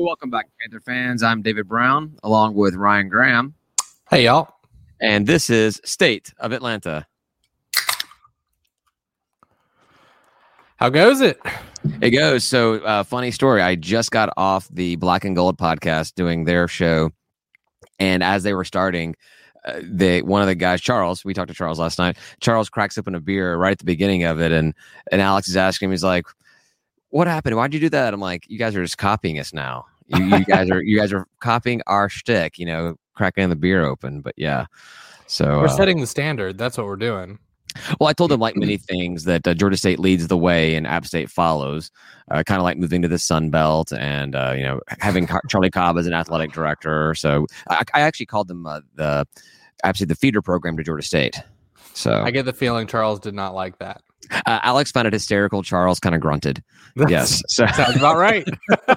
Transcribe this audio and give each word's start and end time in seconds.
Hey, 0.00 0.04
welcome 0.06 0.30
back, 0.30 0.46
Panther 0.58 0.80
fans. 0.80 1.22
I'm 1.22 1.42
David 1.42 1.68
Brown, 1.68 2.16
along 2.22 2.54
with 2.54 2.74
Ryan 2.74 3.10
Graham, 3.10 3.52
Hey, 4.08 4.24
y'all. 4.24 4.48
and 4.98 5.26
this 5.26 5.50
is 5.50 5.78
State 5.84 6.32
of 6.38 6.52
Atlanta. 6.52 7.06
How 10.76 10.88
goes 10.88 11.20
it? 11.20 11.38
It 12.00 12.12
goes. 12.12 12.44
So, 12.44 12.76
uh, 12.76 13.02
funny 13.02 13.30
story. 13.30 13.60
I 13.60 13.74
just 13.74 14.10
got 14.10 14.32
off 14.38 14.68
the 14.72 14.96
Black 14.96 15.26
and 15.26 15.36
Gold 15.36 15.58
podcast 15.58 16.14
doing 16.14 16.44
their 16.44 16.66
show, 16.66 17.10
and 17.98 18.22
as 18.22 18.42
they 18.42 18.54
were 18.54 18.64
starting, 18.64 19.14
uh, 19.66 19.80
they 19.82 20.22
one 20.22 20.40
of 20.40 20.48
the 20.48 20.54
guys, 20.54 20.80
Charles. 20.80 21.26
We 21.26 21.34
talked 21.34 21.48
to 21.48 21.54
Charles 21.54 21.78
last 21.78 21.98
night. 21.98 22.16
Charles 22.40 22.70
cracks 22.70 22.96
open 22.96 23.14
a 23.14 23.20
beer 23.20 23.54
right 23.58 23.72
at 23.72 23.78
the 23.78 23.84
beginning 23.84 24.22
of 24.24 24.40
it, 24.40 24.50
and 24.50 24.72
and 25.12 25.20
Alex 25.20 25.46
is 25.50 25.58
asking 25.58 25.88
him. 25.88 25.90
He's 25.90 26.02
like, 26.02 26.24
"What 27.10 27.26
happened? 27.26 27.54
Why'd 27.54 27.74
you 27.74 27.80
do 27.80 27.90
that?" 27.90 28.14
I'm 28.14 28.20
like, 28.20 28.48
"You 28.48 28.58
guys 28.58 28.74
are 28.74 28.82
just 28.82 28.96
copying 28.96 29.38
us 29.38 29.52
now. 29.52 29.84
You, 30.10 30.24
you 30.24 30.44
guys 30.44 30.70
are 30.70 30.82
you 30.82 30.98
guys 30.98 31.12
are 31.12 31.26
copying 31.40 31.82
our 31.86 32.08
shtick. 32.08 32.58
You 32.58 32.66
know, 32.66 32.96
cracking 33.14 33.48
the 33.48 33.56
beer 33.56 33.84
open." 33.84 34.20
But 34.20 34.34
yeah. 34.36 34.66
So 35.26 35.60
We're 35.60 35.66
uh, 35.66 35.68
setting 35.68 36.00
the 36.00 36.06
standard. 36.06 36.58
That's 36.58 36.76
what 36.76 36.86
we're 36.86 36.96
doing. 36.96 37.38
Well, 38.00 38.08
I 38.08 38.12
told 38.12 38.32
them 38.32 38.40
like 38.40 38.56
many 38.56 38.76
things 38.76 39.24
that 39.24 39.46
uh, 39.46 39.54
Georgia 39.54 39.76
State 39.76 40.00
leads 40.00 40.26
the 40.26 40.36
way 40.36 40.74
and 40.74 40.86
App 40.88 41.06
State 41.06 41.30
follows. 41.30 41.92
Uh, 42.28 42.42
kind 42.44 42.58
of 42.58 42.64
like 42.64 42.78
moving 42.78 43.00
to 43.02 43.08
the 43.08 43.18
Sun 43.18 43.50
Belt 43.50 43.92
and 43.92 44.34
uh, 44.34 44.54
you 44.56 44.64
know 44.64 44.80
having 44.98 45.26
Car- 45.26 45.42
Charlie 45.48 45.70
Cobb 45.70 45.96
as 45.98 46.06
an 46.06 46.12
athletic 46.12 46.52
director. 46.52 47.14
So 47.14 47.46
I, 47.68 47.82
I 47.94 48.00
actually 48.00 48.26
called 48.26 48.48
them 48.48 48.66
uh, 48.66 48.80
the 48.96 49.26
App 49.84 49.96
State 49.96 50.08
the 50.08 50.16
feeder 50.16 50.42
program 50.42 50.76
to 50.76 50.82
Georgia 50.82 51.06
State. 51.06 51.40
So 51.94 52.22
I 52.22 52.30
get 52.32 52.44
the 52.44 52.52
feeling 52.52 52.86
Charles 52.88 53.20
did 53.20 53.34
not 53.34 53.54
like 53.54 53.78
that. 53.78 54.02
uh, 54.32 54.60
Alex 54.62 54.90
found 54.90 55.06
it 55.06 55.12
hysterical. 55.12 55.62
Charles 55.62 56.00
kind 56.00 56.14
of 56.14 56.20
grunted. 56.20 56.62
Yes. 57.08 57.40
So 57.46 57.66
Sounds 57.68 57.96
about 57.96 58.16
right. 58.16 58.46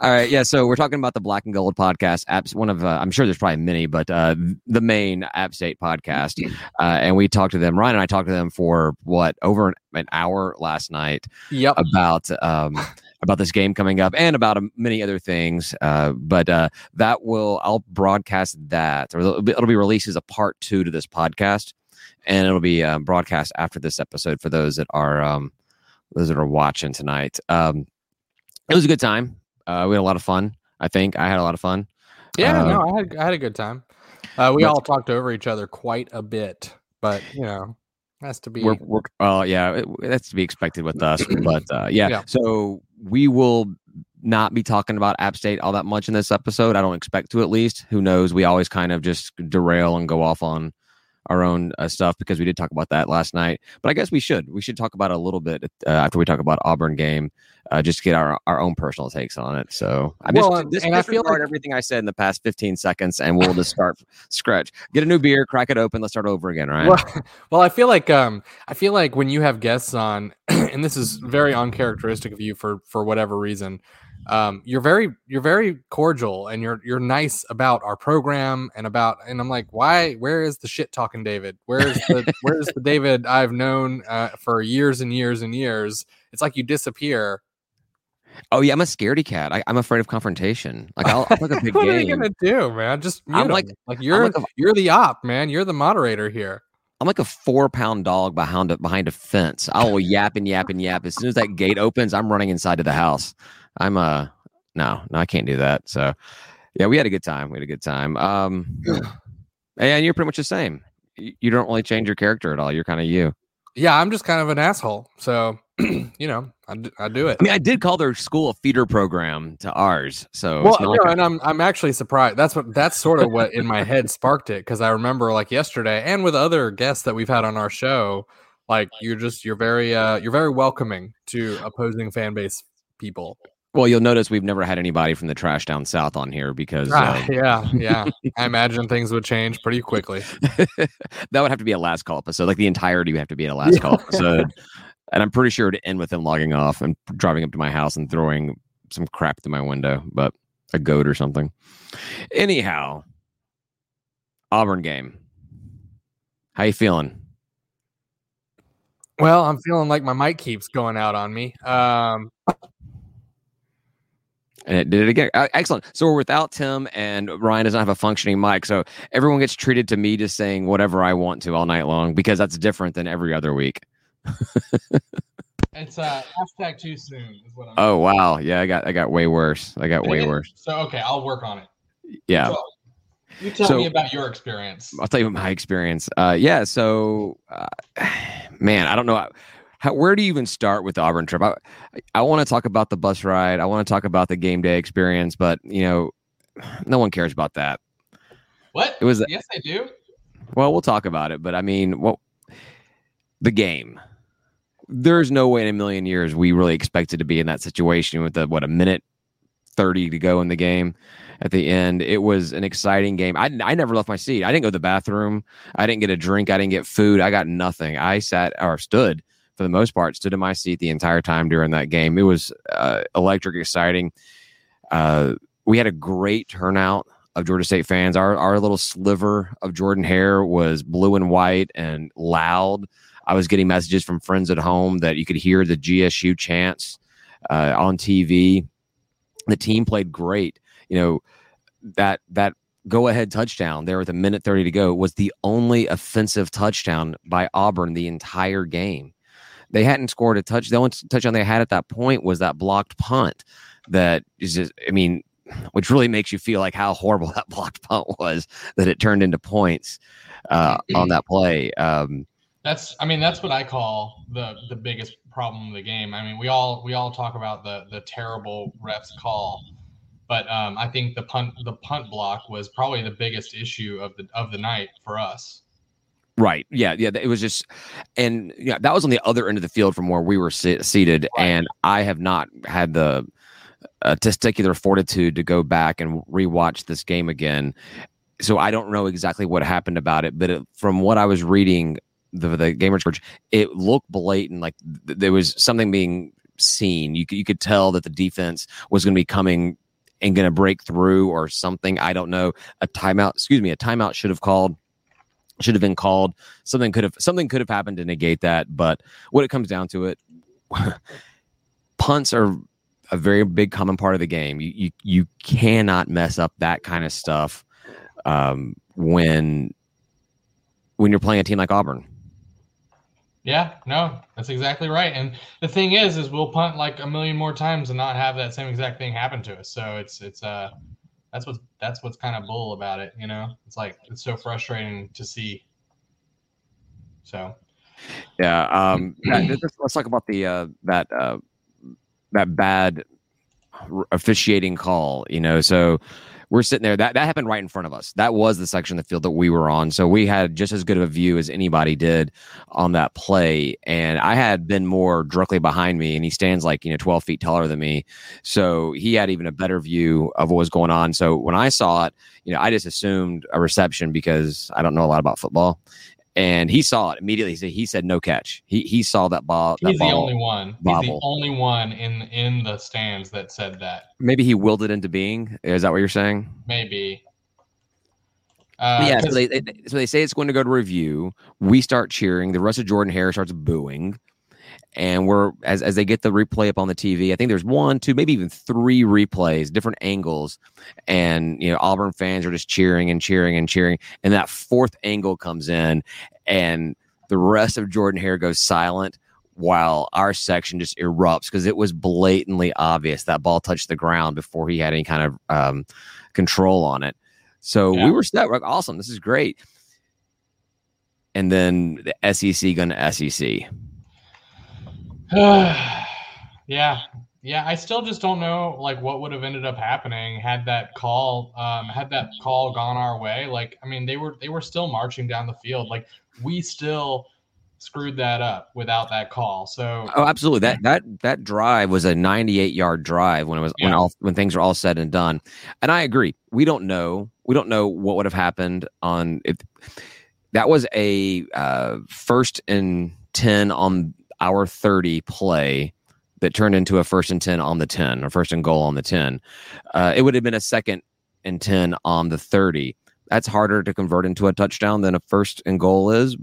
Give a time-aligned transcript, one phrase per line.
[0.00, 0.42] All right, yeah.
[0.42, 2.24] So we're talking about the Black and Gold podcast.
[2.26, 4.34] Apps, one of uh, I'm sure there's probably many, but uh,
[4.66, 6.40] the main App State podcast.
[6.78, 7.78] Uh, and we talked to them.
[7.78, 11.74] Ryan and I talked to them for what over an, an hour last night Yep.
[11.78, 12.76] about um,
[13.22, 15.74] about this game coming up and about um, many other things.
[15.80, 20.16] Uh, but uh, that will I'll broadcast that, or it'll be, it'll be released as
[20.16, 21.72] a part two to this podcast,
[22.26, 25.52] and it'll be uh, broadcast after this episode for those that are um,
[26.14, 27.38] those that are watching tonight.
[27.48, 27.86] Um,
[28.68, 29.36] it was a good time.
[29.66, 30.54] Uh, we had a lot of fun.
[30.80, 31.86] I think I had a lot of fun.
[32.38, 33.82] Yeah, no, I had, I had a good time.
[34.36, 37.76] Uh, we all talked over each other quite a bit, but you know,
[38.20, 38.62] has to be.
[38.62, 41.24] We're, we're uh, yeah, it, that's to be expected with us.
[41.42, 42.22] But uh, yeah, Yeah.
[42.26, 43.66] so we will
[44.22, 46.76] not be talking about App State all that much in this episode.
[46.76, 47.86] I don't expect to, at least.
[47.90, 48.34] Who knows?
[48.34, 50.72] We always kind of just derail and go off on
[51.28, 53.60] our own uh, stuff because we did talk about that last night.
[53.82, 54.48] But I guess we should.
[54.48, 57.30] We should talk about it a little bit uh, after we talk about Auburn game,
[57.70, 59.72] uh, just to get our, our own personal takes on it.
[59.72, 62.76] So I just, Well, and- I feel like- everything I said in the past 15
[62.76, 64.00] seconds, and we'll just start
[64.30, 64.72] scratch.
[64.92, 66.68] Get a new beer, crack it open, let's start over again.
[66.68, 66.88] Right?
[66.88, 70.84] Well, well, I feel like um, I feel like when you have guests on, and
[70.84, 73.80] this is very uncharacteristic of you for for whatever reason,
[74.26, 79.18] um, you're very you're very cordial and you're you're nice about our program and about
[79.26, 80.14] and I'm like, why?
[80.14, 81.56] Where is the shit talking David?
[81.66, 86.04] Where's the where's the David I've known uh, for years and years and years?
[86.32, 87.42] It's like you disappear.
[88.52, 89.52] Oh yeah, I'm a scaredy cat.
[89.52, 90.90] I, I'm afraid of confrontation.
[90.96, 93.00] Like I'll, I'll like a big what are you gonna do, man?
[93.00, 95.48] Just I'm like- like you're like a- you're the op, man.
[95.48, 96.62] You're the moderator here.
[97.00, 99.68] I'm like a four pound dog behind a behind a fence.
[99.72, 101.06] I will yap and yap and yap.
[101.06, 103.34] As soon as that gate opens, I'm running inside to the house.
[103.78, 104.32] I'm a
[104.74, 105.88] no, no, I can't do that.
[105.88, 106.12] So
[106.74, 107.50] yeah, we had a good time.
[107.50, 108.16] We had a good time.
[108.16, 108.82] Um
[109.76, 110.82] and you're pretty much the same.
[111.16, 112.70] You, don't really change your character at all.
[112.70, 113.32] You're kind of you.
[113.74, 115.08] Yeah, I'm just kind of an asshole.
[115.18, 117.38] So you know, I, d- I do it.
[117.40, 120.26] I mean, I did call their school a feeder program to ours.
[120.32, 122.36] So well, it's not no, like and I'm I'm actually surprised.
[122.36, 125.50] That's what that's sort of what in my head sparked it because I remember like
[125.50, 128.26] yesterday and with other guests that we've had on our show,
[128.68, 132.62] like you're just you're very uh you're very welcoming to opposing fan base
[132.98, 133.38] people.
[133.78, 136.90] Well, you'll notice we've never had anybody from the trash down south on here because
[136.90, 138.06] uh, yeah, yeah.
[138.36, 140.18] I imagine things would change pretty quickly.
[140.40, 142.46] that would have to be a last call episode.
[142.46, 144.52] Like the entirety would have to be a last call episode.
[145.12, 147.70] And I'm pretty sure to end with him logging off and driving up to my
[147.70, 148.58] house and throwing
[148.90, 150.34] some crap through my window, but
[150.72, 151.52] a goat or something.
[152.34, 153.04] Anyhow,
[154.50, 155.18] Auburn game.
[156.54, 157.16] How you feeling?
[159.20, 161.54] Well, I'm feeling like my mic keeps going out on me.
[161.64, 162.30] Um,
[164.68, 165.30] And it did it again.
[165.34, 165.84] Excellent.
[165.94, 168.66] So we're without Tim and Ryan doesn't have a functioning mic.
[168.66, 172.12] So everyone gets treated to me just saying whatever I want to all night long
[172.12, 173.80] because that's different than every other week.
[175.72, 176.22] it's uh
[176.60, 177.74] hashtag too soon is what I'm.
[177.78, 178.36] Oh wow.
[178.36, 179.74] Yeah, I got I got way worse.
[179.78, 180.52] I got way worse.
[180.54, 181.68] So okay, I'll work on it.
[182.26, 182.54] Yeah.
[183.40, 184.92] You tell So- me about your experience.
[185.00, 186.10] I'll tell you my experience.
[186.16, 187.66] Uh, yeah, so uh,
[188.60, 189.26] man, I don't know
[189.78, 191.40] how, where do you even start with the Auburn trip.
[191.40, 191.54] I,
[192.14, 193.60] I want to talk about the bus ride.
[193.60, 196.10] I want to talk about the game day experience, but you know,
[196.86, 197.80] no one cares about that.
[198.72, 198.96] What?
[199.00, 199.88] It was Yes, they do.
[200.54, 202.18] well, we'll talk about it, but I mean, what
[203.40, 204.00] the game?
[204.88, 208.22] There's no way in a million years we really expected to be in that situation
[208.22, 209.04] with the what a minute
[209.76, 210.94] thirty to go in the game
[211.40, 212.02] at the end.
[212.02, 213.36] It was an exciting game.
[213.36, 214.42] I, I never left my seat.
[214.42, 215.44] I didn't go to the bathroom.
[215.76, 216.50] I didn't get a drink.
[216.50, 217.20] I didn't get food.
[217.20, 217.96] I got nothing.
[217.96, 219.22] I sat or stood
[219.58, 222.16] for the most part, stood in my seat the entire time during that game.
[222.16, 224.12] It was uh, electric, exciting.
[224.90, 225.34] Uh,
[225.66, 228.16] we had a great turnout of Georgia State fans.
[228.16, 232.86] Our our little sliver of Jordan Hare was blue and white and loud.
[233.26, 236.98] I was getting messages from friends at home that you could hear the GSU chants
[237.50, 238.66] uh, on TV.
[239.48, 240.60] The team played great.
[240.88, 241.20] You know,
[241.96, 242.54] that that
[242.86, 247.16] go ahead touchdown there with a minute 30 to go was the only offensive touchdown
[247.26, 249.12] by Auburn the entire game.
[249.70, 250.70] They hadn't scored a touch.
[250.70, 253.44] The only touchdown they had at that point was that blocked punt
[253.88, 255.22] that is just, I mean,
[255.72, 259.22] which really makes you feel like how horrible that blocked punt was that it turned
[259.22, 259.98] into points
[260.50, 261.72] uh, on that play.
[261.72, 262.26] Um,
[262.64, 266.12] that's, I mean, that's what I call the the biggest problem of the game.
[266.12, 269.64] I mean, we all we all talk about the the terrible refs call,
[270.28, 274.16] but um, I think the punt the punt block was probably the biggest issue of
[274.16, 275.62] the of the night for us.
[276.38, 276.66] Right.
[276.70, 276.94] Yeah.
[276.96, 277.10] Yeah.
[277.14, 277.66] It was just,
[278.16, 280.50] and yeah, that was on the other end of the field from where we were
[280.50, 281.44] seated, right.
[281.44, 283.26] and I have not had the
[284.02, 287.74] uh, testicular fortitude to go back and rewatch this game again.
[288.40, 291.42] So I don't know exactly what happened about it, but it, from what I was
[291.42, 291.98] reading,
[292.32, 293.20] the the gamer church,
[293.50, 294.74] it looked blatant, like
[295.06, 297.14] th- there was something being seen.
[297.14, 299.76] You you could tell that the defense was going to be coming
[300.20, 301.98] and going to break through or something.
[301.98, 302.52] I don't know.
[302.80, 304.76] A timeout, excuse me, a timeout should have called
[305.60, 306.34] should have been called.
[306.64, 308.76] Something could have something could have happened to negate that.
[308.76, 310.18] But what it comes down to it,
[311.98, 312.56] punts are
[313.10, 314.60] a very big common part of the game.
[314.60, 317.64] You you you cannot mess up that kind of stuff
[318.24, 319.72] um, when
[320.96, 322.06] when you're playing a team like Auburn.
[323.44, 325.12] Yeah, no, that's exactly right.
[325.14, 328.36] And the thing is, is we'll punt like a million more times and not have
[328.36, 329.70] that same exact thing happen to us.
[329.70, 330.70] So it's it's uh
[331.32, 333.12] that's what's that's what's kind of bull about it.
[333.18, 335.64] You know, it's like it's so frustrating to see.
[337.22, 337.54] So.
[338.38, 338.66] Yeah.
[338.66, 339.16] Um.
[339.26, 341.38] let's talk about the uh that uh
[342.32, 343.04] that bad
[344.12, 345.26] officiating call.
[345.28, 345.98] You know, so
[346.50, 346.96] we're sitting there.
[346.96, 348.12] That that happened right in front of us.
[348.12, 349.90] That was the section of the field that we were on.
[349.90, 352.32] So we had just as good of a view as anybody did
[352.68, 353.76] on that play.
[353.84, 357.24] And I had been more directly behind me, and he stands like you know twelve
[357.24, 358.04] feet taller than me.
[358.42, 361.12] So he had even a better view of what was going on.
[361.12, 362.14] So when I saw it,
[362.44, 365.80] you know, I just assumed a reception because I don't know a lot about football
[366.38, 367.52] and he saw it immediately.
[367.52, 368.62] He said, he said no catch.
[368.66, 369.76] He he saw that ball.
[369.82, 370.76] That He's ball the only one.
[370.80, 371.02] Bobble.
[371.02, 374.04] He's the only one in in the stands that said that.
[374.20, 375.58] Maybe he willed it into being.
[375.64, 376.48] Is that what you're saying?
[376.68, 377.24] Maybe.
[378.78, 381.32] Uh, yeah, so they, they, so they say it's going to go to review.
[381.58, 382.52] We start cheering.
[382.52, 384.20] The rest of Jordan Hare starts booing
[384.98, 387.32] and we're as as they get the replay up on the TV.
[387.32, 390.58] I think there's one, two, maybe even three replays, different angles,
[391.06, 394.96] and you know Auburn fans are just cheering and cheering and cheering, and that fourth
[395.04, 396.02] angle comes in,
[396.46, 396.96] and
[397.28, 399.18] the rest of Jordan Hare goes silent
[399.54, 404.34] while our section just erupts because it was blatantly obvious that ball touched the ground
[404.34, 405.86] before he had any kind of um,
[406.32, 407.16] control on it.
[407.60, 408.04] So yeah.
[408.04, 408.46] we were set.
[408.46, 409.58] We're like, awesome, this is great.
[411.34, 413.68] And then the SEC going to SEC.
[416.66, 417.00] yeah,
[417.42, 417.64] yeah.
[417.66, 421.52] I still just don't know like what would have ended up happening had that call,
[421.56, 423.46] um, had that call gone our way.
[423.46, 425.88] Like, I mean, they were they were still marching down the field.
[425.88, 426.06] Like,
[426.42, 427.26] we still
[427.78, 429.66] screwed that up without that call.
[429.66, 433.72] So oh, absolutely that that that drive was a 98 yard drive when it was
[433.78, 433.86] yeah.
[433.86, 435.40] when all when things were all said and done.
[435.82, 436.34] And I agree.
[436.50, 437.30] We don't know.
[437.44, 439.56] We don't know what would have happened on if
[440.52, 445.92] that was a uh, first and 10 on our 30 play
[446.40, 448.94] that turned into a first and 10 on the 10 or first and goal on
[448.94, 449.40] the 10.
[449.94, 451.02] Uh, it would have been a second
[451.44, 452.96] and 10 on the 30.
[453.28, 456.36] That's harder to convert into a touchdown than a first and goal is.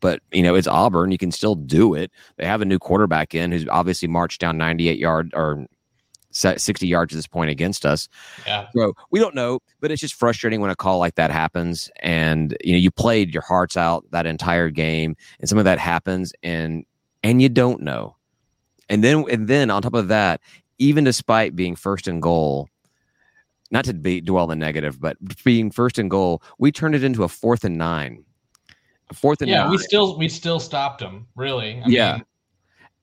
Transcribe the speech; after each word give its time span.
But, 0.00 0.20
you 0.32 0.42
know, 0.42 0.54
it's 0.54 0.66
Auburn. 0.66 1.12
You 1.12 1.18
can 1.18 1.30
still 1.30 1.54
do 1.54 1.94
it. 1.94 2.10
They 2.36 2.44
have 2.44 2.60
a 2.60 2.64
new 2.64 2.78
quarterback 2.78 3.34
in 3.34 3.52
who's 3.52 3.66
obviously 3.68 4.08
marched 4.08 4.40
down 4.40 4.58
98 4.58 4.98
yard 4.98 5.32
or 5.34 5.66
60 6.32 6.86
yards 6.86 7.14
at 7.14 7.16
this 7.16 7.26
point 7.26 7.50
against 7.50 7.86
us. 7.86 8.08
Yeah. 8.46 8.66
So 8.74 8.94
we 9.10 9.20
don't 9.20 9.34
know, 9.34 9.60
but 9.80 9.90
it's 9.90 10.00
just 10.00 10.14
frustrating 10.14 10.60
when 10.60 10.70
a 10.70 10.76
call 10.76 10.98
like 10.98 11.14
that 11.14 11.30
happens. 11.30 11.88
And, 12.00 12.56
you 12.62 12.72
know, 12.72 12.78
you 12.78 12.90
played 12.90 13.32
your 13.32 13.42
hearts 13.42 13.76
out 13.76 14.04
that 14.10 14.26
entire 14.26 14.70
game 14.70 15.16
and 15.40 15.48
some 15.48 15.56
of 15.58 15.64
that 15.64 15.78
happens. 15.78 16.32
And 16.42 16.84
and 17.26 17.42
you 17.42 17.48
don't 17.48 17.82
know. 17.82 18.14
And 18.88 19.02
then 19.02 19.24
and 19.30 19.48
then 19.48 19.68
on 19.70 19.82
top 19.82 19.94
of 19.94 20.08
that, 20.08 20.40
even 20.78 21.02
despite 21.02 21.56
being 21.56 21.74
first 21.74 22.06
and 22.06 22.22
goal, 22.22 22.68
not 23.72 23.84
to 23.86 23.94
be 23.94 24.20
dwell 24.20 24.44
on 24.44 24.48
the 24.50 24.56
negative, 24.56 25.00
but 25.00 25.16
being 25.42 25.72
first 25.72 25.98
and 25.98 26.08
goal, 26.08 26.40
we 26.58 26.70
turned 26.70 26.94
it 26.94 27.02
into 27.02 27.24
a 27.24 27.28
fourth 27.28 27.64
and 27.64 27.76
nine. 27.76 28.24
A 29.10 29.14
fourth 29.14 29.42
and 29.42 29.50
yeah, 29.50 29.64
nine. 29.64 29.72
we 29.72 29.78
still 29.78 30.16
we 30.16 30.28
still 30.28 30.60
stopped 30.60 31.00
them, 31.00 31.26
really. 31.34 31.82
I 31.84 31.88
yeah. 31.88 32.12
Mean, 32.14 32.24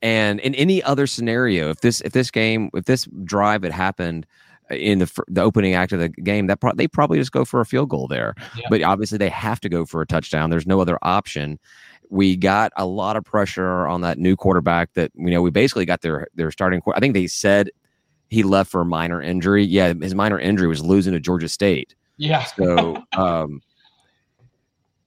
and 0.02 0.40
in 0.40 0.56
any 0.56 0.82
other 0.84 1.06
scenario, 1.06 1.70
if 1.70 1.82
this 1.82 2.00
if 2.02 2.14
this 2.14 2.32
game 2.32 2.70
if 2.74 2.86
this 2.86 3.06
drive 3.26 3.64
had 3.64 3.74
happened 3.74 4.26
uh, 4.72 4.76
in 4.76 5.00
the 5.00 5.24
the 5.28 5.42
opening 5.42 5.74
act 5.74 5.92
of 5.92 6.00
the 6.00 6.10
game, 6.10 6.48
that 6.48 6.62
pro- 6.62 6.76
they 6.76 6.88
probably 6.88 7.20
just 7.20 7.34
go 7.34 7.44
for 7.44 7.60
a 7.60 7.66
field 7.66 7.90
goal 7.90 8.08
there. 8.08 8.36
Yeah. 8.56 8.68
But 8.70 8.84
obviously, 8.84 9.18
they 9.18 9.30
have 9.30 9.60
to 9.62 9.70
go 9.70 9.86
for 9.86 10.02
a 10.02 10.08
touchdown. 10.08 10.50
There's 10.50 10.68
no 10.68 10.80
other 10.80 10.98
option 11.02 11.60
we 12.14 12.36
got 12.36 12.72
a 12.78 12.86
lot 12.86 13.16
of 13.16 13.26
pressure 13.26 13.88
on 13.88 14.02
that 14.02 14.20
new 14.20 14.36
quarterback 14.36 14.94
that 14.94 15.12
you 15.16 15.32
know 15.32 15.42
we 15.42 15.50
basically 15.50 15.84
got 15.84 16.02
their 16.02 16.28
their 16.36 16.52
starting 16.52 16.80
i 16.96 17.00
think 17.00 17.16
they 17.16 17.26
said 17.26 17.72
he 18.30 18.44
left 18.44 18.72
for 18.72 18.82
a 18.82 18.86
minor 18.86 19.22
injury. 19.22 19.64
Yeah 19.64 19.94
his 19.94 20.16
minor 20.16 20.40
injury 20.40 20.68
was 20.68 20.84
losing 20.84 21.14
to 21.14 21.20
georgia 21.20 21.50
state. 21.50 21.96
Yeah. 22.18 22.44
So 22.44 23.04
um 23.18 23.62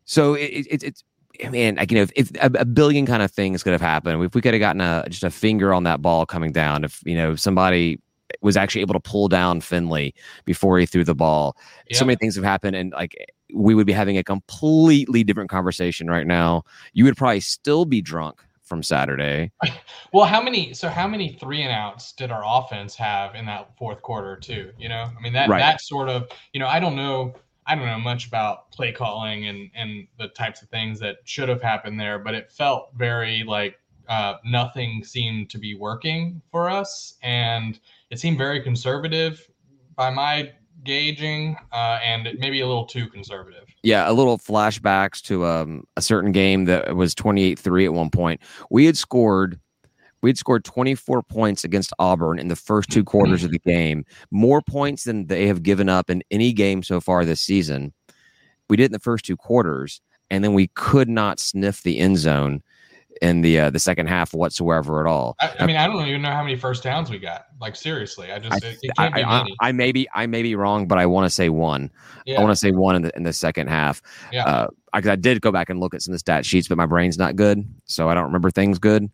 so 0.04 0.34
it, 0.34 0.66
it, 0.68 0.82
it's 0.82 1.04
man, 1.50 1.76
like, 1.76 1.90
you 1.90 1.96
know, 1.96 2.02
if, 2.02 2.12
if 2.14 2.30
a, 2.36 2.50
a, 2.60 2.64
billion 2.64 3.04
kind 3.06 3.22
of 3.22 3.30
things 3.30 3.62
could 3.62 3.72
have 3.72 3.80
happened, 3.80 4.22
if 4.22 4.34
we 4.34 4.40
could 4.40 4.54
have 4.54 4.60
gotten 4.60 4.80
a 4.80 5.04
just 5.08 5.24
a 5.24 5.30
finger 5.30 5.74
on 5.74 5.84
that 5.84 6.02
ball 6.02 6.26
coming 6.26 6.52
down, 6.52 6.84
if 6.84 7.02
you 7.04 7.16
know 7.16 7.36
somebody 7.36 8.00
was 8.40 8.56
actually 8.56 8.80
able 8.80 8.94
to 8.94 9.00
pull 9.00 9.28
down 9.28 9.60
Finley 9.60 10.14
before 10.44 10.78
he 10.78 10.86
threw 10.86 11.04
the 11.04 11.14
ball, 11.14 11.56
yeah. 11.88 11.98
so 11.98 12.04
many 12.04 12.16
things 12.16 12.34
have 12.34 12.44
happened, 12.44 12.76
and 12.76 12.92
like 12.92 13.16
we 13.52 13.74
would 13.74 13.86
be 13.86 13.92
having 13.92 14.18
a 14.18 14.24
completely 14.24 15.24
different 15.24 15.50
conversation 15.50 16.08
right 16.08 16.26
now. 16.26 16.62
You 16.92 17.04
would 17.04 17.16
probably 17.16 17.40
still 17.40 17.84
be 17.84 18.00
drunk 18.00 18.42
from 18.62 18.82
Saturday. 18.82 19.52
Well, 20.12 20.24
how 20.24 20.40
many? 20.40 20.72
So 20.72 20.88
how 20.88 21.06
many 21.06 21.36
three 21.40 21.62
and 21.62 21.72
outs 21.72 22.12
did 22.12 22.30
our 22.30 22.42
offense 22.46 22.94
have 22.96 23.34
in 23.34 23.44
that 23.46 23.76
fourth 23.76 24.00
quarter 24.02 24.36
too? 24.36 24.72
You 24.78 24.88
know, 24.88 25.10
I 25.16 25.20
mean 25.20 25.32
that 25.34 25.48
Right. 25.48 25.58
that 25.58 25.80
sort 25.80 26.08
of 26.08 26.28
you 26.52 26.60
know 26.60 26.66
I 26.66 26.80
don't 26.80 26.96
know 26.96 27.34
I 27.66 27.74
don't 27.74 27.86
know 27.86 27.98
much 27.98 28.26
about 28.26 28.70
play 28.70 28.92
calling 28.92 29.48
and 29.48 29.70
and 29.74 30.06
the 30.18 30.28
types 30.28 30.62
of 30.62 30.68
things 30.68 30.98
that 31.00 31.16
should 31.24 31.48
have 31.48 31.60
happened 31.60 31.98
there, 32.00 32.18
but 32.18 32.34
it 32.34 32.50
felt 32.50 32.90
very 32.94 33.42
like 33.42 33.78
uh, 34.08 34.36
nothing 34.44 35.02
seemed 35.04 35.50
to 35.50 35.58
be 35.58 35.74
working 35.74 36.40
for 36.50 36.70
us, 36.70 37.18
and 37.22 37.80
it 38.10 38.20
seemed 38.20 38.38
very 38.38 38.62
conservative 38.62 39.46
by 39.96 40.10
my 40.10 40.52
gauging, 40.86 41.56
uh, 41.72 41.98
and 42.02 42.28
maybe 42.38 42.60
a 42.60 42.66
little 42.66 42.86
too 42.86 43.08
conservative. 43.08 43.64
Yeah, 43.82 44.10
a 44.10 44.12
little 44.12 44.38
flashbacks 44.38 45.20
to 45.22 45.44
um, 45.44 45.84
a 45.96 46.02
certain 46.02 46.32
game 46.32 46.64
that 46.66 46.96
was 46.96 47.14
28-3 47.14 47.84
at 47.84 47.92
one 47.92 48.10
point. 48.10 48.40
We 48.70 48.86
had 48.86 48.96
scored 48.96 49.60
we 50.22 50.30
had 50.30 50.38
scored 50.38 50.64
24 50.64 51.22
points 51.22 51.62
against 51.62 51.92
Auburn 51.98 52.38
in 52.38 52.48
the 52.48 52.56
first 52.56 52.90
two 52.90 53.04
quarters 53.04 53.44
of 53.44 53.50
the 53.50 53.58
game, 53.60 54.04
more 54.30 54.62
points 54.62 55.04
than 55.04 55.26
they 55.26 55.46
have 55.46 55.62
given 55.62 55.88
up 55.88 56.10
in 56.10 56.22
any 56.30 56.52
game 56.52 56.82
so 56.82 57.00
far 57.00 57.24
this 57.24 57.40
season. 57.40 57.92
We 58.68 58.76
did 58.76 58.86
in 58.86 58.92
the 58.92 58.98
first 58.98 59.24
two 59.24 59.36
quarters, 59.36 60.00
and 60.30 60.42
then 60.42 60.54
we 60.54 60.68
could 60.68 61.08
not 61.08 61.38
sniff 61.38 61.82
the 61.82 61.98
end 61.98 62.18
zone 62.18 62.62
in 63.22 63.40
the 63.40 63.58
uh, 63.60 63.70
the 63.70 63.78
second 63.78 64.06
half 64.08 64.34
whatsoever 64.34 65.00
at 65.00 65.06
all. 65.10 65.36
I, 65.40 65.52
I 65.60 65.66
mean, 65.66 65.76
I 65.76 65.86
don't 65.86 66.06
even 66.06 66.22
know 66.22 66.30
how 66.30 66.42
many 66.42 66.56
first 66.56 66.82
downs 66.82 67.10
we 67.10 67.18
got. 67.18 67.46
Like 67.60 67.76
seriously, 67.76 68.32
I 68.32 68.38
just 68.38 68.52
I, 68.64 68.68
it, 68.68 68.78
it 68.82 68.90
can't 68.96 69.14
be 69.14 69.22
I, 69.24 69.38
many. 69.38 69.56
I 69.60 69.72
may 69.72 69.92
be 69.92 70.08
I 70.14 70.26
may 70.26 70.42
be 70.42 70.54
wrong, 70.54 70.86
but 70.86 70.98
I 70.98 71.06
want 71.06 71.24
to 71.26 71.30
say 71.30 71.48
one. 71.48 71.90
Yeah. 72.24 72.38
I 72.40 72.42
want 72.42 72.52
to 72.52 72.56
say 72.56 72.70
one 72.72 72.96
in 72.96 73.02
the 73.02 73.16
in 73.16 73.22
the 73.22 73.32
second 73.32 73.68
half. 73.68 74.02
Yeah. 74.32 74.44
Uh, 74.44 74.66
I, 74.92 74.98
I 74.98 75.16
did 75.16 75.40
go 75.40 75.50
back 75.52 75.70
and 75.70 75.80
look 75.80 75.94
at 75.94 76.02
some 76.02 76.12
of 76.12 76.14
the 76.16 76.18
stat 76.20 76.44
sheets, 76.46 76.68
but 76.68 76.78
my 76.78 76.86
brain's 76.86 77.18
not 77.18 77.36
good, 77.36 77.64
so 77.84 78.08
I 78.08 78.14
don't 78.14 78.24
remember 78.24 78.50
things 78.50 78.78
good. 78.78 79.10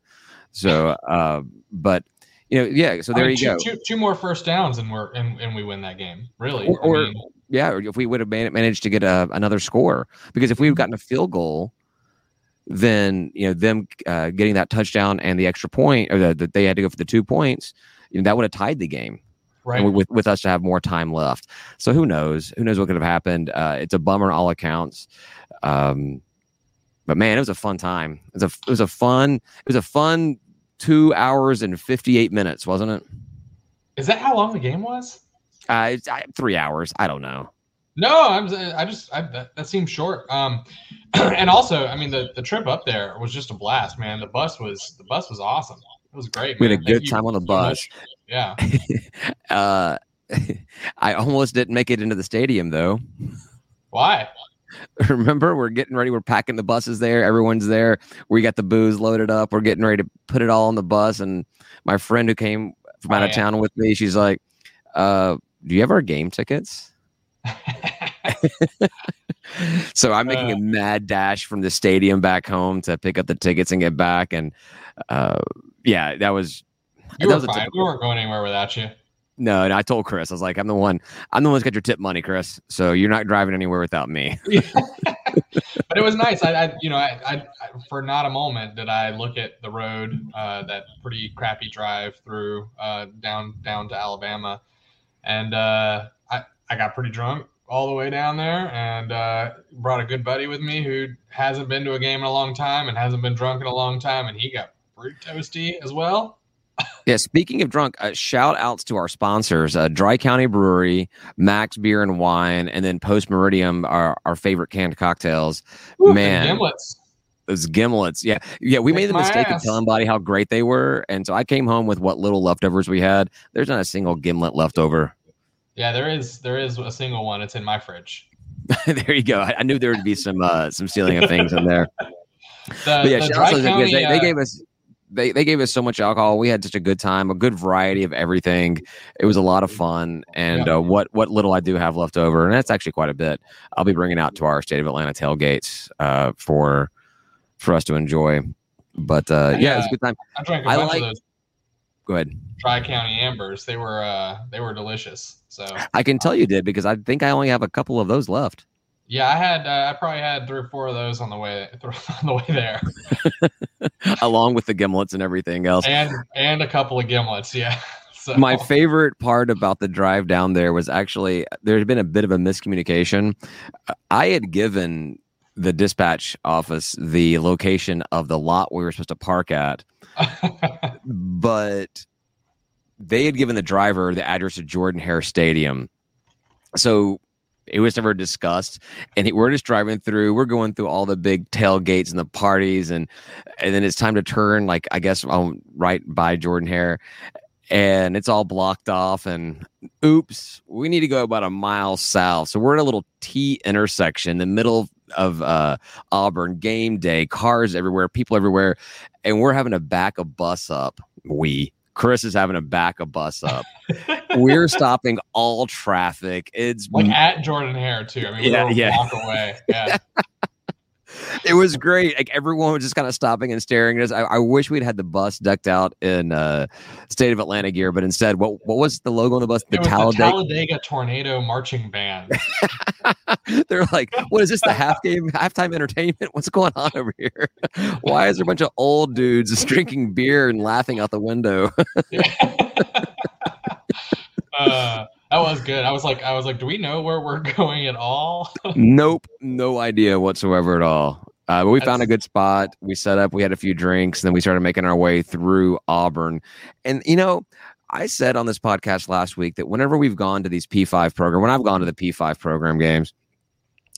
So, 0.52 0.90
uh, 1.08 1.42
but 1.70 2.04
you 2.50 2.58
know, 2.58 2.68
yeah. 2.68 3.00
So 3.00 3.12
I 3.12 3.16
there 3.16 3.26
mean, 3.26 3.36
you 3.36 3.56
two, 3.58 3.70
go. 3.70 3.74
Two, 3.74 3.78
two 3.86 3.96
more 3.96 4.14
first 4.14 4.44
downs 4.44 4.78
and 4.78 4.90
we're 4.90 5.12
and, 5.12 5.40
and 5.40 5.54
we 5.54 5.62
win 5.64 5.80
that 5.82 5.98
game. 5.98 6.28
Really? 6.38 6.66
Or- 6.66 6.82
I 6.84 6.86
or- 6.86 7.04
mean, 7.04 7.22
Yeah, 7.48 7.70
or 7.70 7.80
if 7.80 7.96
we 7.96 8.06
would 8.06 8.20
have 8.20 8.28
managed 8.28 8.82
to 8.82 8.90
get 8.90 9.02
a, 9.02 9.28
another 9.32 9.58
score, 9.58 10.08
because 10.34 10.50
if 10.50 10.60
we 10.60 10.66
Mm-hmm. 10.66 10.72
had 10.72 10.76
gotten 10.76 10.94
a 10.94 10.98
field 10.98 11.30
goal, 11.30 11.72
then 12.66 13.30
you 13.34 13.48
know 13.48 13.54
them 13.54 13.88
uh, 14.06 14.30
getting 14.30 14.54
that 14.54 14.70
touchdown 14.70 15.20
and 15.20 15.38
the 15.38 15.46
extra 15.46 15.68
point, 15.68 16.12
or 16.12 16.18
that 16.34 16.52
they 16.52 16.64
had 16.64 16.76
to 16.76 16.82
go 16.82 16.88
for 16.88 16.96
the 16.96 17.04
two 17.04 17.24
points, 17.24 17.74
you 18.10 18.20
know, 18.20 18.24
that 18.24 18.36
would 18.36 18.44
have 18.44 18.52
tied 18.52 18.78
the 18.78 18.88
game. 18.88 19.20
right. 19.64 19.82
with 19.82 20.10
with 20.10 20.26
us 20.26 20.40
to 20.42 20.48
have 20.48 20.62
more 20.62 20.80
time 20.80 21.12
left. 21.12 21.48
So 21.78 21.92
who 21.92 22.06
knows? 22.06 22.52
Who 22.56 22.64
knows 22.64 22.78
what 22.78 22.86
could 22.86 22.96
have 22.96 23.02
happened? 23.02 23.50
Uh, 23.50 23.78
it's 23.80 23.94
a 23.94 23.98
bummer 23.98 24.26
on 24.26 24.32
all 24.32 24.50
accounts. 24.50 25.08
Um, 25.62 26.22
but 27.06 27.16
man, 27.16 27.36
it 27.36 27.40
was 27.40 27.48
a 27.48 27.54
fun 27.54 27.78
time. 27.78 28.20
It 28.28 28.34
was 28.34 28.42
a 28.42 28.46
it 28.46 28.70
was 28.70 28.80
a 28.80 28.86
fun 28.86 29.34
it 29.34 29.66
was 29.66 29.76
a 29.76 29.82
fun 29.82 30.38
two 30.78 31.14
hours 31.14 31.62
and 31.62 31.80
fifty 31.80 32.18
eight 32.18 32.32
minutes, 32.32 32.66
wasn't 32.66 32.90
it? 32.90 33.02
Is 33.96 34.06
that 34.06 34.18
how 34.18 34.34
long 34.34 34.52
the 34.52 34.58
game 34.58 34.82
was? 34.82 35.20
Uh, 35.68 35.90
it's 35.92 36.08
I, 36.08 36.24
three 36.34 36.56
hours. 36.56 36.92
I 36.98 37.06
don't 37.06 37.22
know. 37.22 37.50
No, 37.96 38.28
I'm. 38.30 38.46
I 38.76 38.84
just 38.84 39.12
I, 39.14 39.22
that, 39.22 39.54
that 39.56 39.66
seems 39.66 39.90
short. 39.90 40.24
Um, 40.30 40.64
and 41.14 41.50
also, 41.50 41.86
I 41.86 41.96
mean, 41.96 42.10
the 42.10 42.30
the 42.34 42.42
trip 42.42 42.66
up 42.66 42.86
there 42.86 43.16
was 43.20 43.32
just 43.32 43.50
a 43.50 43.54
blast, 43.54 43.98
man. 43.98 44.20
The 44.20 44.26
bus 44.26 44.58
was 44.58 44.94
the 44.98 45.04
bus 45.04 45.28
was 45.28 45.40
awesome. 45.40 45.78
It 46.12 46.16
was 46.16 46.28
great. 46.28 46.58
We 46.58 46.66
had 46.66 46.72
a 46.72 46.76
man. 46.76 46.84
Thank 46.84 46.94
good 46.96 47.04
you 47.04 47.10
time 47.10 47.26
on 47.26 47.34
the 47.34 47.40
so 47.40 47.46
bus. 47.46 47.70
much. 47.70 47.90
Yeah. 48.28 48.54
Uh, 49.50 49.98
I 50.98 51.12
almost 51.12 51.54
didn't 51.54 51.74
make 51.74 51.90
it 51.90 52.00
into 52.00 52.14
the 52.14 52.22
stadium 52.22 52.70
though. 52.70 53.00
Why? 53.90 54.28
Remember, 55.10 55.54
we're 55.54 55.68
getting 55.68 55.94
ready. 55.94 56.10
We're 56.10 56.22
packing 56.22 56.56
the 56.56 56.62
buses 56.62 56.98
there. 57.00 57.22
Everyone's 57.22 57.66
there. 57.66 57.98
We 58.30 58.40
got 58.40 58.56
the 58.56 58.62
booze 58.62 58.98
loaded 58.98 59.30
up. 59.30 59.52
We're 59.52 59.60
getting 59.60 59.84
ready 59.84 60.02
to 60.02 60.10
put 60.28 60.40
it 60.40 60.48
all 60.48 60.68
on 60.68 60.74
the 60.74 60.82
bus. 60.82 61.20
And 61.20 61.44
my 61.84 61.98
friend 61.98 62.28
who 62.28 62.34
came 62.34 62.72
from 63.00 63.12
out 63.12 63.22
Oh, 63.22 63.26
of 63.26 63.32
town 63.32 63.58
with 63.58 63.76
me, 63.76 63.92
she's 63.92 64.16
like, 64.16 64.40
uh, 64.94 65.36
"Do 65.66 65.74
you 65.74 65.82
have 65.82 65.90
our 65.90 66.00
game 66.00 66.30
tickets?" 66.30 66.91
So 69.94 70.12
I'm 70.12 70.26
making 70.28 70.50
Uh. 70.52 70.54
a 70.56 70.58
mad 70.58 71.06
dash 71.06 71.44
from 71.44 71.60
the 71.60 71.68
stadium 71.70 72.20
back 72.20 72.46
home 72.46 72.80
to 72.82 72.96
pick 72.96 73.18
up 73.18 73.26
the 73.26 73.34
tickets 73.34 73.70
and 73.72 73.80
get 73.80 73.96
back. 73.96 74.32
And 74.32 74.52
uh, 75.08 75.40
yeah, 75.84 76.16
that 76.16 76.30
was 76.30 76.64
you 77.20 77.28
that 77.28 77.28
were 77.28 77.34
was 77.34 77.44
fine. 77.44 77.56
typical- 77.56 77.80
We 77.80 77.84
weren't 77.84 78.00
going 78.00 78.18
anywhere 78.18 78.42
without 78.42 78.76
you. 78.76 78.88
no. 79.36 79.64
And 79.64 79.72
I 79.72 79.82
told 79.82 80.06
Chris, 80.06 80.30
I 80.30 80.34
was 80.34 80.42
like, 80.42 80.56
"I'm 80.58 80.68
the 80.68 80.74
one. 80.74 81.00
I'm 81.32 81.42
the 81.42 81.50
one 81.50 81.56
who's 81.56 81.64
got 81.64 81.74
your 81.74 81.82
tip 81.82 81.98
money, 81.98 82.22
Chris. 82.22 82.60
So 82.68 82.92
you're 82.92 83.10
not 83.10 83.26
driving 83.26 83.52
anywhere 83.54 83.80
without 83.80 84.08
me." 84.08 84.38
but 84.46 85.98
it 85.98 86.02
was 86.02 86.14
nice. 86.14 86.42
I, 86.42 86.52
I 86.64 86.74
you 86.80 86.88
know, 86.88 86.96
I, 86.96 87.20
I, 87.26 87.34
I, 87.34 87.68
for 87.88 88.00
not 88.00 88.24
a 88.24 88.30
moment 88.30 88.76
did 88.76 88.88
I 88.88 89.10
look 89.10 89.36
at 89.36 89.60
the 89.60 89.70
road, 89.70 90.18
uh, 90.34 90.62
that 90.64 90.84
pretty 91.02 91.30
crappy 91.36 91.68
drive 91.68 92.14
through 92.24 92.70
uh, 92.80 93.06
down 93.20 93.54
down 93.62 93.88
to 93.90 93.94
Alabama, 93.96 94.62
and 95.24 95.52
uh, 95.52 96.06
I 96.72 96.76
got 96.76 96.94
pretty 96.94 97.10
drunk 97.10 97.46
all 97.68 97.86
the 97.86 97.92
way 97.92 98.08
down 98.08 98.38
there, 98.38 98.72
and 98.72 99.12
uh, 99.12 99.50
brought 99.72 100.00
a 100.00 100.04
good 100.04 100.24
buddy 100.24 100.46
with 100.46 100.62
me 100.62 100.82
who 100.82 101.08
hasn't 101.28 101.68
been 101.68 101.84
to 101.84 101.92
a 101.92 101.98
game 101.98 102.20
in 102.20 102.24
a 102.24 102.32
long 102.32 102.54
time 102.54 102.88
and 102.88 102.96
hasn't 102.96 103.22
been 103.22 103.34
drunk 103.34 103.60
in 103.60 103.66
a 103.66 103.74
long 103.74 104.00
time, 104.00 104.26
and 104.26 104.40
he 104.40 104.50
got 104.50 104.72
pretty 104.96 105.16
toasty 105.20 105.74
as 105.82 105.92
well. 105.92 106.38
Yeah, 107.04 107.16
speaking 107.16 107.62
of 107.62 107.68
drunk, 107.68 107.96
uh, 107.98 108.12
shout 108.14 108.56
outs 108.56 108.84
to 108.84 108.96
our 108.96 109.08
sponsors, 109.08 109.74
uh, 109.76 109.88
Dry 109.88 110.16
County 110.16 110.46
Brewery, 110.46 111.10
Mac's 111.36 111.76
Beer 111.76 112.00
and 112.02 112.18
Wine, 112.18 112.68
and 112.68 112.84
then 112.84 113.00
Post 113.00 113.28
Meridiem, 113.28 113.84
our, 113.84 114.16
our 114.24 114.36
favorite 114.36 114.70
canned 114.70 114.96
cocktails. 114.96 115.62
And 115.98 116.14
Man. 116.14 116.46
gimlets. 116.46 116.96
Those 117.46 117.66
gimlets. 117.66 118.22
Yeah. 118.22 118.38
Yeah. 118.60 118.78
We 118.78 118.92
made 118.92 119.06
the 119.06 119.14
mistake 119.14 119.48
ass. 119.48 119.62
of 119.62 119.62
telling 119.64 119.84
Buddy 119.84 120.04
how 120.06 120.18
great 120.18 120.48
they 120.48 120.62
were. 120.62 121.04
And 121.08 121.26
so 121.26 121.34
I 121.34 121.42
came 121.42 121.66
home 121.66 121.86
with 121.86 121.98
what 121.98 122.18
little 122.18 122.42
leftovers 122.42 122.88
we 122.88 123.00
had. 123.00 123.30
There's 123.52 123.68
not 123.68 123.80
a 123.80 123.84
single 123.84 124.14
gimlet 124.14 124.54
left 124.54 124.78
over. 124.78 125.14
Yeah, 125.74 125.92
there 125.92 126.08
is 126.08 126.38
there 126.40 126.58
is 126.58 126.78
a 126.78 126.90
single 126.90 127.24
one. 127.24 127.40
It's 127.42 127.54
in 127.54 127.64
my 127.64 127.78
fridge. 127.78 128.28
there 128.86 129.14
you 129.14 129.22
go. 129.22 129.40
I, 129.40 129.54
I 129.58 129.62
knew 129.62 129.78
there 129.78 129.92
would 129.94 130.04
be 130.04 130.14
some 130.14 130.40
uh, 130.42 130.70
some 130.70 130.86
stealing 130.88 131.22
of 131.22 131.28
things 131.28 131.52
in 131.52 131.64
there. 131.64 131.86
The, 131.98 132.12
But 132.84 133.06
yeah, 133.08 133.18
the 133.18 133.26
shout 133.26 133.32
Dry 133.32 133.44
out 133.46 133.50
to 133.50 133.56
those 133.56 133.64
guys. 133.64 133.72
County, 133.72 133.92
They, 133.92 134.04
they 134.04 134.18
uh, 134.18 134.20
gave 134.20 134.38
us 134.38 134.62
they, 135.14 135.30
they 135.32 135.44
gave 135.44 135.60
us 135.60 135.70
so 135.70 135.82
much 135.82 136.00
alcohol. 136.00 136.38
We 136.38 136.48
had 136.48 136.62
such 136.64 136.74
a 136.74 136.80
good 136.80 136.98
time, 136.98 137.30
a 137.30 137.34
good 137.34 137.54
variety 137.54 138.02
of 138.02 138.14
everything. 138.14 138.78
It 139.20 139.26
was 139.26 139.36
a 139.36 139.42
lot 139.42 139.62
of 139.62 139.70
fun. 139.70 140.24
And 140.32 140.66
Yeah. 140.66 140.76
uh, 140.76 140.80
what 140.80 141.08
what 141.12 141.28
little 141.30 141.52
I 141.54 141.60
do 141.60 141.74
have 141.74 141.96
left 141.96 142.16
over, 142.16 142.44
and 142.44 142.52
that's 142.54 142.70
actually 142.70 142.92
quite 142.92 143.08
a 143.10 143.14
bit, 143.14 143.40
I'll 143.76 143.84
be 143.84 143.92
bringing 143.92 144.18
out 144.18 144.34
to 144.36 144.44
our 144.44 144.62
state 144.62 144.80
of 144.80 144.86
Atlanta 144.86 145.12
tailgates 145.12 145.88
uh, 145.98 146.32
for 146.38 146.90
for 147.58 147.74
us 147.74 147.84
to 147.84 147.94
enjoy. 147.94 148.40
But 148.94 149.30
uh, 149.30 149.56
yeah, 149.58 149.74
it 149.74 149.76
was 149.78 149.86
a 149.86 149.90
good 149.90 150.00
time. 150.02 150.14
I 150.36 150.42
drank 150.44 150.66
a 150.66 150.68
I 150.68 150.76
bunch 150.76 150.88
like- 150.92 151.02
of 151.02 151.08
those 151.08 151.20
Go 152.12 152.16
ahead. 152.16 152.38
Dry 152.58 152.80
County 152.80 153.18
Ambers. 153.18 153.64
They 153.64 153.76
were 153.76 154.02
uh 154.02 154.38
they 154.50 154.60
were 154.60 154.74
delicious. 154.74 155.36
So 155.48 155.64
I 155.94 156.02
can 156.02 156.18
tell 156.18 156.34
you 156.34 156.46
did 156.46 156.64
because 156.64 156.84
I 156.86 156.96
think 156.96 157.22
I 157.22 157.30
only 157.30 157.48
have 157.48 157.62
a 157.62 157.68
couple 157.68 157.98
of 158.00 158.08
those 158.08 158.28
left. 158.28 158.66
yeah, 159.08 159.28
I 159.28 159.36
had 159.36 159.66
uh, 159.66 159.90
I 159.90 159.98
probably 159.98 160.20
had 160.20 160.46
three 160.46 160.58
or 160.58 160.68
four 160.68 160.86
of 160.88 160.94
those 160.94 161.20
on 161.20 161.30
the 161.30 161.36
way 161.36 161.68
on 161.84 162.26
the 162.26 162.34
way 162.34 162.44
there, 162.48 162.80
along 164.22 164.54
with 164.54 164.66
the 164.66 164.74
gimlets 164.74 165.12
and 165.14 165.22
everything 165.22 165.66
else. 165.66 165.86
and 165.86 166.10
and 166.34 166.62
a 166.62 166.68
couple 166.68 166.98
of 166.98 167.06
gimlets. 167.06 167.54
Yeah. 167.54 167.80
So 168.14 168.36
My 168.36 168.56
favorite 168.56 169.18
part 169.18 169.50
about 169.50 169.80
the 169.80 169.88
drive 169.88 170.28
down 170.28 170.52
there 170.52 170.72
was 170.72 170.88
actually 170.88 171.44
there 171.64 171.76
had 171.76 171.88
been 171.88 171.98
a 171.98 172.04
bit 172.04 172.22
of 172.22 172.30
a 172.30 172.36
miscommunication. 172.36 173.34
I 174.12 174.26
had 174.28 174.52
given 174.52 175.18
the 175.56 175.72
dispatch 175.72 176.36
office 176.44 176.94
the 177.00 177.40
location 177.40 178.04
of 178.12 178.28
the 178.28 178.38
lot 178.38 178.72
we 178.72 178.84
were 178.84 178.92
supposed 178.92 179.08
to 179.08 179.16
park 179.16 179.50
at, 179.50 179.82
but 181.04 182.06
they 182.98 183.24
had 183.24 183.36
given 183.36 183.56
the 183.56 183.62
driver 183.62 184.14
the 184.14 184.26
address 184.26 184.58
of 184.58 184.66
Jordan 184.66 185.00
Hare 185.00 185.22
Stadium. 185.22 185.88
So 186.76 187.20
it 187.66 187.80
was 187.80 187.96
never 187.96 188.14
discussed. 188.14 188.80
And 189.16 189.30
we're 189.32 189.50
just 189.50 189.64
driving 189.64 190.00
through. 190.00 190.34
We're 190.34 190.44
going 190.44 190.74
through 190.74 190.88
all 190.88 191.06
the 191.06 191.16
big 191.16 191.50
tailgates 191.50 192.10
and 192.10 192.18
the 192.18 192.24
parties, 192.24 192.90
and 192.90 193.08
and 193.58 193.74
then 193.74 193.84
it's 193.84 193.96
time 193.96 194.14
to 194.14 194.22
turn. 194.22 194.66
Like 194.66 194.86
I 194.90 194.98
guess 194.98 195.24
um, 195.24 195.60
right 195.76 196.02
by 196.06 196.36
Jordan 196.36 196.68
Hare, 196.68 196.98
and 197.72 198.16
it's 198.16 198.28
all 198.28 198.44
blocked 198.44 198.88
off. 198.88 199.26
And 199.26 199.66
oops, 200.04 200.60
we 200.68 200.88
need 200.88 201.00
to 201.00 201.08
go 201.08 201.24
about 201.24 201.42
a 201.42 201.50
mile 201.50 201.96
south. 201.96 202.50
So 202.50 202.60
we're 202.60 202.76
at 202.76 202.80
a 202.80 202.84
little 202.84 203.04
T 203.20 203.58
intersection, 203.64 204.30
in 204.32 204.38
the 204.38 204.46
middle 204.46 204.88
of 205.16 205.42
uh, 205.42 205.78
Auburn. 206.12 206.58
Game 206.58 206.98
day, 206.98 207.26
cars 207.26 207.74
everywhere, 207.74 208.08
people 208.08 208.36
everywhere, 208.36 208.76
and 209.24 209.40
we're 209.40 209.54
having 209.54 209.72
to 209.72 209.80
back 209.80 210.18
a 210.18 210.24
bus 210.24 210.70
up. 210.70 211.00
We. 211.24 211.72
Chris 211.94 212.24
is 212.24 212.32
having 212.32 212.54
to 212.54 212.62
back 212.62 213.00
a 213.00 213.04
bus 213.06 213.42
up. 213.42 213.66
We're 214.36 214.66
stopping 214.66 215.18
all 215.34 215.66
traffic. 215.66 216.50
It's 216.54 216.88
like 216.90 217.04
at 217.08 217.44
Jordan 217.44 217.74
Hare 217.74 218.02
too. 218.02 218.26
I 218.26 218.30
mean, 218.30 218.40
we 218.44 218.50
Yeah, 218.50 218.64
were 218.64 218.70
yeah. 218.70 218.96
block 218.96 219.12
away. 219.12 219.56
Yeah. 219.68 219.98
it 221.44 221.54
was 221.54 221.76
great. 221.76 222.16
Like 222.16 222.30
everyone 222.30 222.72
was 222.72 222.82
just 222.82 222.94
kind 222.94 223.06
of 223.06 223.14
stopping 223.14 223.52
and 223.52 223.62
staring 223.62 223.98
at 223.98 224.04
us. 224.04 224.12
I, 224.12 224.22
I 224.22 224.38
wish 224.38 224.70
we'd 224.70 224.82
had 224.82 224.96
the 224.96 225.04
bus 225.04 225.38
decked 225.38 225.68
out 225.68 225.94
in 226.00 226.32
uh, 226.32 226.66
state 227.08 227.32
of 227.32 227.38
Atlanta 227.38 227.70
gear, 227.70 227.92
but 227.92 228.04
instead, 228.04 228.36
what 228.36 228.66
what 228.66 228.78
was 228.78 229.00
the 229.00 229.10
logo 229.10 229.36
on 229.36 229.40
the 229.40 229.46
bus? 229.46 229.62
The 229.70 229.78
Talladega. 229.78 230.24
the 230.24 230.30
Talladega 230.30 230.80
Tornado 230.84 231.40
Marching 231.40 231.90
Band. 231.90 232.32
They're 233.68 233.86
like, 233.92 234.14
"What 234.28 234.42
is 234.42 234.50
this? 234.50 234.60
The 234.60 234.72
half 234.72 235.02
game, 235.02 235.30
halftime 235.30 235.74
entertainment? 235.74 236.28
What's 236.32 236.48
going 236.48 236.72
on 236.76 236.90
over 236.94 237.14
here? 237.18 237.48
Why 238.02 238.28
is 238.28 238.36
there 238.36 238.44
a 238.44 238.46
bunch 238.46 238.60
of 238.60 238.70
old 238.76 239.14
dudes 239.14 239.50
just 239.50 239.66
drinking 239.66 240.14
beer 240.14 240.48
and 240.48 240.60
laughing 240.60 241.00
out 241.00 241.10
the 241.10 241.20
window?" 241.20 241.70
uh, 244.58 245.06
that 245.32 245.40
was 245.40 245.62
good. 245.62 245.84
I 245.84 245.92
was 245.92 246.04
like, 246.04 246.22
I 246.22 246.34
was 246.34 246.44
like, 246.44 246.58
do 246.58 246.66
we 246.66 246.76
know 246.76 247.00
where 247.00 247.20
we're 247.20 247.40
going 247.56 247.86
at 247.86 247.96
all? 247.96 248.52
nope, 248.76 249.26
no 249.40 249.78
idea 249.78 250.20
whatsoever 250.20 250.76
at 250.76 250.82
all. 250.82 251.26
Uh, 251.48 251.64
but 251.64 251.70
we 251.70 251.80
found 251.80 252.02
a 252.02 252.06
good 252.06 252.22
spot. 252.22 252.68
We 252.80 252.94
set 252.94 253.18
up. 253.18 253.32
We 253.32 253.42
had 253.42 253.52
a 253.52 253.56
few 253.56 253.74
drinks, 253.74 254.22
and 254.22 254.28
then 254.28 254.32
we 254.32 254.40
started 254.40 254.60
making 254.60 254.84
our 254.84 254.94
way 254.94 255.22
through 255.22 255.78
Auburn. 255.88 256.40
And 256.84 257.02
you 257.04 257.16
know, 257.16 257.44
I 257.90 258.06
said 258.06 258.36
on 258.36 258.46
this 258.46 258.58
podcast 258.58 259.08
last 259.08 259.36
week 259.36 259.56
that 259.56 259.68
whenever 259.68 259.98
we've 259.98 260.16
gone 260.16 260.42
to 260.44 260.48
these 260.48 260.66
P5 260.66 261.14
program, 261.14 261.42
when 261.42 261.50
I've 261.50 261.64
gone 261.64 261.80
to 261.80 261.86
the 261.86 261.92
P5 261.92 262.38
program 262.38 262.78
games, 262.78 263.12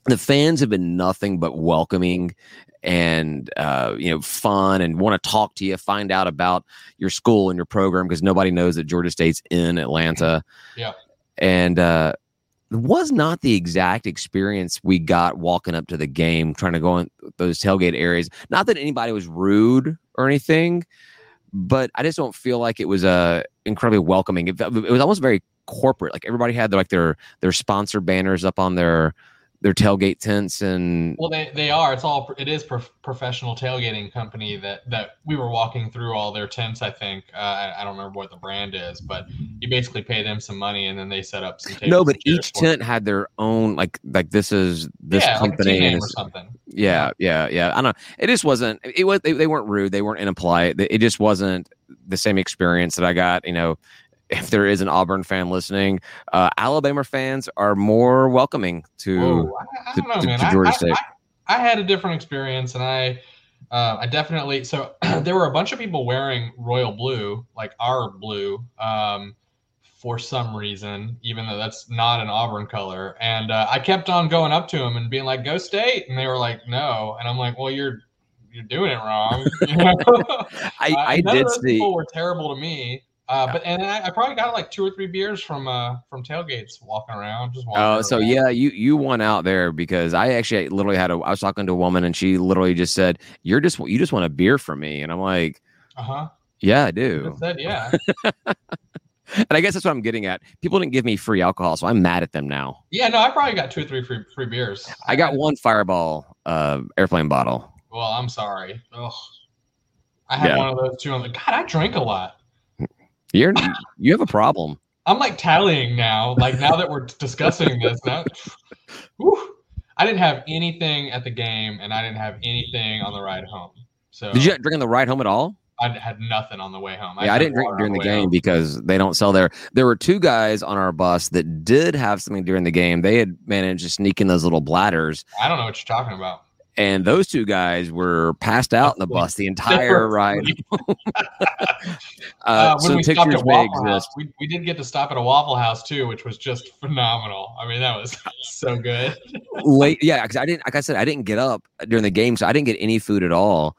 the 0.07 0.19
fans 0.19 0.61
have 0.61 0.71
been 0.71 0.97
nothing 0.97 1.39
but 1.39 1.59
welcoming 1.59 2.35
and 2.83 3.51
uh, 3.57 3.95
you 3.99 4.11
know 4.11 4.21
fun 4.21 4.81
and 4.81 5.01
want 5.01 5.21
to 5.21 5.31
talk 5.31 5.55
to 5.57 5.65
you, 5.65 5.77
find 5.77 6.13
out 6.13 6.27
about 6.27 6.65
your 6.99 7.11
school 7.11 7.51
and 7.51 7.57
your 7.57 7.67
program 7.67 8.07
because 8.07 8.23
nobody 8.23 8.51
knows 8.51 8.77
that 8.77 8.85
Georgia 8.85 9.11
State's 9.11 9.43
in 9.51 9.79
Atlanta. 9.79 10.43
Yeah. 10.77 10.93
And 11.45 11.79
uh, 11.79 12.15
it 12.71 12.77
was 12.77 13.13
not 13.13 13.43
the 13.43 13.55
exact 13.55 14.07
experience 14.07 14.81
we 14.83 14.99
got 14.99 15.37
walking 15.37 15.75
up 15.75 15.87
to 15.89 15.99
the 15.99 16.07
game, 16.07 16.55
trying 16.55 16.73
to 16.73 16.81
go 16.81 16.97
in 16.97 17.11
those 17.37 17.61
tailgate 17.61 17.95
areas. 17.95 18.31
Not 18.49 18.65
that 18.67 18.79
anybody 18.79 19.13
was 19.13 19.27
rude 19.27 19.99
or 20.15 20.27
anything, 20.27 20.87
but 21.53 21.91
I 21.97 22.03
just 22.03 22.17
don't 22.17 22.35
feel 22.35 22.61
like 22.61 22.81
it 22.81 22.87
was 22.87 23.05
uh, 23.05 23.43
incredibly 23.67 23.99
welcoming. 23.99 24.49
It, 24.49 24.59
it 24.59 24.73
was 24.73 25.03
almost 25.03 25.21
very 25.21 25.43
corporate. 25.67 26.15
Like 26.15 26.25
everybody 26.25 26.55
had 26.55 26.73
like 26.73 26.89
their 26.89 27.19
their 27.41 27.53
sponsor 27.53 28.01
banners 28.01 28.43
up 28.43 28.59
on 28.59 28.77
their 28.77 29.13
their 29.65 29.73
tailgate 29.73 30.19
tents 30.19 30.61
and 30.61 31.17
Well, 31.19 31.31
they, 31.31 31.51
they 31.55 31.71
are. 31.71 31.95
It's 31.95 32.05
all. 32.05 32.35
It 32.37 32.49
is 32.49 32.63
prof- 32.63 32.93
professional 33.03 33.57
tailgating 33.57 34.13
company 34.13 34.59
that 34.59 34.89
that 34.91 35.17
we 35.25 35.37
were 35.37 35.49
walking 35.49 35.91
through 35.91 36.15
all 36.15 36.33
their 36.33 36.47
tents. 36.47 36.83
I 36.83 36.91
think 36.91 37.25
uh, 37.33 37.39
I, 37.39 37.81
I 37.81 37.85
don't 37.85 37.97
remember 37.97 38.19
what 38.19 38.31
the 38.31 38.37
brand 38.37 38.75
is, 38.75 39.01
but 39.01 39.25
you 39.61 39.71
basically 39.71 40.03
pay 40.03 40.23
them 40.23 40.39
some 40.39 40.59
money 40.59 40.89
and 40.89 40.99
then 40.99 41.09
they 41.09 41.23
set 41.23 41.43
up 41.43 41.63
some. 41.63 41.89
No, 41.89 42.05
but 42.05 42.19
each 42.27 42.53
tent 42.53 42.83
had 42.83 43.07
their 43.07 43.27
own 43.39 43.75
like 43.75 43.99
like 44.05 44.29
this 44.29 44.53
is 44.53 44.87
this 45.01 45.25
yeah, 45.25 45.41
like 45.41 45.49
company 45.49 45.81
team 45.81 45.97
or 45.97 46.09
something. 46.09 46.47
Yeah, 46.67 47.13
yeah, 47.17 47.49
yeah. 47.49 47.71
I 47.71 47.77
don't 47.77 47.85
know. 47.85 47.93
It 48.19 48.27
just 48.27 48.45
wasn't. 48.45 48.81
It 48.85 49.05
was. 49.05 49.21
They, 49.21 49.33
they 49.33 49.47
weren't 49.47 49.67
rude. 49.67 49.93
They 49.93 50.03
weren't 50.03 50.21
impolite. 50.21 50.79
It 50.79 50.99
just 50.99 51.19
wasn't 51.19 51.71
the 52.07 52.19
same 52.19 52.37
experience 52.37 52.97
that 52.97 53.05
I 53.07 53.15
got. 53.15 53.47
You 53.47 53.55
know, 53.55 53.79
if 54.35 54.51
there 54.51 54.67
is 54.67 54.81
an 54.81 54.89
Auburn 54.89 55.23
fan 55.23 55.51
listening, 55.51 56.01
uh, 56.33 56.51
Alabama 56.59 57.05
fans 57.05 57.49
are 57.57 57.75
more 57.75 58.29
welcoming 58.29 58.85
to. 58.99 59.21
Whoa, 59.21 59.53
I, 59.87 59.91
I 59.91 59.95
to- 59.95 60.03
know, 60.03 60.15
to- 60.21 60.39
to 60.39 60.51
Georgia 60.53 60.71
I, 60.71 60.75
State. 60.75 60.95
I, 61.47 61.59
had 61.59 61.79
a 61.79 61.85
different 61.85 62.17
experience, 62.17 62.75
and 62.75 62.83
I, 62.83 63.21
uh, 63.71 63.99
I 64.01 64.07
definitely. 64.07 64.65
So 64.65 64.95
there 65.23 65.35
were 65.35 65.47
a 65.47 65.53
bunch 65.53 65.73
of 65.73 65.79
people 65.79 66.05
wearing 66.07 66.53
royal 66.59 66.93
blue, 66.93 67.47
like 67.57 67.73
our 67.81 68.11
blue, 68.11 68.65
um, 68.79 69.35
for 69.83 70.19
some 70.19 70.55
reason, 70.55 71.17
even 71.23 71.47
though 71.47 71.57
that's 71.57 71.89
not 71.89 72.21
an 72.21 72.29
Auburn 72.29 72.67
color. 72.67 73.17
And 73.21 73.51
uh, 73.51 73.67
I 73.71 73.79
kept 73.79 74.11
on 74.11 74.29
going 74.29 74.53
up 74.53 74.69
to 74.69 74.79
them 74.79 74.97
and 74.97 75.09
being 75.11 75.25
like, 75.25 75.45
"Go 75.45 75.57
State," 75.59 76.07
and 76.09 76.19
they 76.19 76.27
were 76.27 76.39
like, 76.39 76.61
"No," 76.69 77.17
and 77.19 77.29
I'm 77.29 77.39
like, 77.39 77.59
"Well, 77.59 77.71
you're." 77.71 78.01
You're 78.53 78.63
doing 78.63 78.93
it 78.93 78.99
wrong. 78.99 79.45
You 79.67 79.77
know? 79.79 79.97
I, 80.79 80.95
I 80.95 81.21
did 81.21 81.51
see. 81.51 81.73
people 81.73 81.93
were 81.93 82.07
terrible 82.13 82.55
to 82.55 82.61
me. 82.61 83.03
Uh, 83.29 83.51
but 83.51 83.63
and 83.65 83.83
I, 83.83 84.05
I 84.05 84.11
probably 84.11 84.35
got 84.37 84.53
like 84.53 84.71
two 84.71 84.85
or 84.85 84.91
three 84.91 85.07
beers 85.07 85.43
from 85.43 85.67
uh 85.67 85.97
from 86.11 86.23
tailgates 86.23 86.83
walking 86.83 87.15
around, 87.15 87.55
just 87.55 87.67
walking 87.67 87.83
Oh, 87.83 88.03
so 88.03 88.19
around. 88.19 88.29
yeah, 88.29 88.49
you 88.51 88.69
you 88.71 88.97
won 88.99 89.21
out 89.23 89.45
there 89.45 89.73
because 89.73 90.13
I 90.13 90.33
actually 90.33 90.69
literally 90.69 90.99
had 90.99 91.11
a. 91.11 91.15
I 91.15 91.31
was 91.31 91.41
talking 91.41 91.65
to 91.67 91.73
a 91.73 91.77
woman 91.77 92.05
and 92.05 92.15
she 92.15 92.37
literally 92.37 92.75
just 92.75 92.93
said, 92.95 93.19
"You're 93.43 93.61
just 93.61 93.79
you 93.79 93.99
just 93.99 94.13
want 94.13 94.27
a 94.27 94.29
beer 94.29 94.59
from 94.59 94.81
me," 94.81 95.01
and 95.01 95.11
I'm 95.11 95.21
like, 95.21 95.63
Uh 95.97 96.03
huh. 96.03 96.29
"Yeah, 96.61 96.85
I 96.85 96.91
do." 96.91 97.35
Said 97.39 97.59
yeah. 97.59 97.93
And 99.37 99.47
I 99.51 99.61
guess 99.63 99.73
that's 99.73 99.85
what 99.87 99.91
I'm 99.91 100.03
getting 100.03 100.27
at. 100.27 100.43
People 100.61 100.79
didn't 100.79 100.93
give 100.93 101.05
me 101.05 101.17
free 101.17 101.41
alcohol, 101.41 101.77
so 101.79 101.87
I'm 101.87 102.03
mad 102.03 102.23
at 102.23 102.31
them 102.33 102.47
now. 102.47 102.85
Yeah, 102.91 103.09
no, 103.09 103.19
I 103.19 103.31
probably 103.31 103.55
got 103.55 103.71
two 103.71 103.81
or 103.81 103.85
three 103.85 104.05
free 104.05 104.19
free 104.35 104.47
beers. 104.47 104.87
I 105.09 105.17
got 105.17 105.35
one 105.35 105.57
Fireball 105.57 106.37
uh, 106.45 106.83
airplane 106.99 107.27
bottle. 107.27 107.73
Well, 107.91 108.07
I'm 108.13 108.29
sorry. 108.29 108.81
Ugh. 108.93 109.13
I 110.29 110.37
had 110.37 110.51
Yeah. 110.51 110.59
one 110.59 110.69
of 110.69 110.77
those 110.77 111.01
too. 111.03 111.13
I'm 111.15 111.23
like, 111.23 111.33
God, 111.33 111.43
I 111.55 111.63
drink 111.65 111.97
a 111.97 112.01
lot. 112.03 112.37
You're 113.35 113.53
you 113.99 114.13
have 114.13 114.21
a 114.21 114.27
problem. 114.27 114.79
I'm 115.07 115.19
like 115.19 115.37
tallying 115.37 115.97
now. 115.97 116.37
Like 116.39 116.59
now 116.61 116.77
that 116.77 116.89
we're 116.89 117.07
discussing 117.07 117.81
this, 117.81 117.99
now, 118.07 118.25
whew, 119.17 119.57
I 119.97 120.07
didn't 120.07 120.21
have 120.21 120.45
anything 120.47 121.11
at 121.11 121.25
the 121.25 121.31
game, 121.31 121.79
and 121.83 121.93
I 121.93 122.01
didn't 122.01 122.19
have 122.19 122.37
anything 122.45 123.03
on 123.03 123.13
the 123.13 123.21
ride 123.21 123.45
home. 123.45 123.73
So 124.13 124.33
Did 124.33 124.45
you 124.45 124.57
drink 124.59 124.75
on 124.75 124.81
the 124.81 124.89
ride 124.89 125.09
home 125.09 125.21
at 125.21 125.27
all? 125.27 125.57
I 125.81 125.89
had 125.89 126.21
nothing 126.21 126.61
on 126.61 126.71
the 126.71 126.79
way 126.79 126.95
home. 126.97 127.17
yeah, 127.21 127.35
I 127.35 127.39
didn't 127.39 127.55
drink 127.55 127.77
during 127.77 127.93
on 127.93 127.99
the 127.99 128.05
game 128.05 128.21
home. 128.21 128.31
because 128.31 128.81
they 128.83 128.97
don't 128.97 129.15
sell 129.15 129.33
there. 129.33 129.51
There 129.73 129.85
were 129.85 129.97
two 129.97 130.21
guys 130.21 130.63
on 130.63 130.79
our 130.79 130.93
bus 130.93 131.31
that 131.31 131.65
did 131.65 131.97
have 131.97 132.23
something 132.23 132.45
during 132.45 132.63
the 132.63 132.71
game. 132.71 133.03
They 133.03 133.19
had 133.19 133.37
managed 133.47 133.83
to 133.83 133.91
sneak 133.91 134.21
in 134.21 134.29
those 134.29 134.45
little 134.45 134.61
bladders, 134.61 135.25
I 135.43 135.49
don't 135.49 135.59
know 135.59 135.65
what 135.65 135.77
you're 135.77 135.97
talking 135.97 136.17
about. 136.17 136.44
And 136.77 137.05
those 137.05 137.27
two 137.29 137.45
guys 137.45 137.91
were 137.93 138.35
passed 138.41 138.75
out 138.75 138.97
in 138.97 139.01
the 139.01 139.07
bus 139.07 139.35
the 139.35 139.47
entire 139.49 140.09
ride. 140.09 140.45
uh, 140.79 140.95
Uh, 142.45 142.79
so 142.79 142.97
pictures 142.97 143.17
may 143.27 143.43
Waffle 143.43 143.85
House, 143.85 144.05
exist. 144.05 144.09
we, 144.17 144.29
we 144.41 144.47
did 144.47 144.65
get 144.67 144.77
to 144.77 144.85
stop 144.85 145.11
at 145.11 145.17
a 145.17 145.23
Waffle 145.23 145.57
House 145.57 145.83
too, 145.83 146.07
which 146.07 146.25
was 146.25 146.37
just 146.39 146.79
phenomenal. 146.81 147.55
I 147.61 147.67
mean, 147.67 147.81
that 147.81 147.97
was 147.97 148.17
so 148.43 148.77
good. 148.77 149.17
late 149.65 149.99
yeah 150.03 150.23
because 150.23 150.37
i 150.37 150.45
didn't 150.47 150.63
like 150.67 150.75
i 150.75 150.81
said 150.81 150.97
i 150.97 151.05
didn't 151.05 151.25
get 151.25 151.39
up 151.39 151.63
during 151.89 152.03
the 152.03 152.11
game 152.11 152.37
so 152.37 152.47
i 152.47 152.53
didn't 152.53 152.67
get 152.67 152.77
any 152.81 152.99
food 152.99 153.23
at 153.23 153.33
all 153.33 153.77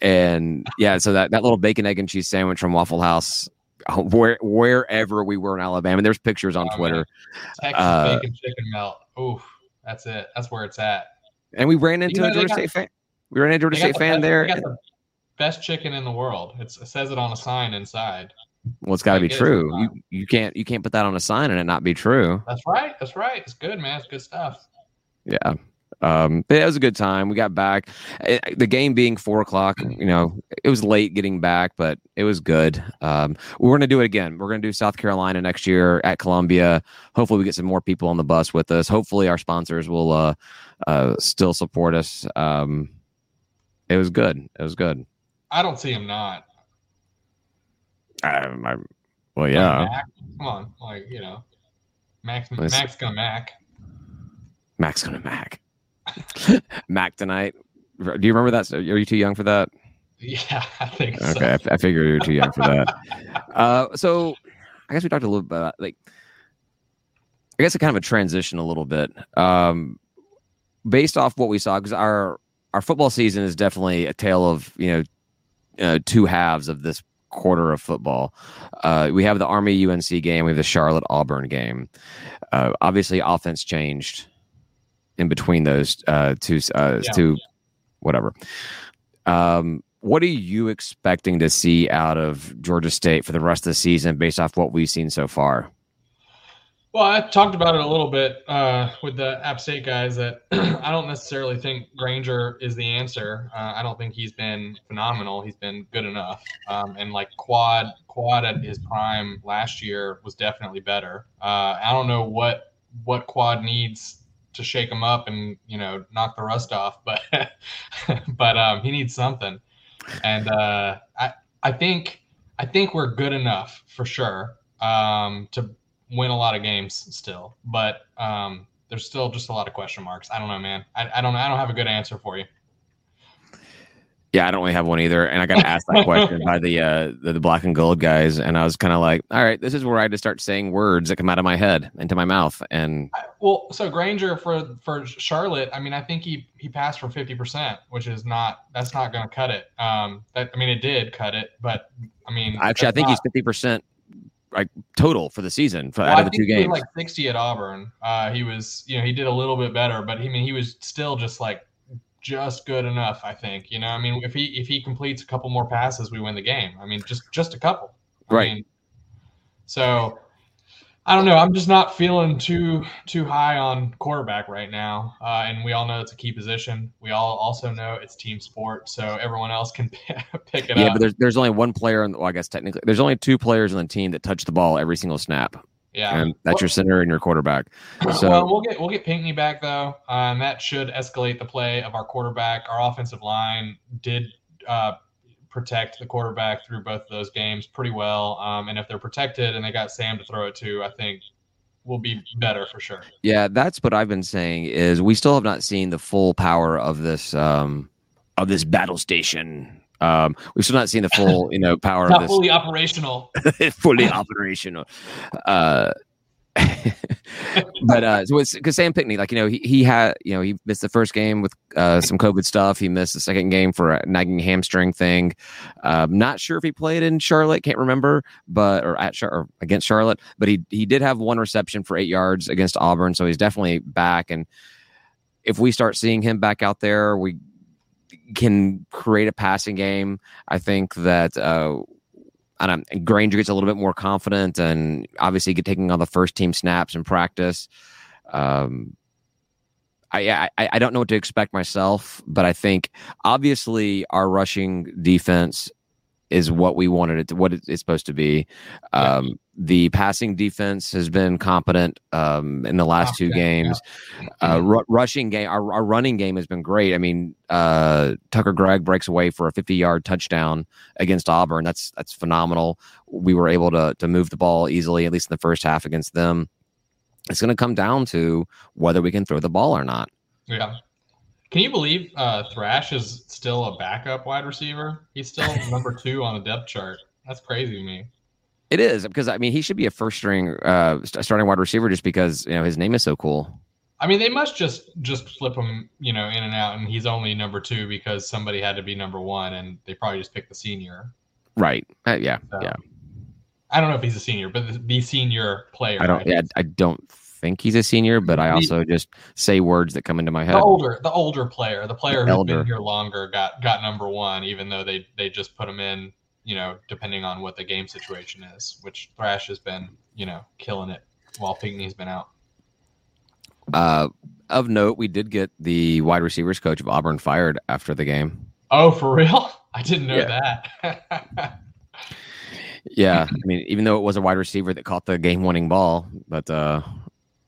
and 0.00 0.66
yeah 0.78 0.98
so 0.98 1.12
that, 1.12 1.30
that 1.30 1.42
little 1.42 1.56
bacon 1.58 1.84
egg 1.86 1.98
and 1.98 2.08
cheese 2.08 2.28
sandwich 2.28 2.58
from 2.60 2.72
waffle 2.72 3.00
house 3.02 3.48
uh, 3.88 3.96
where 3.96 4.38
wherever 4.42 5.24
we 5.24 5.36
were 5.36 5.56
in 5.56 5.62
alabama 5.62 6.00
there's 6.02 6.18
pictures 6.18 6.56
on 6.56 6.66
Oh, 6.66 6.70
man. 6.70 6.78
twitter 6.78 7.06
Texas 7.60 7.80
Uh, 7.84 8.14
bacon 8.18 8.34
chicken 8.34 8.64
melt. 8.72 8.98
Oof, 9.18 9.42
that's 9.84 10.06
it. 10.06 10.28
That's 10.34 10.50
where 10.50 10.64
it's 10.64 10.78
at. 10.78 11.06
And 11.54 11.68
we 11.68 11.74
ran 11.76 12.02
into 12.02 12.20
know, 12.20 12.28
a 12.28 12.32
georgia 12.32 12.48
got- 12.48 12.54
state 12.58 12.70
fan 12.70 12.88
we 13.30 13.40
ran 13.40 13.52
into 13.52 13.66
a 13.66 13.70
georgia 13.70 13.78
state 13.80 13.92
the 13.94 13.98
fan 13.98 14.20
best- 14.20 14.22
there 14.22 14.46
the 14.46 14.76
best 15.38 15.62
chicken 15.62 15.92
in 15.92 16.02
the 16.02 16.10
world. 16.10 16.54
It's, 16.60 16.78
it 16.80 16.86
says 16.86 17.10
it 17.10 17.18
on 17.18 17.30
a 17.30 17.36
sign 17.36 17.74
inside. 17.74 18.32
well 18.82 18.94
it's 18.94 19.02
got 19.02 19.14
to 19.16 19.20
be 19.20 19.28
true 19.28 19.70
you, 19.82 19.90
you 20.10 20.26
can't 20.26 20.56
you 20.56 20.64
can't 20.64 20.82
put 20.82 20.92
that 20.92 21.04
on 21.04 21.14
a 21.14 21.20
sign 21.20 21.50
and 21.50 21.60
it 21.60 21.64
not 21.64 21.84
be 21.84 21.92
true 21.94 22.42
That's 22.48 22.62
right. 22.66 22.94
That's 22.98 23.16
right. 23.16 23.42
It's 23.42 23.52
good, 23.54 23.78
man. 23.78 23.98
It's 24.00 24.08
good 24.08 24.22
stuff. 24.22 24.64
yeah 25.26 25.54
um 26.02 26.44
but 26.48 26.58
it 26.58 26.64
was 26.64 26.76
a 26.76 26.80
good 26.80 26.94
time 26.96 27.28
we 27.30 27.34
got 27.36 27.54
back 27.54 27.88
Eh, 28.20 28.38
the 28.56 28.66
game 28.66 28.92
being 28.92 29.16
four 29.16 29.40
o'clock 29.40 29.78
you 29.98 30.04
know 30.04 30.38
it 30.64 30.68
was 30.68 30.84
late 30.84 31.14
getting 31.14 31.40
back 31.40 31.72
but 31.78 31.98
it 32.16 32.24
was 32.24 32.38
good 32.40 32.82
um 33.00 33.34
we're 33.58 33.72
gonna 33.72 33.86
do 33.86 34.00
it 34.00 34.04
again 34.04 34.36
we're 34.36 34.48
gonna 34.48 34.60
do 34.60 34.72
south 34.74 34.96
carolina 34.98 35.40
next 35.40 35.66
year 35.66 36.00
at 36.04 36.18
columbia 36.18 36.82
hopefully 37.14 37.38
we 37.38 37.44
get 37.44 37.54
some 37.54 37.64
more 37.64 37.80
people 37.80 38.08
on 38.08 38.16
the 38.18 38.24
bus 38.24 38.52
with 38.52 38.70
us 38.70 38.88
hopefully 38.88 39.26
our 39.26 39.38
sponsors 39.38 39.88
will 39.88 40.12
uh 40.12 40.34
uh 40.86 41.14
still 41.18 41.54
support 41.54 41.94
us 41.94 42.26
um 42.36 42.90
it 43.88 43.96
was 43.96 44.10
good 44.10 44.36
it 44.58 44.62
was 44.62 44.74
good 44.74 45.04
I 45.50 45.62
don't 45.62 45.78
see 45.78 45.92
him 45.92 46.06
not. 46.06 46.44
um, 48.24 48.64
I, 48.66 48.74
well 49.36 49.46
Like 49.46 49.52
yeah 49.54 49.84
Mac. 49.90 50.04
Come 50.38 50.46
on, 50.46 50.72
like 50.80 51.06
you 51.10 51.20
know, 51.20 51.44
Max. 52.24 52.48
Let's- 52.56 52.72
Max 52.74 52.96
gonna 52.96 53.14
Mac. 53.14 53.52
mac's 54.78 55.02
gonna 55.02 55.20
mac 55.20 55.60
mac 56.88 57.16
tonight 57.16 57.54
do 57.98 58.18
you 58.26 58.34
remember 58.34 58.50
that 58.50 58.70
are 58.72 58.80
you 58.80 59.04
too 59.06 59.16
young 59.16 59.34
for 59.34 59.42
that 59.44 59.68
Yeah, 60.18 60.64
I 60.80 60.86
think 60.88 61.18
so. 61.20 61.30
Okay, 61.30 61.46
I, 61.46 61.52
f- 61.54 61.68
I 61.72 61.76
figured 61.78 62.06
you're 62.06 62.18
too 62.20 62.32
young 62.34 62.52
for 62.52 62.62
that. 62.62 62.94
uh, 63.54 63.96
so 63.96 64.34
I 64.88 64.92
guess 64.94 65.02
we 65.02 65.08
talked 65.08 65.24
a 65.24 65.28
little 65.28 65.42
bit 65.42 65.56
about 65.56 65.74
like, 65.78 65.96
I 67.58 67.62
guess 67.62 67.74
a 67.74 67.78
kind 67.78 67.90
of 67.90 67.96
a 67.96 68.00
transition 68.00 68.58
a 68.58 68.64
little 68.66 68.84
bit, 68.84 69.10
um, 69.36 69.98
based 70.88 71.16
off 71.16 71.36
what 71.38 71.48
we 71.48 71.58
saw 71.58 71.78
because 71.78 71.92
our 71.92 72.38
our 72.74 72.82
football 72.82 73.10
season 73.10 73.42
is 73.42 73.56
definitely 73.56 74.06
a 74.06 74.14
tale 74.14 74.48
of 74.50 74.72
you 74.76 74.88
know 74.92 75.02
uh, 75.84 75.98
two 76.06 76.26
halves 76.26 76.68
of 76.68 76.82
this 76.82 77.02
quarter 77.30 77.72
of 77.72 77.80
football. 77.82 78.32
Uh, 78.84 79.10
we 79.12 79.24
have 79.24 79.38
the 79.38 79.46
Army 79.46 79.86
UNC 79.86 80.08
game, 80.22 80.44
we 80.44 80.50
have 80.50 80.56
the 80.56 80.62
Charlotte 80.62 81.04
Auburn 81.10 81.48
game. 81.48 81.88
Uh, 82.52 82.72
obviously, 82.80 83.20
offense 83.20 83.62
changed 83.64 84.26
in 85.18 85.28
between 85.28 85.64
those 85.64 86.02
uh, 86.06 86.34
two 86.40 86.60
uh, 86.74 87.00
Yeah. 87.02 87.12
two 87.12 87.36
whatever. 88.00 88.32
Um, 89.26 89.82
what 90.00 90.22
are 90.22 90.26
you 90.26 90.68
expecting 90.68 91.40
to 91.40 91.50
see 91.50 91.90
out 91.90 92.16
of 92.16 92.54
Georgia 92.62 92.90
State 92.90 93.24
for 93.24 93.32
the 93.32 93.40
rest 93.40 93.66
of 93.66 93.70
the 93.70 93.74
season 93.74 94.16
based 94.16 94.38
off 94.38 94.56
what 94.56 94.72
we've 94.72 94.88
seen 94.88 95.10
so 95.10 95.26
far? 95.26 95.70
Well, 96.96 97.04
I 97.04 97.20
talked 97.20 97.54
about 97.54 97.74
it 97.74 97.82
a 97.82 97.86
little 97.86 98.10
bit 98.10 98.42
uh, 98.48 98.90
with 99.02 99.18
the 99.18 99.38
App 99.46 99.60
State 99.60 99.84
guys 99.84 100.16
that 100.16 100.44
I 100.50 100.90
don't 100.90 101.06
necessarily 101.06 101.58
think 101.58 101.94
Grainger 101.94 102.56
is 102.62 102.74
the 102.74 102.86
answer. 102.86 103.50
Uh, 103.54 103.74
I 103.76 103.82
don't 103.82 103.98
think 103.98 104.14
he's 104.14 104.32
been 104.32 104.78
phenomenal. 104.88 105.42
He's 105.42 105.56
been 105.56 105.86
good 105.92 106.06
enough. 106.06 106.42
Um, 106.68 106.96
and 106.98 107.12
like 107.12 107.28
Quad, 107.36 107.92
Quad 108.08 108.46
at 108.46 108.64
his 108.64 108.78
prime 108.78 109.42
last 109.44 109.82
year 109.82 110.20
was 110.24 110.34
definitely 110.34 110.80
better. 110.80 111.26
Uh, 111.42 111.78
I 111.84 111.90
don't 111.92 112.06
know 112.06 112.24
what 112.24 112.72
what 113.04 113.26
Quad 113.26 113.62
needs 113.62 114.22
to 114.54 114.64
shake 114.64 114.90
him 114.90 115.04
up 115.04 115.28
and 115.28 115.58
you 115.66 115.76
know 115.76 116.02
knock 116.14 116.34
the 116.34 116.44
rust 116.44 116.72
off, 116.72 117.00
but 117.04 117.20
but 118.38 118.56
um, 118.56 118.80
he 118.80 118.90
needs 118.90 119.14
something. 119.14 119.60
And 120.24 120.48
uh, 120.48 120.96
I 121.18 121.34
I 121.62 121.72
think 121.72 122.22
I 122.58 122.64
think 122.64 122.94
we're 122.94 123.14
good 123.14 123.34
enough 123.34 123.82
for 123.86 124.06
sure 124.06 124.54
um, 124.80 125.46
to 125.52 125.68
win 126.10 126.30
a 126.30 126.36
lot 126.36 126.54
of 126.54 126.62
games 126.62 127.08
still, 127.14 127.56
but 127.64 128.02
um, 128.18 128.66
there's 128.88 129.04
still 129.04 129.30
just 129.30 129.48
a 129.48 129.52
lot 129.52 129.66
of 129.66 129.74
question 129.74 130.04
marks. 130.04 130.30
I 130.30 130.38
don't 130.38 130.48
know, 130.48 130.58
man. 130.58 130.84
I, 130.94 131.10
I 131.16 131.20
don't 131.20 131.34
I 131.34 131.48
don't 131.48 131.58
have 131.58 131.70
a 131.70 131.74
good 131.74 131.86
answer 131.86 132.18
for 132.18 132.38
you. 132.38 132.44
Yeah, 134.32 134.46
I 134.46 134.50
don't 134.50 134.60
really 134.60 134.74
have 134.74 134.86
one 134.86 135.00
either. 135.00 135.26
And 135.26 135.40
I 135.40 135.46
got 135.46 135.64
asked 135.64 135.86
that 135.88 136.04
question 136.04 136.42
by 136.44 136.58
the, 136.58 136.80
uh, 136.80 137.12
the 137.22 137.32
the 137.32 137.40
black 137.40 137.64
and 137.64 137.74
gold 137.74 138.00
guys, 138.00 138.38
and 138.38 138.58
I 138.58 138.64
was 138.64 138.76
kind 138.76 138.92
of 138.92 139.00
like, 139.00 139.22
"All 139.30 139.42
right, 139.42 139.58
this 139.58 139.72
is 139.72 139.82
where 139.82 139.98
I 139.98 140.02
had 140.02 140.10
to 140.10 140.18
start 140.18 140.42
saying 140.42 140.72
words 140.72 141.08
that 141.08 141.16
come 141.16 141.30
out 141.30 141.38
of 141.38 141.44
my 141.44 141.56
head 141.56 141.90
into 141.98 142.14
my 142.14 142.26
mouth." 142.26 142.60
And 142.70 143.10
well, 143.40 143.68
so 143.72 143.88
Grainger 143.88 144.36
for 144.36 144.76
for 144.84 145.06
Charlotte, 145.06 145.70
I 145.72 145.80
mean, 145.80 145.94
I 145.94 146.02
think 146.02 146.22
he 146.22 146.46
he 146.58 146.68
passed 146.68 147.00
for 147.00 147.08
fifty 147.08 147.34
percent, 147.34 147.78
which 147.88 148.08
is 148.08 148.26
not 148.26 148.64
that's 148.74 148.92
not 148.92 149.10
going 149.10 149.26
to 149.26 149.34
cut 149.34 149.50
it. 149.50 149.70
Um, 149.78 150.22
that 150.34 150.50
I 150.54 150.58
mean, 150.58 150.68
it 150.68 150.82
did 150.82 151.14
cut 151.14 151.34
it, 151.34 151.52
but 151.62 151.90
I 152.28 152.32
mean, 152.32 152.58
actually, 152.60 152.88
I 152.88 152.92
think 152.92 153.06
not, 153.06 153.12
he's 153.12 153.20
fifty 153.24 153.40
percent 153.40 153.82
like 154.56 154.68
total 154.96 155.30
for 155.30 155.42
the 155.42 155.50
season 155.50 155.92
for, 155.92 156.02
well, 156.02 156.10
out 156.12 156.20
of 156.20 156.32
the 156.32 156.36
two 156.36 156.46
games. 156.46 156.68
like 156.68 156.82
60 156.96 157.28
at 157.28 157.36
Auburn. 157.36 157.92
Uh, 158.02 158.32
he 158.32 158.42
was, 158.42 158.84
you 158.86 158.98
know, 158.98 159.04
he 159.04 159.12
did 159.12 159.26
a 159.26 159.30
little 159.30 159.56
bit 159.56 159.74
better, 159.74 160.02
but 160.02 160.18
he 160.18 160.28
I 160.28 160.32
mean 160.32 160.44
he 160.44 160.52
was 160.52 160.76
still 160.80 161.16
just 161.16 161.40
like 161.40 161.66
just 162.22 162.66
good 162.66 162.84
enough. 162.84 163.20
I 163.22 163.34
think, 163.34 163.70
you 163.70 163.78
know, 163.78 163.88
I 163.88 163.98
mean, 163.98 164.22
if 164.24 164.34
he 164.34 164.46
if 164.58 164.66
he 164.66 164.82
completes 164.82 165.22
a 165.22 165.26
couple 165.26 165.50
more 165.50 165.66
passes, 165.66 166.10
we 166.10 166.20
win 166.20 166.34
the 166.34 166.42
game. 166.42 166.72
I 166.80 166.86
mean, 166.86 167.02
just 167.06 167.22
just 167.30 167.54
a 167.54 167.58
couple, 167.58 167.94
I 168.30 168.34
right? 168.34 168.54
Mean, 168.54 168.64
so 169.66 170.18
I 171.08 171.14
don't 171.14 171.24
know. 171.24 171.36
I'm 171.36 171.54
just 171.54 171.68
not 171.68 171.96
feeling 171.96 172.36
too 172.36 172.84
too 173.06 173.24
high 173.24 173.58
on 173.58 173.94
quarterback 174.00 174.48
right 174.48 174.70
now. 174.70 175.14
Uh, 175.20 175.44
and 175.46 175.64
we 175.64 175.72
all 175.72 175.86
know 175.86 176.00
it's 176.00 176.12
a 176.12 176.16
key 176.16 176.32
position. 176.32 176.92
We 177.00 177.12
all 177.12 177.36
also 177.36 177.70
know 177.70 177.94
it's 178.02 178.16
team 178.16 178.40
sport, 178.40 178.88
so 178.88 179.16
everyone 179.20 179.52
else 179.52 179.70
can 179.70 179.88
pick 180.46 180.68
it 180.68 180.70
yeah, 180.70 180.74
up. 180.74 180.78
Yeah, 180.78 180.92
but 180.92 180.98
there's 180.98 181.14
there's 181.14 181.36
only 181.36 181.50
one 181.50 181.72
player, 181.72 182.04
in, 182.04 182.12
well, 182.12 182.24
I 182.24 182.32
guess 182.32 182.48
technically 182.48 182.80
there's 182.84 182.98
only 182.98 183.16
two 183.16 183.38
players 183.38 183.72
on 183.72 183.78
the 183.78 183.88
team 183.88 184.10
that 184.10 184.24
touch 184.24 184.44
the 184.44 184.52
ball 184.52 184.78
every 184.78 184.96
single 184.96 185.18
snap. 185.18 185.64
Yeah, 185.94 186.20
and 186.20 186.34
that's 186.42 186.56
well, 186.56 186.62
your 186.62 186.68
center 186.68 187.00
and 187.00 187.08
your 187.08 187.20
quarterback. 187.20 187.66
So 188.16 188.28
well, 188.28 188.46
we'll 188.46 188.60
get 188.62 188.80
we'll 188.80 188.90
get 188.90 189.04
Pinckney 189.04 189.32
back 189.32 189.62
though, 189.62 189.96
uh, 190.08 190.12
and 190.12 190.40
that 190.40 190.60
should 190.60 190.88
escalate 190.88 191.38
the 191.38 191.44
play 191.44 191.84
of 191.84 191.94
our 191.94 192.04
quarterback. 192.04 192.64
Our 192.68 192.90
offensive 192.90 193.22
line 193.22 193.78
did 194.02 194.24
uh, 194.66 194.94
protect 195.50 195.98
the 195.98 196.06
quarterback 196.06 196.66
through 196.66 196.82
both 196.82 197.02
of 197.02 197.08
those 197.08 197.30
games 197.30 197.66
pretty 197.66 197.90
well. 197.90 198.38
Um, 198.38 198.68
and 198.68 198.78
if 198.78 198.88
they're 198.88 198.98
protected 198.98 199.54
and 199.54 199.64
they 199.64 199.72
got 199.72 199.90
Sam 199.90 200.18
to 200.18 200.24
throw 200.24 200.46
it 200.46 200.54
to, 200.56 200.82
I 200.82 200.90
think 200.90 201.22
will 201.84 201.98
be 201.98 202.22
better 202.38 202.66
for 202.66 202.80
sure. 202.80 203.02
Yeah, 203.22 203.48
that's 203.48 203.78
what 203.82 203.94
I've 203.94 204.08
been 204.08 204.22
saying. 204.22 204.64
Is 204.64 205.00
we 205.00 205.14
still 205.14 205.34
have 205.34 205.44
not 205.44 205.62
seen 205.62 205.90
the 205.90 205.98
full 205.98 206.34
power 206.34 206.78
of 206.78 207.02
this 207.02 207.34
um, 207.34 207.88
of 208.36 208.48
this 208.48 208.64
battle 208.64 208.98
station. 208.98 209.80
Um, 210.00 210.36
we've 210.54 210.64
still 210.64 210.76
not 210.76 210.90
seen 210.90 211.02
the 211.02 211.08
full, 211.08 211.50
you 211.50 211.58
know, 211.58 211.76
power 211.78 212.08
not 212.08 212.16
of 212.16 212.22
this. 212.22 212.28
fully 212.28 212.50
operational. 212.50 213.30
fully 213.72 214.10
operational. 214.10 214.84
Uh, 215.46 215.92
but 217.82 218.04
uh, 218.04 218.24
because 218.28 218.76
Sam 218.76 218.92
Pinckney, 218.92 219.16
like 219.16 219.32
you 219.32 219.38
know, 219.38 219.46
he 219.46 219.58
he 219.58 219.84
had 219.84 220.14
you 220.24 220.34
know 220.34 220.40
he 220.40 220.58
missed 220.64 220.80
the 220.80 220.88
first 220.88 221.12
game 221.12 221.42
with 221.42 221.52
uh, 221.76 222.00
some 222.00 222.18
COVID 222.18 222.44
stuff. 222.44 222.78
He 222.78 222.88
missed 222.88 223.14
the 223.14 223.20
second 223.20 223.50
game 223.50 223.72
for 223.72 223.92
a 223.92 224.06
nagging 224.06 224.38
hamstring 224.38 224.92
thing. 224.92 225.34
Um, 225.82 226.16
not 226.16 226.40
sure 226.40 226.56
if 226.56 226.64
he 226.64 226.72
played 226.72 227.02
in 227.02 227.18
Charlotte, 227.18 227.62
can't 227.62 227.78
remember, 227.78 228.22
but 228.48 228.84
or 228.84 228.98
at 229.00 229.20
or 229.22 229.48
against 229.60 229.86
Charlotte. 229.86 230.20
But 230.38 230.48
he 230.48 230.62
he 230.70 230.86
did 230.86 231.02
have 231.02 231.18
one 231.18 231.38
reception 231.38 231.82
for 231.82 231.96
eight 231.96 232.08
yards 232.08 232.48
against 232.48 232.76
Auburn, 232.76 233.14
so 233.14 233.26
he's 233.26 233.36
definitely 233.36 233.78
back. 233.80 234.30
And 234.30 234.46
if 235.44 235.58
we 235.58 235.72
start 235.72 235.96
seeing 235.96 236.22
him 236.22 236.38
back 236.38 236.62
out 236.62 236.80
there, 236.80 237.16
we 237.16 237.36
can 238.34 238.86
create 238.90 239.28
a 239.28 239.32
passing 239.32 239.76
game. 239.76 240.20
I 240.48 240.58
think 240.58 240.94
that 240.94 241.36
uh, 241.36 241.82
Know, 242.60 242.82
Grainger 243.04 243.36
gets 243.36 243.48
a 243.48 243.54
little 243.54 243.68
bit 243.68 243.76
more 243.76 243.92
confident 243.94 244.58
and 244.58 245.06
obviously 245.18 245.54
taking 245.54 245.90
on 245.90 245.98
the 245.98 246.06
first 246.06 246.34
team 246.34 246.52
snaps 246.52 246.94
in 246.94 247.04
practice. 247.04 247.68
Um, 248.32 248.96
I, 250.12 250.48
I 250.56 250.68
I 250.72 250.78
don't 250.78 250.92
know 250.92 251.00
what 251.00 251.08
to 251.08 251.16
expect 251.16 251.52
myself, 251.52 252.22
but 252.26 252.44
I 252.44 252.52
think 252.52 252.90
obviously 253.24 254.06
our 254.10 254.28
rushing 254.28 254.84
defense 255.02 255.70
is 256.30 256.50
what 256.50 256.74
we 256.76 256.88
wanted 256.88 257.18
it 257.18 257.28
to, 257.28 257.36
what 257.36 257.52
it's 257.52 257.78
supposed 257.78 258.06
to 258.06 258.12
be. 258.12 258.46
Um, 258.92 259.26
yeah. 259.26 259.32
The 259.58 259.88
passing 259.90 260.36
defense 260.36 260.92
has 260.92 261.08
been 261.08 261.38
competent 261.38 261.98
um, 262.12 262.66
in 262.66 262.76
the 262.76 262.84
last 262.84 263.16
two 263.16 263.30
games. 263.30 263.80
Yeah. 264.20 264.28
Uh, 264.42 264.62
r- 264.62 264.84
rushing 264.88 265.30
game, 265.30 265.48
our, 265.48 265.72
our, 265.72 265.84
running 265.84 266.18
game 266.18 266.36
has 266.36 266.46
been 266.46 266.60
great. 266.60 266.94
I 266.94 266.98
mean, 266.98 267.34
uh, 267.48 268.16
Tucker 268.32 268.52
Gregg 268.52 268.84
breaks 268.84 269.08
away 269.08 269.30
for 269.30 269.46
a 269.46 269.52
50 269.52 269.74
yard 269.74 270.04
touchdown 270.04 270.66
against 270.96 271.28
Auburn. 271.28 271.64
That's 271.64 271.90
that's 271.96 272.12
phenomenal. 272.12 272.78
We 273.06 273.32
were 273.32 273.48
able 273.48 273.70
to 273.70 273.94
to 273.98 274.08
move 274.08 274.28
the 274.28 274.36
ball 274.36 274.68
easily, 274.68 275.06
at 275.06 275.12
least 275.12 275.30
in 275.30 275.34
the 275.34 275.38
first 275.38 275.62
half 275.62 275.86
against 275.86 276.12
them. 276.12 276.50
It's 277.30 277.40
going 277.40 277.48
to 277.48 277.56
come 277.56 277.74
down 277.74 278.04
to 278.06 278.46
whether 278.74 279.00
we 279.00 279.10
can 279.10 279.24
throw 279.24 279.40
the 279.40 279.50
ball 279.50 279.76
or 279.76 279.84
not. 279.84 280.10
Yeah. 280.46 280.76
Can 281.50 281.62
you 281.62 281.70
believe 281.70 282.10
uh, 282.16 282.44
Thrash 282.52 282.92
is 282.92 283.24
still 283.28 283.66
a 283.66 283.76
backup 283.76 284.26
wide 284.26 284.44
receiver? 284.44 285.06
He's 285.14 285.28
still 285.28 285.54
number 285.70 285.94
two 285.94 286.24
on 286.24 286.34
the 286.34 286.40
depth 286.40 286.66
chart. 286.66 286.98
That's 287.26 287.40
crazy 287.40 287.76
to 287.76 287.82
me. 287.82 288.06
It 288.70 288.80
is 288.80 289.06
because 289.06 289.28
I 289.28 289.38
mean 289.38 289.52
he 289.52 289.62
should 289.62 289.76
be 289.76 289.86
a 289.86 289.90
first 289.90 290.16
string 290.16 290.56
uh, 290.62 291.00
starting 291.04 291.46
wide 291.46 291.58
receiver 291.58 291.88
just 291.88 292.02
because 292.02 292.44
you 292.46 292.54
know 292.54 292.64
his 292.64 292.76
name 292.76 292.94
is 292.94 293.02
so 293.02 293.14
cool. 293.14 293.60
I 294.00 294.08
mean 294.08 294.18
they 294.18 294.28
must 294.28 294.56
just 294.56 294.90
just 295.02 295.38
flip 295.38 295.54
him 295.54 295.88
you 296.00 296.12
know 296.12 296.28
in 296.28 296.42
and 296.42 296.52
out, 296.52 296.76
and 296.76 296.88
he's 296.88 297.06
only 297.06 297.32
number 297.34 297.60
two 297.60 297.86
because 297.86 298.28
somebody 298.28 298.60
had 298.60 298.74
to 298.74 298.82
be 298.82 298.96
number 298.96 299.20
one, 299.20 299.54
and 299.54 299.78
they 299.84 299.94
probably 299.94 300.18
just 300.18 300.34
picked 300.34 300.48
the 300.48 300.54
senior. 300.54 301.12
Right. 301.56 301.86
Uh, 302.06 302.18
yeah. 302.20 302.38
So, 302.50 302.58
yeah. 302.60 302.74
I 303.70 303.80
don't 303.80 303.90
know 303.90 303.96
if 303.96 304.02
he's 304.02 304.16
a 304.16 304.20
senior, 304.20 304.48
but 304.48 304.66
the, 304.66 304.78
the 304.78 305.00
senior 305.00 305.66
player. 305.72 306.00
I 306.00 306.06
don't. 306.06 306.26
Yeah. 306.26 306.42
I 306.56 306.62
don't 306.62 307.10
think 307.46 307.60
he's 307.60 307.74
a 307.76 307.82
senior, 307.82 308.20
but 308.20 308.40
I 308.40 308.50
also 308.50 308.84
just 308.84 309.08
say 309.36 309.60
words 309.60 309.94
that 309.94 310.02
come 310.02 310.18
into 310.18 310.32
my 310.32 310.44
head. 310.44 310.56
The 310.56 310.60
older, 310.60 311.00
the 311.02 311.12
older 311.12 311.46
player, 311.46 311.86
the 311.86 311.94
player 311.94 312.18
the 312.18 312.22
who's 312.22 312.30
elder. 312.30 312.58
been 312.58 312.66
here 312.66 312.78
longer, 312.78 313.28
got 313.28 313.62
got 313.62 313.82
number 313.82 314.08
one, 314.08 314.42
even 314.44 314.68
though 314.68 314.82
they 314.82 315.06
they 315.16 315.30
just 315.30 315.56
put 315.56 315.68
him 315.68 315.78
in, 315.78 316.12
you 316.44 316.56
know, 316.56 316.78
depending 316.88 317.24
on 317.24 317.40
what 317.40 317.56
the 317.56 317.64
game 317.64 317.86
situation 317.86 318.42
is. 318.42 318.78
Which 318.82 319.10
Thrash 319.16 319.46
has 319.46 319.58
been, 319.58 319.88
you 320.16 320.26
know, 320.26 320.44
killing 320.58 320.90
it 320.90 321.04
while 321.38 321.54
Pinckney's 321.54 321.94
been 321.94 322.08
out. 322.08 322.28
Uh, 323.72 324.08
of 324.50 324.68
note, 324.68 324.98
we 324.98 325.08
did 325.08 325.30
get 325.30 325.50
the 325.60 326.00
wide 326.00 326.22
receivers 326.22 326.58
coach 326.58 326.80
of 326.80 326.88
Auburn 326.88 327.18
fired 327.18 327.58
after 327.68 327.94
the 327.94 328.04
game. 328.04 328.46
Oh, 328.70 328.90
for 328.90 329.14
real? 329.14 329.50
I 329.74 329.82
didn't 329.82 330.06
know 330.06 330.16
yeah. 330.16 330.62
that. 330.82 331.60
yeah, 332.90 333.26
I 333.28 333.46
mean, 333.46 333.64
even 333.68 333.84
though 333.84 333.98
it 333.98 334.02
was 334.02 334.16
a 334.16 334.20
wide 334.20 334.38
receiver 334.38 334.72
that 334.72 334.84
caught 334.84 335.04
the 335.04 335.18
game-winning 335.18 335.68
ball, 335.68 336.06
but 336.28 336.48
uh, 336.48 336.80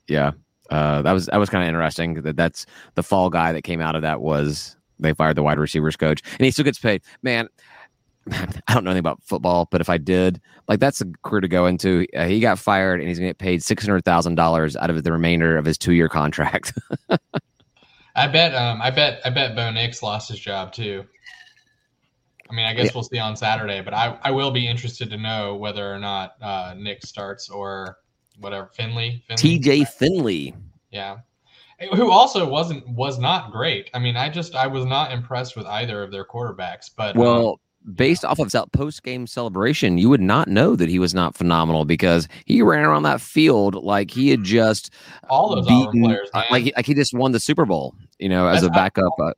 yeah, 0.08 0.32
uh, 0.70 1.02
that 1.02 1.12
was 1.12 1.26
that 1.26 1.38
was 1.38 1.50
kind 1.50 1.64
of 1.64 1.68
interesting. 1.68 2.14
That 2.22 2.36
that's 2.36 2.66
the 2.94 3.02
fall 3.02 3.30
guy 3.30 3.52
that 3.52 3.62
came 3.62 3.80
out 3.80 3.94
of 3.94 4.02
that 4.02 4.20
was 4.20 4.76
they 4.98 5.12
fired 5.14 5.36
the 5.36 5.42
wide 5.42 5.58
receivers 5.58 5.96
coach, 5.96 6.22
and 6.38 6.44
he 6.44 6.50
still 6.50 6.64
gets 6.64 6.78
paid. 6.78 7.02
Man, 7.22 7.48
I 8.30 8.74
don't 8.74 8.84
know 8.84 8.90
anything 8.90 8.98
about 8.98 9.22
football, 9.22 9.68
but 9.70 9.80
if 9.80 9.88
I 9.88 9.98
did, 9.98 10.40
like 10.66 10.80
that's 10.80 11.00
a 11.00 11.06
career 11.22 11.40
to 11.40 11.48
go 11.48 11.66
into. 11.66 12.06
Uh, 12.14 12.26
he 12.26 12.40
got 12.40 12.58
fired, 12.58 13.00
and 13.00 13.08
he's 13.08 13.18
gonna 13.18 13.30
get 13.30 13.38
paid 13.38 13.62
six 13.62 13.84
hundred 13.84 14.04
thousand 14.04 14.34
dollars 14.34 14.76
out 14.76 14.90
of 14.90 15.02
the 15.02 15.12
remainder 15.12 15.56
of 15.56 15.64
his 15.64 15.78
two 15.78 15.92
year 15.92 16.08
contract. 16.08 16.76
I 18.16 18.26
bet. 18.26 18.54
Um, 18.54 18.82
I 18.82 18.90
bet. 18.90 19.20
I 19.24 19.30
bet 19.30 19.54
Bo 19.54 19.70
Nix 19.70 20.02
lost 20.02 20.28
his 20.28 20.40
job 20.40 20.72
too. 20.72 21.04
I 22.50 22.54
mean, 22.54 22.64
I 22.64 22.72
guess 22.72 22.86
yeah. 22.86 22.90
we'll 22.94 23.04
see 23.04 23.18
on 23.18 23.36
Saturday, 23.36 23.82
but 23.82 23.92
I, 23.92 24.18
I 24.22 24.30
will 24.30 24.50
be 24.50 24.66
interested 24.66 25.10
to 25.10 25.18
know 25.18 25.54
whether 25.56 25.92
or 25.92 25.98
not 25.98 26.32
uh, 26.40 26.74
Nick 26.76 27.04
starts 27.04 27.50
or 27.50 27.98
whatever 28.38 28.70
Finley, 28.72 29.22
Finley 29.28 29.58
TJ 29.58 29.88
Finley. 29.88 30.54
Yeah. 30.90 31.18
Who 31.94 32.10
also 32.10 32.48
wasn't 32.48 32.88
was 32.88 33.18
not 33.18 33.52
great. 33.52 33.88
I 33.94 34.00
mean, 34.00 34.16
I 34.16 34.28
just 34.28 34.56
I 34.56 34.66
was 34.66 34.84
not 34.84 35.12
impressed 35.12 35.56
with 35.56 35.66
either 35.66 36.02
of 36.02 36.10
their 36.10 36.24
quarterbacks. 36.24 36.90
But 36.94 37.14
well, 37.14 37.50
um, 37.50 37.94
based 37.94 38.24
off 38.24 38.40
of 38.40 38.50
that 38.50 38.72
post 38.72 39.04
game 39.04 39.28
celebration, 39.28 39.96
you 39.96 40.08
would 40.08 40.20
not 40.20 40.48
know 40.48 40.74
that 40.74 40.88
he 40.88 40.98
was 40.98 41.14
not 41.14 41.36
phenomenal 41.36 41.84
because 41.84 42.26
he 42.46 42.62
ran 42.62 42.84
around 42.84 43.04
that 43.04 43.20
field 43.20 43.76
like 43.76 44.10
he 44.10 44.28
had 44.30 44.42
just 44.42 44.92
all 45.30 45.54
those 45.54 45.68
beaten, 45.68 46.02
players, 46.02 46.28
uh, 46.34 46.42
like 46.50 46.64
he, 46.64 46.72
like 46.76 46.86
he 46.86 46.94
just 46.94 47.14
won 47.14 47.30
the 47.30 47.38
Super 47.38 47.64
Bowl. 47.64 47.94
You 48.18 48.28
know, 48.28 48.48
as 48.48 48.62
That's, 48.62 48.72
a 48.72 48.74
backup. 48.74 49.12
Uh, 49.20 49.32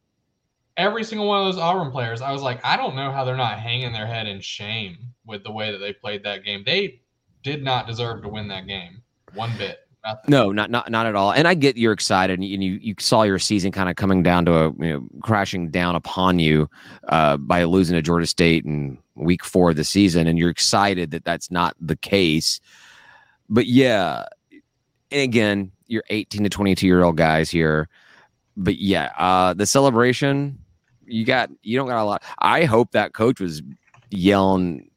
every 0.78 1.04
single 1.04 1.28
one 1.28 1.46
of 1.46 1.52
those 1.52 1.60
Auburn 1.60 1.90
players, 1.90 2.22
I 2.22 2.32
was 2.32 2.40
like, 2.40 2.64
I 2.64 2.76
don't 2.76 2.96
know 2.96 3.12
how 3.12 3.24
they're 3.24 3.36
not 3.36 3.58
hanging 3.58 3.92
their 3.92 4.06
head 4.06 4.26
in 4.26 4.40
shame 4.40 4.96
with 5.26 5.44
the 5.44 5.52
way 5.52 5.70
that 5.72 5.78
they 5.78 5.92
played 5.92 6.24
that 6.24 6.42
game. 6.42 6.62
They 6.64 7.00
did 7.42 7.62
not 7.62 7.86
deserve 7.86 8.22
to 8.22 8.28
win 8.28 8.48
that 8.48 8.66
game 8.66 9.02
one 9.34 9.50
bit. 9.58 9.78
Nothing. 10.04 10.30
No, 10.30 10.50
not 10.50 10.70
not 10.70 10.90
not 10.90 11.04
at 11.04 11.14
all. 11.14 11.32
And 11.32 11.46
I 11.46 11.52
get 11.52 11.76
you're 11.76 11.92
excited, 11.92 12.38
and 12.38 12.44
you 12.44 12.78
you, 12.80 12.94
saw 12.98 13.22
your 13.22 13.38
season 13.38 13.70
kind 13.70 13.90
of 13.90 13.96
coming 13.96 14.22
down 14.22 14.46
to 14.46 14.54
a 14.54 14.64
you 14.78 14.92
know 14.92 15.06
crashing 15.22 15.70
down 15.70 15.94
upon 15.94 16.38
you 16.38 16.70
uh, 17.08 17.36
by 17.36 17.64
losing 17.64 17.96
to 17.96 18.02
Georgia 18.02 18.26
State 18.26 18.64
in 18.64 18.96
week 19.14 19.44
four 19.44 19.70
of 19.70 19.76
the 19.76 19.84
season, 19.84 20.26
and 20.26 20.38
you're 20.38 20.48
excited 20.48 21.10
that 21.10 21.24
that's 21.24 21.50
not 21.50 21.76
the 21.78 21.96
case. 21.96 22.60
But 23.50 23.66
yeah, 23.66 24.24
and 25.10 25.20
again, 25.20 25.70
you're 25.86 26.04
18 26.08 26.44
to 26.44 26.48
22 26.48 26.86
year 26.86 27.02
old 27.02 27.18
guys 27.18 27.50
here. 27.50 27.88
But 28.56 28.78
yeah, 28.78 29.12
uh, 29.18 29.52
the 29.52 29.66
celebration 29.66 30.58
you 31.04 31.26
got 31.26 31.50
you 31.62 31.76
don't 31.76 31.88
got 31.88 32.02
a 32.02 32.04
lot. 32.04 32.22
I 32.38 32.64
hope 32.64 32.92
that 32.92 33.12
coach 33.12 33.38
was 33.38 33.62
yelling 34.10 34.89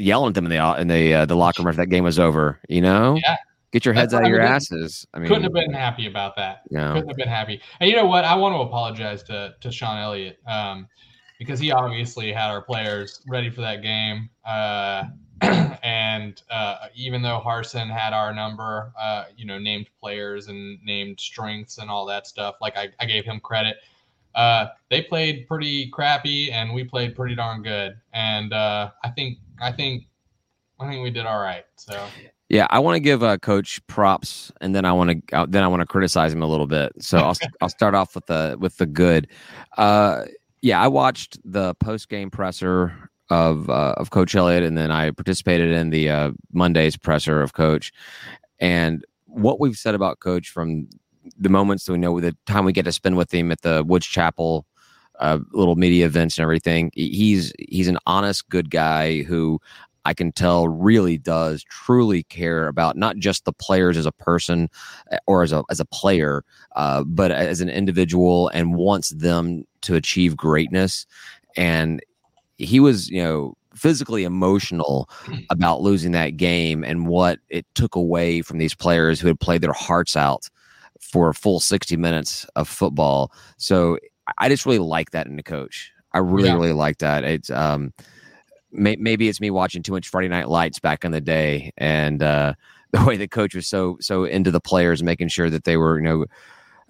yelling 0.00 0.28
at 0.30 0.34
them 0.34 0.46
in 0.46 0.50
the 0.50 0.80
in 0.80 0.88
the 0.88 1.14
uh, 1.14 1.26
the 1.26 1.36
locker 1.36 1.62
room 1.62 1.70
if 1.70 1.76
that 1.76 1.86
game 1.86 2.04
was 2.04 2.18
over. 2.18 2.60
You 2.68 2.80
know, 2.80 3.18
Yeah. 3.24 3.36
get 3.72 3.84
your 3.84 3.94
heads 3.94 4.12
That's 4.12 4.22
out 4.22 4.26
of 4.26 4.30
your 4.30 4.40
asses. 4.40 5.06
I 5.14 5.18
mean, 5.18 5.28
Couldn't 5.28 5.44
have 5.44 5.52
been 5.52 5.72
happy 5.72 6.06
about 6.06 6.36
that. 6.36 6.62
Yeah. 6.70 6.92
Couldn't 6.92 7.08
have 7.08 7.16
been 7.16 7.28
happy. 7.28 7.60
And 7.80 7.90
you 7.90 7.96
know 7.96 8.06
what? 8.06 8.24
I 8.24 8.34
want 8.34 8.54
to 8.54 8.60
apologize 8.60 9.22
to 9.24 9.54
to 9.60 9.72
Shawn 9.72 9.98
Elliott 9.98 10.38
um, 10.46 10.88
because 11.38 11.60
he 11.60 11.72
obviously 11.72 12.32
had 12.32 12.50
our 12.50 12.62
players 12.62 13.22
ready 13.28 13.50
for 13.50 13.60
that 13.60 13.82
game. 13.82 14.30
Uh, 14.44 15.04
and 15.82 16.42
uh, 16.50 16.88
even 16.94 17.22
though 17.22 17.40
Harsin 17.44 17.90
had 17.90 18.12
our 18.12 18.34
number, 18.34 18.92
uh, 19.00 19.24
you 19.36 19.46
know, 19.46 19.58
named 19.58 19.88
players 20.00 20.48
and 20.48 20.78
named 20.84 21.18
strengths 21.18 21.78
and 21.78 21.88
all 21.90 22.04
that 22.06 22.26
stuff, 22.26 22.56
like 22.60 22.76
I, 22.76 22.88
I 23.00 23.06
gave 23.06 23.24
him 23.24 23.40
credit. 23.40 23.78
Uh, 24.34 24.66
they 24.90 25.02
played 25.02 25.48
pretty 25.48 25.88
crappy, 25.90 26.52
and 26.52 26.72
we 26.72 26.84
played 26.84 27.16
pretty 27.16 27.34
darn 27.34 27.62
good. 27.62 27.96
And 28.12 28.52
uh, 28.52 28.90
I 29.02 29.10
think 29.10 29.38
I 29.60 29.72
think 29.72 30.04
I 30.78 30.88
think 30.88 31.02
we 31.02 31.10
did 31.10 31.26
all 31.26 31.40
right. 31.40 31.64
So 31.76 32.06
Yeah, 32.48 32.66
I 32.70 32.78
want 32.78 32.96
to 32.96 33.00
give 33.00 33.22
uh, 33.22 33.38
Coach 33.38 33.84
props, 33.86 34.50
and 34.60 34.74
then 34.74 34.84
I 34.84 34.92
want 34.92 35.28
to 35.28 35.36
uh, 35.36 35.46
then 35.48 35.62
I 35.62 35.68
want 35.68 35.80
to 35.80 35.86
criticize 35.86 36.32
him 36.32 36.42
a 36.42 36.46
little 36.46 36.66
bit. 36.66 36.92
So 36.98 37.18
I'll 37.18 37.36
I'll 37.60 37.68
start 37.68 37.94
off 37.94 38.14
with 38.14 38.26
the 38.26 38.56
with 38.58 38.76
the 38.78 38.86
good. 38.86 39.28
Uh, 39.76 40.24
yeah, 40.62 40.80
I 40.80 40.88
watched 40.88 41.38
the 41.44 41.74
post 41.76 42.08
game 42.08 42.30
presser 42.30 43.10
of 43.28 43.70
uh, 43.70 43.94
of 43.96 44.10
Coach 44.10 44.34
Elliott, 44.34 44.64
and 44.64 44.76
then 44.76 44.90
I 44.90 45.10
participated 45.10 45.70
in 45.70 45.90
the 45.90 46.10
uh, 46.10 46.30
Monday's 46.52 46.96
presser 46.96 47.42
of 47.42 47.52
Coach. 47.52 47.92
And 48.58 49.04
what 49.26 49.60
we've 49.60 49.76
said 49.76 49.94
about 49.94 50.20
Coach 50.20 50.50
from 50.50 50.88
the 51.38 51.48
moments 51.48 51.84
that 51.84 51.92
we 51.92 51.98
know, 51.98 52.18
the 52.20 52.36
time 52.46 52.64
we 52.64 52.72
get 52.72 52.84
to 52.86 52.92
spend 52.92 53.16
with 53.16 53.32
him 53.32 53.52
at 53.52 53.62
the 53.62 53.84
Woods 53.86 54.06
Chapel 54.06 54.66
uh, 55.20 55.38
little 55.52 55.76
media 55.76 56.06
events 56.06 56.38
and 56.38 56.42
everything, 56.42 56.90
he's 56.94 57.52
he's 57.58 57.88
an 57.88 57.98
honest, 58.06 58.48
good 58.48 58.70
guy 58.70 59.22
who 59.22 59.60
I 60.04 60.14
can 60.14 60.32
tell 60.32 60.66
really 60.66 61.18
does 61.18 61.62
truly 61.64 62.22
care 62.24 62.68
about 62.68 62.96
not 62.96 63.16
just 63.16 63.44
the 63.44 63.52
players 63.52 63.96
as 63.96 64.06
a 64.06 64.12
person 64.12 64.68
uh, 65.12 65.18
or 65.26 65.42
as 65.42 65.52
a 65.52 65.62
as 65.70 65.78
a 65.80 65.84
player, 65.84 66.42
uh, 66.74 67.04
but 67.04 67.30
as 67.30 67.60
an 67.60 67.68
individual 67.68 68.48
and 68.48 68.74
wants 68.74 69.10
them 69.10 69.64
to 69.82 69.94
achieve 69.94 70.36
greatness. 70.36 71.06
And 71.56 72.00
he 72.56 72.80
was, 72.80 73.10
you 73.10 73.22
know, 73.22 73.54
physically 73.74 74.24
emotional 74.24 75.08
about 75.50 75.82
losing 75.82 76.12
that 76.12 76.36
game 76.36 76.82
and 76.82 77.06
what 77.06 77.38
it 77.48 77.66
took 77.74 77.94
away 77.94 78.42
from 78.42 78.58
these 78.58 78.74
players 78.74 79.20
who 79.20 79.28
had 79.28 79.40
played 79.40 79.60
their 79.60 79.72
hearts 79.72 80.16
out 80.16 80.48
for 81.00 81.28
a 81.28 81.34
full 81.34 81.60
60 81.60 81.96
minutes 81.96 82.46
of 82.56 82.68
football. 82.68 83.32
So 83.56 83.98
I 84.38 84.48
just 84.48 84.66
really 84.66 84.78
like 84.78 85.10
that 85.10 85.26
in 85.26 85.36
the 85.36 85.42
coach. 85.42 85.92
I 86.12 86.18
really, 86.18 86.48
Yeah. 86.48 86.54
really 86.54 86.72
like 86.72 86.98
that. 86.98 87.24
It's 87.24 87.50
um 87.50 87.92
may, 88.72 88.96
maybe 88.96 89.28
it's 89.28 89.40
me 89.40 89.50
watching 89.50 89.82
too 89.82 89.92
much 89.92 90.08
Friday 90.08 90.28
Night 90.28 90.48
Lights 90.48 90.78
back 90.78 91.04
in 91.04 91.12
the 91.12 91.20
day, 91.20 91.72
and 91.78 92.22
uh, 92.22 92.54
the 92.92 93.04
way 93.04 93.16
the 93.16 93.28
coach 93.28 93.54
was 93.54 93.66
so 93.68 93.96
so 94.00 94.24
into 94.24 94.50
the 94.50 94.60
players, 94.60 95.02
making 95.02 95.28
sure 95.28 95.50
that 95.50 95.64
they 95.64 95.76
were 95.76 95.98
you 95.98 96.04
know 96.04 96.24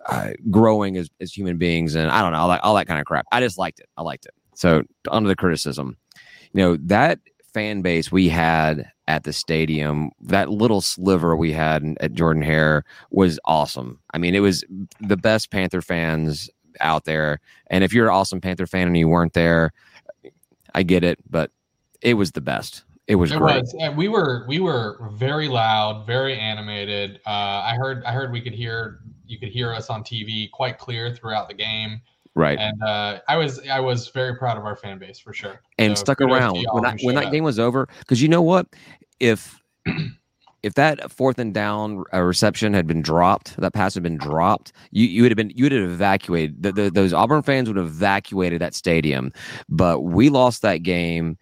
uh, 0.08 0.30
growing 0.50 0.96
as, 0.96 1.08
as 1.20 1.32
human 1.32 1.58
beings, 1.58 1.94
and 1.94 2.10
I 2.10 2.22
don't 2.22 2.32
know 2.32 2.38
all 2.38 2.48
that 2.48 2.62
all 2.64 2.74
that 2.76 2.86
kind 2.86 3.00
of 3.00 3.06
crap. 3.06 3.26
I 3.32 3.40
just 3.40 3.58
liked 3.58 3.80
it. 3.80 3.88
I 3.96 4.02
liked 4.02 4.26
it. 4.26 4.32
So 4.54 4.82
under 5.10 5.28
the 5.28 5.36
criticism, 5.36 5.96
you 6.52 6.62
know 6.62 6.76
that 6.84 7.18
fan 7.52 7.82
base 7.82 8.10
we 8.12 8.28
had 8.28 8.90
at 9.08 9.24
the 9.24 9.32
stadium, 9.32 10.10
that 10.20 10.48
little 10.50 10.80
sliver 10.80 11.36
we 11.36 11.52
had 11.52 11.84
at 12.00 12.12
Jordan 12.14 12.42
Hare 12.44 12.84
was 13.10 13.40
awesome. 13.44 13.98
I 14.14 14.18
mean, 14.18 14.36
it 14.36 14.40
was 14.40 14.64
the 15.00 15.16
best 15.16 15.50
Panther 15.50 15.82
fans 15.82 16.48
out 16.80 17.04
there. 17.04 17.40
And 17.68 17.82
if 17.84 17.92
you're 17.92 18.06
an 18.08 18.14
awesome 18.14 18.40
Panther 18.40 18.66
fan 18.66 18.86
and 18.86 18.96
you 18.96 19.08
weren't 19.08 19.32
there, 19.32 19.72
I 20.74 20.82
get 20.82 21.02
it, 21.04 21.18
but 21.28 21.50
it 22.00 22.14
was 22.14 22.32
the 22.32 22.40
best. 22.40 22.84
It 23.06 23.16
was 23.16 23.32
It 23.32 23.38
great. 23.38 23.60
was. 23.62 23.74
And 23.80 23.96
we 23.96 24.06
were 24.08 24.44
we 24.46 24.60
were 24.60 25.08
very 25.12 25.48
loud, 25.48 26.06
very 26.06 26.38
animated. 26.38 27.20
Uh, 27.26 27.30
I 27.30 27.74
heard 27.76 28.04
I 28.04 28.12
heard 28.12 28.30
we 28.30 28.40
could 28.40 28.54
hear 28.54 29.00
you 29.26 29.38
could 29.38 29.48
hear 29.48 29.72
us 29.74 29.90
on 29.90 30.02
TV 30.04 30.50
quite 30.50 30.78
clear 30.78 31.12
throughout 31.14 31.48
the 31.48 31.54
game, 31.54 32.00
Right. 32.36 32.58
and 32.58 32.80
uh, 32.82 33.20
I 33.28 33.36
was 33.36 33.60
I 33.68 33.80
was 33.80 34.08
very 34.08 34.36
proud 34.36 34.56
of 34.58 34.64
our 34.64 34.76
fan 34.76 34.98
base 34.98 35.18
for 35.18 35.32
sure. 35.32 35.60
and 35.78 35.96
So 35.98 36.02
stuck 36.04 36.20
around 36.20 36.64
when 36.72 36.82
that 36.84 36.98
when 37.02 37.14
that 37.16 37.26
up. 37.26 37.32
game 37.32 37.42
was 37.44 37.58
over. 37.58 37.88
Because 37.98 38.22
you 38.22 38.28
know 38.28 38.42
what, 38.42 38.66
if 39.18 39.60
if 40.62 40.74
that 40.74 41.10
fourth 41.10 41.38
and 41.38 41.54
down 41.54 42.04
uh, 42.12 42.20
reception 42.20 42.74
had 42.74 42.86
been 42.86 43.02
dropped, 43.02 43.56
that 43.58 43.72
pass 43.72 43.94
had 43.94 44.02
been 44.02 44.18
dropped, 44.18 44.72
you 44.90 45.06
you 45.06 45.22
would 45.22 45.30
have 45.30 45.36
been 45.36 45.52
you 45.54 45.64
would 45.64 45.72
have 45.72 45.90
evacuated. 45.90 46.62
The, 46.62 46.72
the, 46.72 46.90
those 46.90 47.12
Auburn 47.12 47.42
fans 47.42 47.68
would 47.68 47.76
have 47.76 47.86
evacuated 47.86 48.60
that 48.60 48.74
stadium. 48.74 49.32
But 49.68 50.00
we 50.00 50.28
lost 50.28 50.62
that 50.62 50.78
game, 50.78 51.38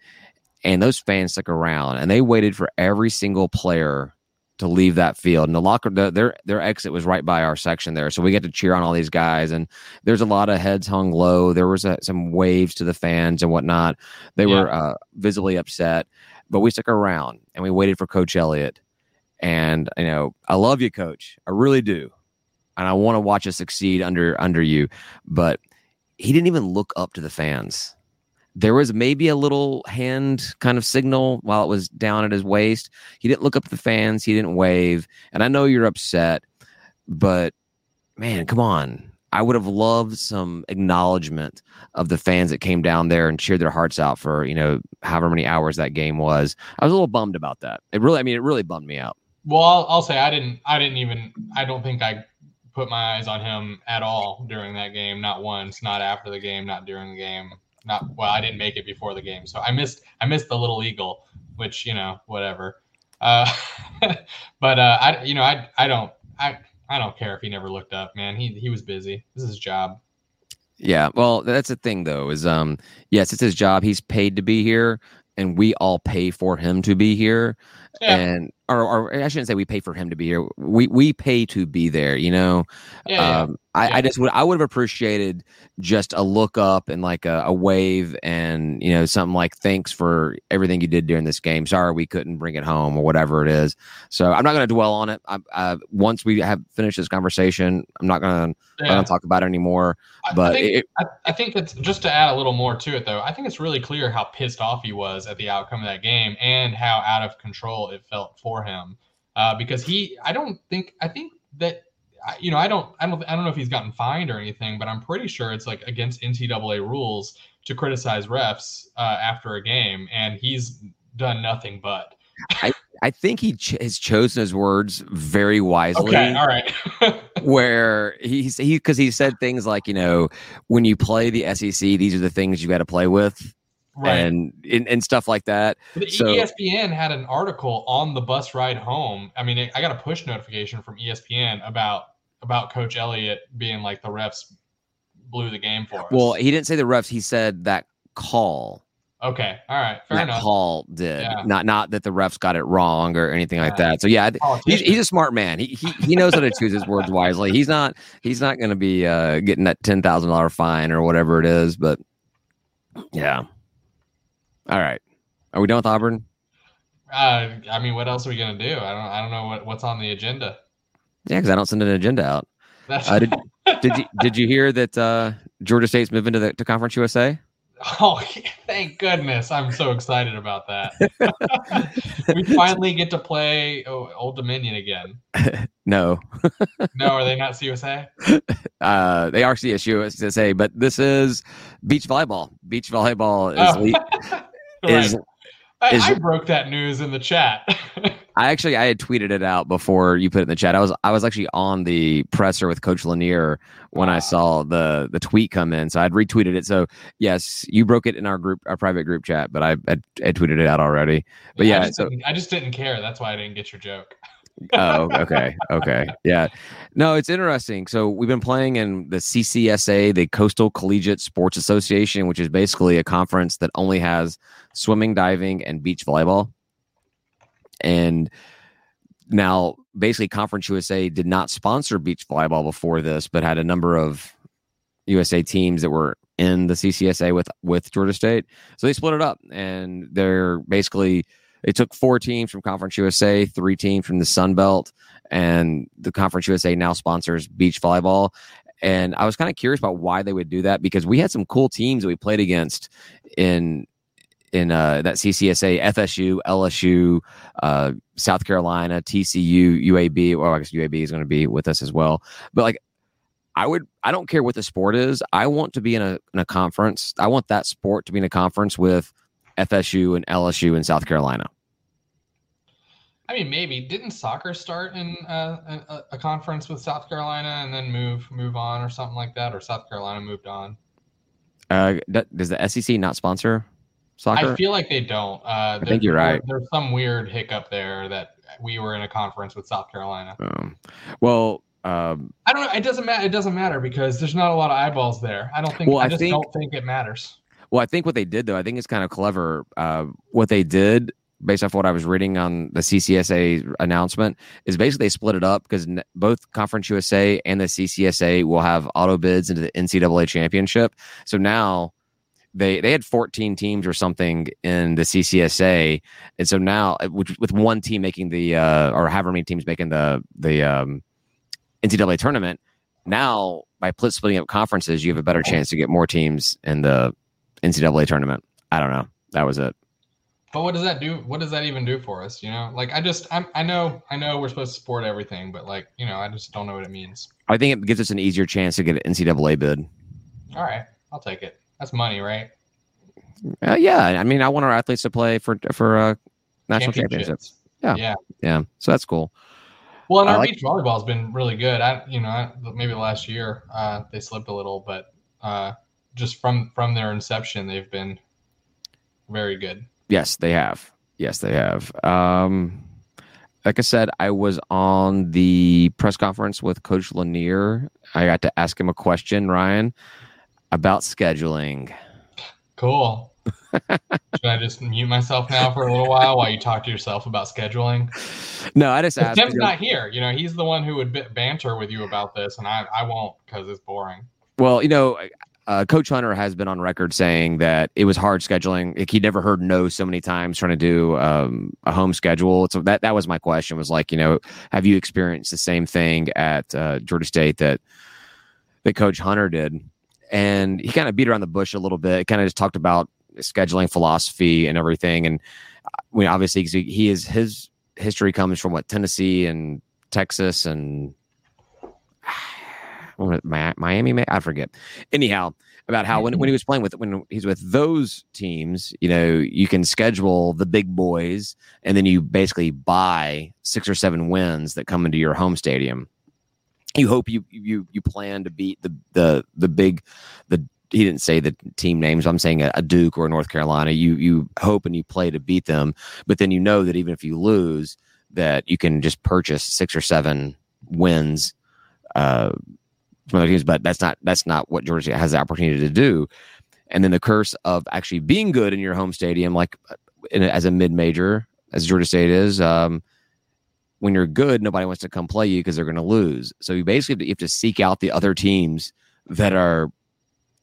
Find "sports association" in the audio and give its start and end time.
221.21-222.27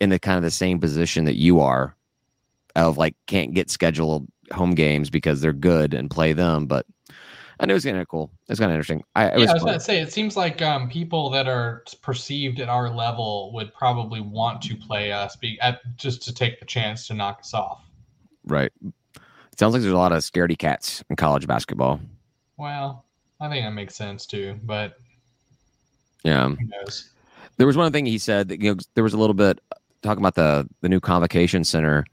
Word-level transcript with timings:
in 0.00 0.10
the 0.10 0.18
kind 0.18 0.36
of 0.36 0.42
the 0.42 0.50
same 0.50 0.80
position 0.80 1.24
that 1.26 1.36
you 1.36 1.60
are, 1.60 1.94
of 2.74 2.98
like 2.98 3.14
can't 3.26 3.54
get 3.54 3.70
scheduled 3.70 4.26
home 4.52 4.74
games 4.74 5.10
because 5.10 5.40
they're 5.40 5.52
good 5.52 5.94
and 5.94 6.10
play 6.10 6.32
them, 6.32 6.66
but 6.66 6.86
I 7.58 7.66
know 7.66 7.74
it's 7.74 7.84
kind 7.84 7.96
of 7.96 8.08
cool. 8.08 8.30
It's 8.48 8.60
kind 8.60 8.70
of 8.70 8.74
interesting. 8.74 9.02
I, 9.14 9.28
yeah, 9.30 9.36
was 9.36 9.50
I 9.50 9.52
was 9.54 9.62
going 9.62 9.74
to 9.74 9.80
say, 9.80 10.00
it 10.00 10.12
seems 10.12 10.36
like 10.36 10.60
um, 10.60 10.90
people 10.90 11.30
that 11.30 11.48
are 11.48 11.84
perceived 12.02 12.60
at 12.60 12.68
our 12.68 12.94
level 12.94 13.50
would 13.54 13.72
probably 13.72 14.20
want 14.20 14.60
to 14.62 14.76
play 14.76 15.10
us 15.10 15.36
be, 15.36 15.58
at, 15.60 15.80
just 15.96 16.22
to 16.24 16.34
take 16.34 16.60
the 16.60 16.66
chance 16.66 17.06
to 17.06 17.14
knock 17.14 17.40
us 17.40 17.54
off. 17.54 17.82
Right. 18.44 18.70
It 18.82 19.58
sounds 19.58 19.72
like 19.72 19.80
there's 19.80 19.94
a 19.94 19.98
lot 19.98 20.12
of 20.12 20.18
scaredy 20.18 20.58
cats 20.58 21.02
in 21.08 21.16
college 21.16 21.46
basketball. 21.46 22.00
Well, 22.58 23.04
I 23.40 23.48
think 23.48 23.64
that 23.64 23.70
makes 23.70 23.94
sense 23.94 24.26
too, 24.26 24.58
but 24.62 24.98
yeah, 26.24 26.48
who 26.48 26.66
knows? 26.66 27.10
There 27.56 27.66
was 27.66 27.76
one 27.76 27.90
thing 27.92 28.04
he 28.04 28.18
said 28.18 28.48
that 28.48 28.60
you 28.60 28.74
know 28.74 28.80
there 28.94 29.04
was 29.04 29.14
a 29.14 29.18
little 29.18 29.34
bit 29.34 29.60
talking 30.02 30.22
about 30.22 30.34
the 30.34 30.68
the 30.80 30.88
new 30.88 31.00
convocation 31.00 31.64
center 31.64 32.04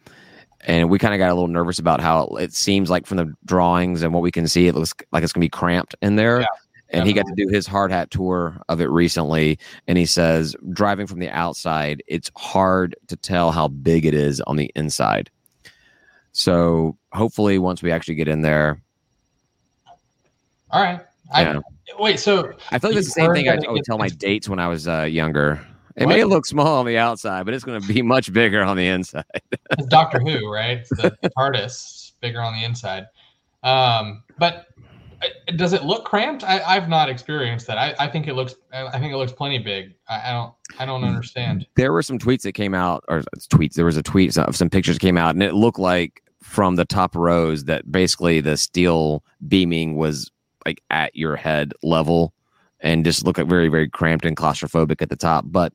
and 0.65 0.89
we 0.89 0.99
kind 0.99 1.13
of 1.13 1.17
got 1.17 1.29
a 1.29 1.33
little 1.33 1.47
nervous 1.47 1.79
about 1.79 1.99
how 1.99 2.25
it, 2.37 2.53
seems 2.53 2.89
like 2.89 3.05
from 3.05 3.17
the 3.17 3.33
drawings 3.45 4.01
and 4.01 4.13
what 4.13 4.23
we 4.23 4.31
can 4.31 4.47
see, 4.47 4.67
it 4.67 4.75
looks 4.75 4.93
like 5.11 5.23
it's 5.23 5.33
going 5.33 5.41
to 5.41 5.45
be 5.45 5.49
cramped 5.49 5.95
in 6.01 6.15
there. 6.15 6.41
Yeah, 6.41 6.47
and 6.89 7.07
he 7.07 7.13
got 7.13 7.25
to 7.25 7.33
do 7.35 7.47
his 7.47 7.65
hard 7.65 7.91
hat 7.91 8.11
tour 8.11 8.57
of 8.69 8.79
it 8.79 8.89
recently, 8.89 9.57
and 9.87 9.97
he 9.97 10.05
says 10.05 10.55
driving 10.71 11.07
from 11.07 11.19
the 11.19 11.29
outside, 11.29 12.03
it's 12.07 12.29
hard 12.37 12.95
to 13.07 13.15
tell 13.15 13.51
how 13.51 13.67
big 13.67 14.05
it 14.05 14.13
is 14.13 14.41
on 14.41 14.57
the 14.57 14.71
inside. 14.75 15.29
So 16.31 16.97
hopefully, 17.11 17.59
once 17.59 17.81
we 17.81 17.91
actually 17.91 18.15
get 18.15 18.27
in 18.27 18.41
there. 18.41 18.81
All 20.69 20.81
right. 20.81 21.01
Yeah. 21.35 21.59
Wait, 21.99 22.19
so 22.19 22.53
I 22.71 22.79
feel 22.79 22.91
like 22.91 22.97
it's 22.97 23.07
the 23.07 23.11
same 23.11 23.33
thing 23.33 23.49
I, 23.49 23.55
I 23.55 23.71
would 23.71 23.83
tell 23.83 23.97
my 23.97 24.09
dates 24.09 24.49
when 24.49 24.59
I 24.59 24.67
was 24.67 24.87
uh, 24.87 25.03
younger. 25.03 25.65
It 25.95 26.05
what? 26.05 26.15
may 26.15 26.23
look 26.23 26.45
small 26.45 26.79
on 26.79 26.85
the 26.85 26.97
outside, 26.97 27.45
but 27.45 27.53
it's 27.53 27.63
going 27.63 27.79
to 27.79 27.87
be 27.87 28.01
much 28.01 28.33
bigger 28.33 28.63
on 28.63 28.77
the 28.77 28.87
inside. 28.87 29.25
it's 29.71 29.87
Doctor 29.87 30.19
Who, 30.19 30.51
right? 30.51 30.83
the, 30.89 31.15
the 31.21 31.29
TARDIS 31.37 32.13
bigger 32.19 32.41
on 32.41 32.53
the 32.53 32.63
inside. 32.63 33.05
Um, 33.61 34.23
but 34.39 34.67
uh, 35.21 35.27
does 35.55 35.73
it 35.73 35.83
look 35.83 36.05
cramped? 36.05 36.43
I, 36.43 36.57
have 36.73 36.89
not 36.89 37.09
experienced 37.09 37.67
that. 37.67 37.77
I, 37.77 37.95
I, 37.99 38.07
think 38.07 38.27
it 38.27 38.33
looks. 38.33 38.55
I 38.73 38.99
think 38.99 39.13
it 39.13 39.17
looks 39.17 39.31
plenty 39.31 39.59
big. 39.59 39.93
I, 40.09 40.29
I, 40.29 40.33
don't. 40.33 40.53
I 40.79 40.85
don't 40.85 41.03
understand. 41.03 41.67
There 41.75 41.93
were 41.93 42.01
some 42.01 42.17
tweets 42.17 42.41
that 42.41 42.53
came 42.53 42.73
out, 42.73 43.03
or 43.07 43.21
tweets. 43.49 43.73
There 43.73 43.85
was 43.85 43.97
a 43.97 44.03
tweet 44.03 44.35
of 44.37 44.55
some 44.55 44.69
pictures 44.69 44.97
came 44.97 45.17
out, 45.17 45.35
and 45.35 45.43
it 45.43 45.53
looked 45.53 45.79
like 45.79 46.23
from 46.41 46.75
the 46.75 46.85
top 46.85 47.15
rows 47.15 47.65
that 47.65 47.89
basically 47.91 48.41
the 48.41 48.57
steel 48.57 49.23
beaming 49.47 49.95
was 49.95 50.29
like 50.65 50.81
at 50.89 51.15
your 51.15 51.35
head 51.35 51.73
level 51.83 52.33
and 52.83 53.03
just 53.03 53.25
look 53.25 53.39
at 53.39 53.47
very 53.47 53.69
very 53.69 53.89
cramped 53.89 54.25
and 54.25 54.37
claustrophobic 54.37 55.01
at 55.01 55.09
the 55.09 55.15
top. 55.15 55.45
But 55.47 55.73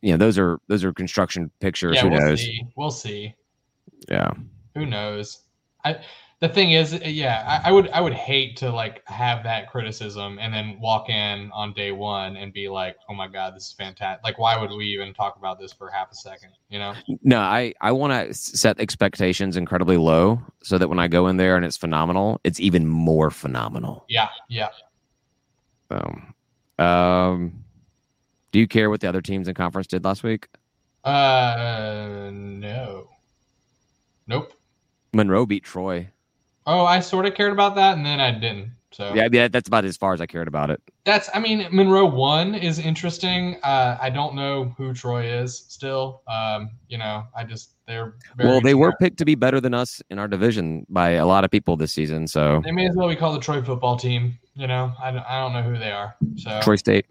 you 0.00 0.12
know 0.12 0.16
those 0.16 0.38
are 0.38 0.58
those 0.68 0.84
are 0.84 0.92
construction 0.92 1.50
pictures. 1.60 1.96
Yeah, 1.96 2.02
Who 2.02 2.10
we'll 2.10 2.20
knows? 2.20 2.40
See. 2.40 2.66
We'll 2.76 2.90
see. 2.90 3.34
Yeah. 4.08 4.32
Who 4.74 4.86
knows? 4.86 5.40
I 5.84 5.98
the 6.42 6.48
thing 6.48 6.72
is, 6.72 6.92
yeah, 7.04 7.44
I, 7.46 7.68
I, 7.68 7.72
would 7.72 7.88
I 7.90 8.00
would 8.00 8.12
hate 8.12 8.56
to 8.56 8.70
like 8.70 9.06
have 9.06 9.44
that 9.44 9.70
criticism 9.70 10.40
and 10.40 10.52
then 10.52 10.76
walk 10.80 11.08
in 11.08 11.52
on 11.52 11.72
day 11.72 11.92
one 11.92 12.36
and 12.36 12.52
be 12.52 12.68
like, 12.68 12.96
oh 13.08 13.14
my 13.14 13.28
god, 13.28 13.54
this 13.54 13.68
is 13.68 13.72
fantastic. 13.74 14.24
Like, 14.24 14.40
why 14.40 14.60
would 14.60 14.72
we 14.72 14.86
even 14.86 15.14
talk 15.14 15.36
about 15.36 15.60
this 15.60 15.72
for 15.72 15.88
half 15.88 16.10
a 16.10 16.16
second? 16.16 16.50
You 16.68 16.80
know? 16.80 16.94
No, 17.22 17.38
I 17.38 17.74
I 17.80 17.92
want 17.92 18.12
to 18.12 18.34
set 18.34 18.80
expectations 18.80 19.56
incredibly 19.56 19.96
low 19.96 20.42
so 20.64 20.78
that 20.78 20.88
when 20.88 20.98
I 20.98 21.06
go 21.06 21.28
in 21.28 21.36
there 21.36 21.54
and 21.54 21.64
it's 21.64 21.76
phenomenal, 21.76 22.40
it's 22.42 22.58
even 22.58 22.88
more 22.88 23.30
phenomenal. 23.30 24.04
Yeah, 24.08 24.28
yeah. 24.48 24.70
So, 25.92 26.84
um, 26.84 27.64
do 28.50 28.58
you 28.58 28.66
care 28.66 28.88
what 28.88 29.00
the 29.00 29.08
other 29.08 29.20
teams 29.20 29.48
in 29.48 29.54
conference 29.54 29.86
did 29.86 30.04
last 30.04 30.22
week? 30.22 30.48
Uh, 31.04 32.30
no. 32.32 33.08
Nope. 34.26 34.52
Monroe 35.12 35.44
beat 35.44 35.64
Troy. 35.64 36.08
Oh, 36.66 36.86
I 36.86 37.00
sort 37.00 37.26
of 37.26 37.34
cared 37.34 37.52
about 37.52 37.74
that, 37.74 37.96
and 37.96 38.06
then 38.06 38.20
I 38.20 38.30
didn't. 38.30 38.72
So 38.92 39.14
yeah, 39.14 39.28
yeah, 39.30 39.48
that's 39.48 39.68
about 39.68 39.84
as 39.84 39.96
far 39.96 40.12
as 40.12 40.20
I 40.20 40.26
cared 40.26 40.48
about 40.48 40.70
it. 40.70 40.80
That's, 41.04 41.28
I 41.34 41.40
mean, 41.40 41.66
Monroe 41.72 42.06
one 42.06 42.54
is 42.54 42.78
interesting. 42.78 43.56
Uh, 43.62 43.96
I 44.00 44.10
don't 44.10 44.34
know 44.34 44.74
who 44.76 44.92
Troy 44.94 45.24
is 45.24 45.64
still. 45.68 46.22
Um, 46.28 46.70
you 46.88 46.98
know, 46.98 47.24
I 47.36 47.44
just 47.44 47.74
they're 47.86 48.14
well, 48.38 48.60
they 48.60 48.74
were 48.74 48.92
picked 49.00 49.18
to 49.18 49.24
be 49.24 49.34
better 49.34 49.60
than 49.60 49.74
us 49.74 50.00
in 50.10 50.18
our 50.18 50.28
division 50.28 50.86
by 50.88 51.10
a 51.10 51.26
lot 51.26 51.44
of 51.44 51.50
people 51.50 51.76
this 51.76 51.92
season. 51.92 52.26
So 52.26 52.62
they 52.64 52.72
may 52.72 52.86
as 52.86 52.94
well 52.94 53.08
be 53.08 53.16
called 53.16 53.36
the 53.36 53.44
Troy 53.44 53.62
football 53.62 53.96
team. 53.96 54.38
You 54.54 54.66
know, 54.66 54.92
I 55.02 55.10
don't, 55.10 55.24
I 55.26 55.40
don't 55.40 55.52
know 55.52 55.62
who 55.62 55.78
they 55.78 55.90
are. 55.90 56.14
So 56.36 56.60
Troy 56.62 56.76
State. 56.76 57.06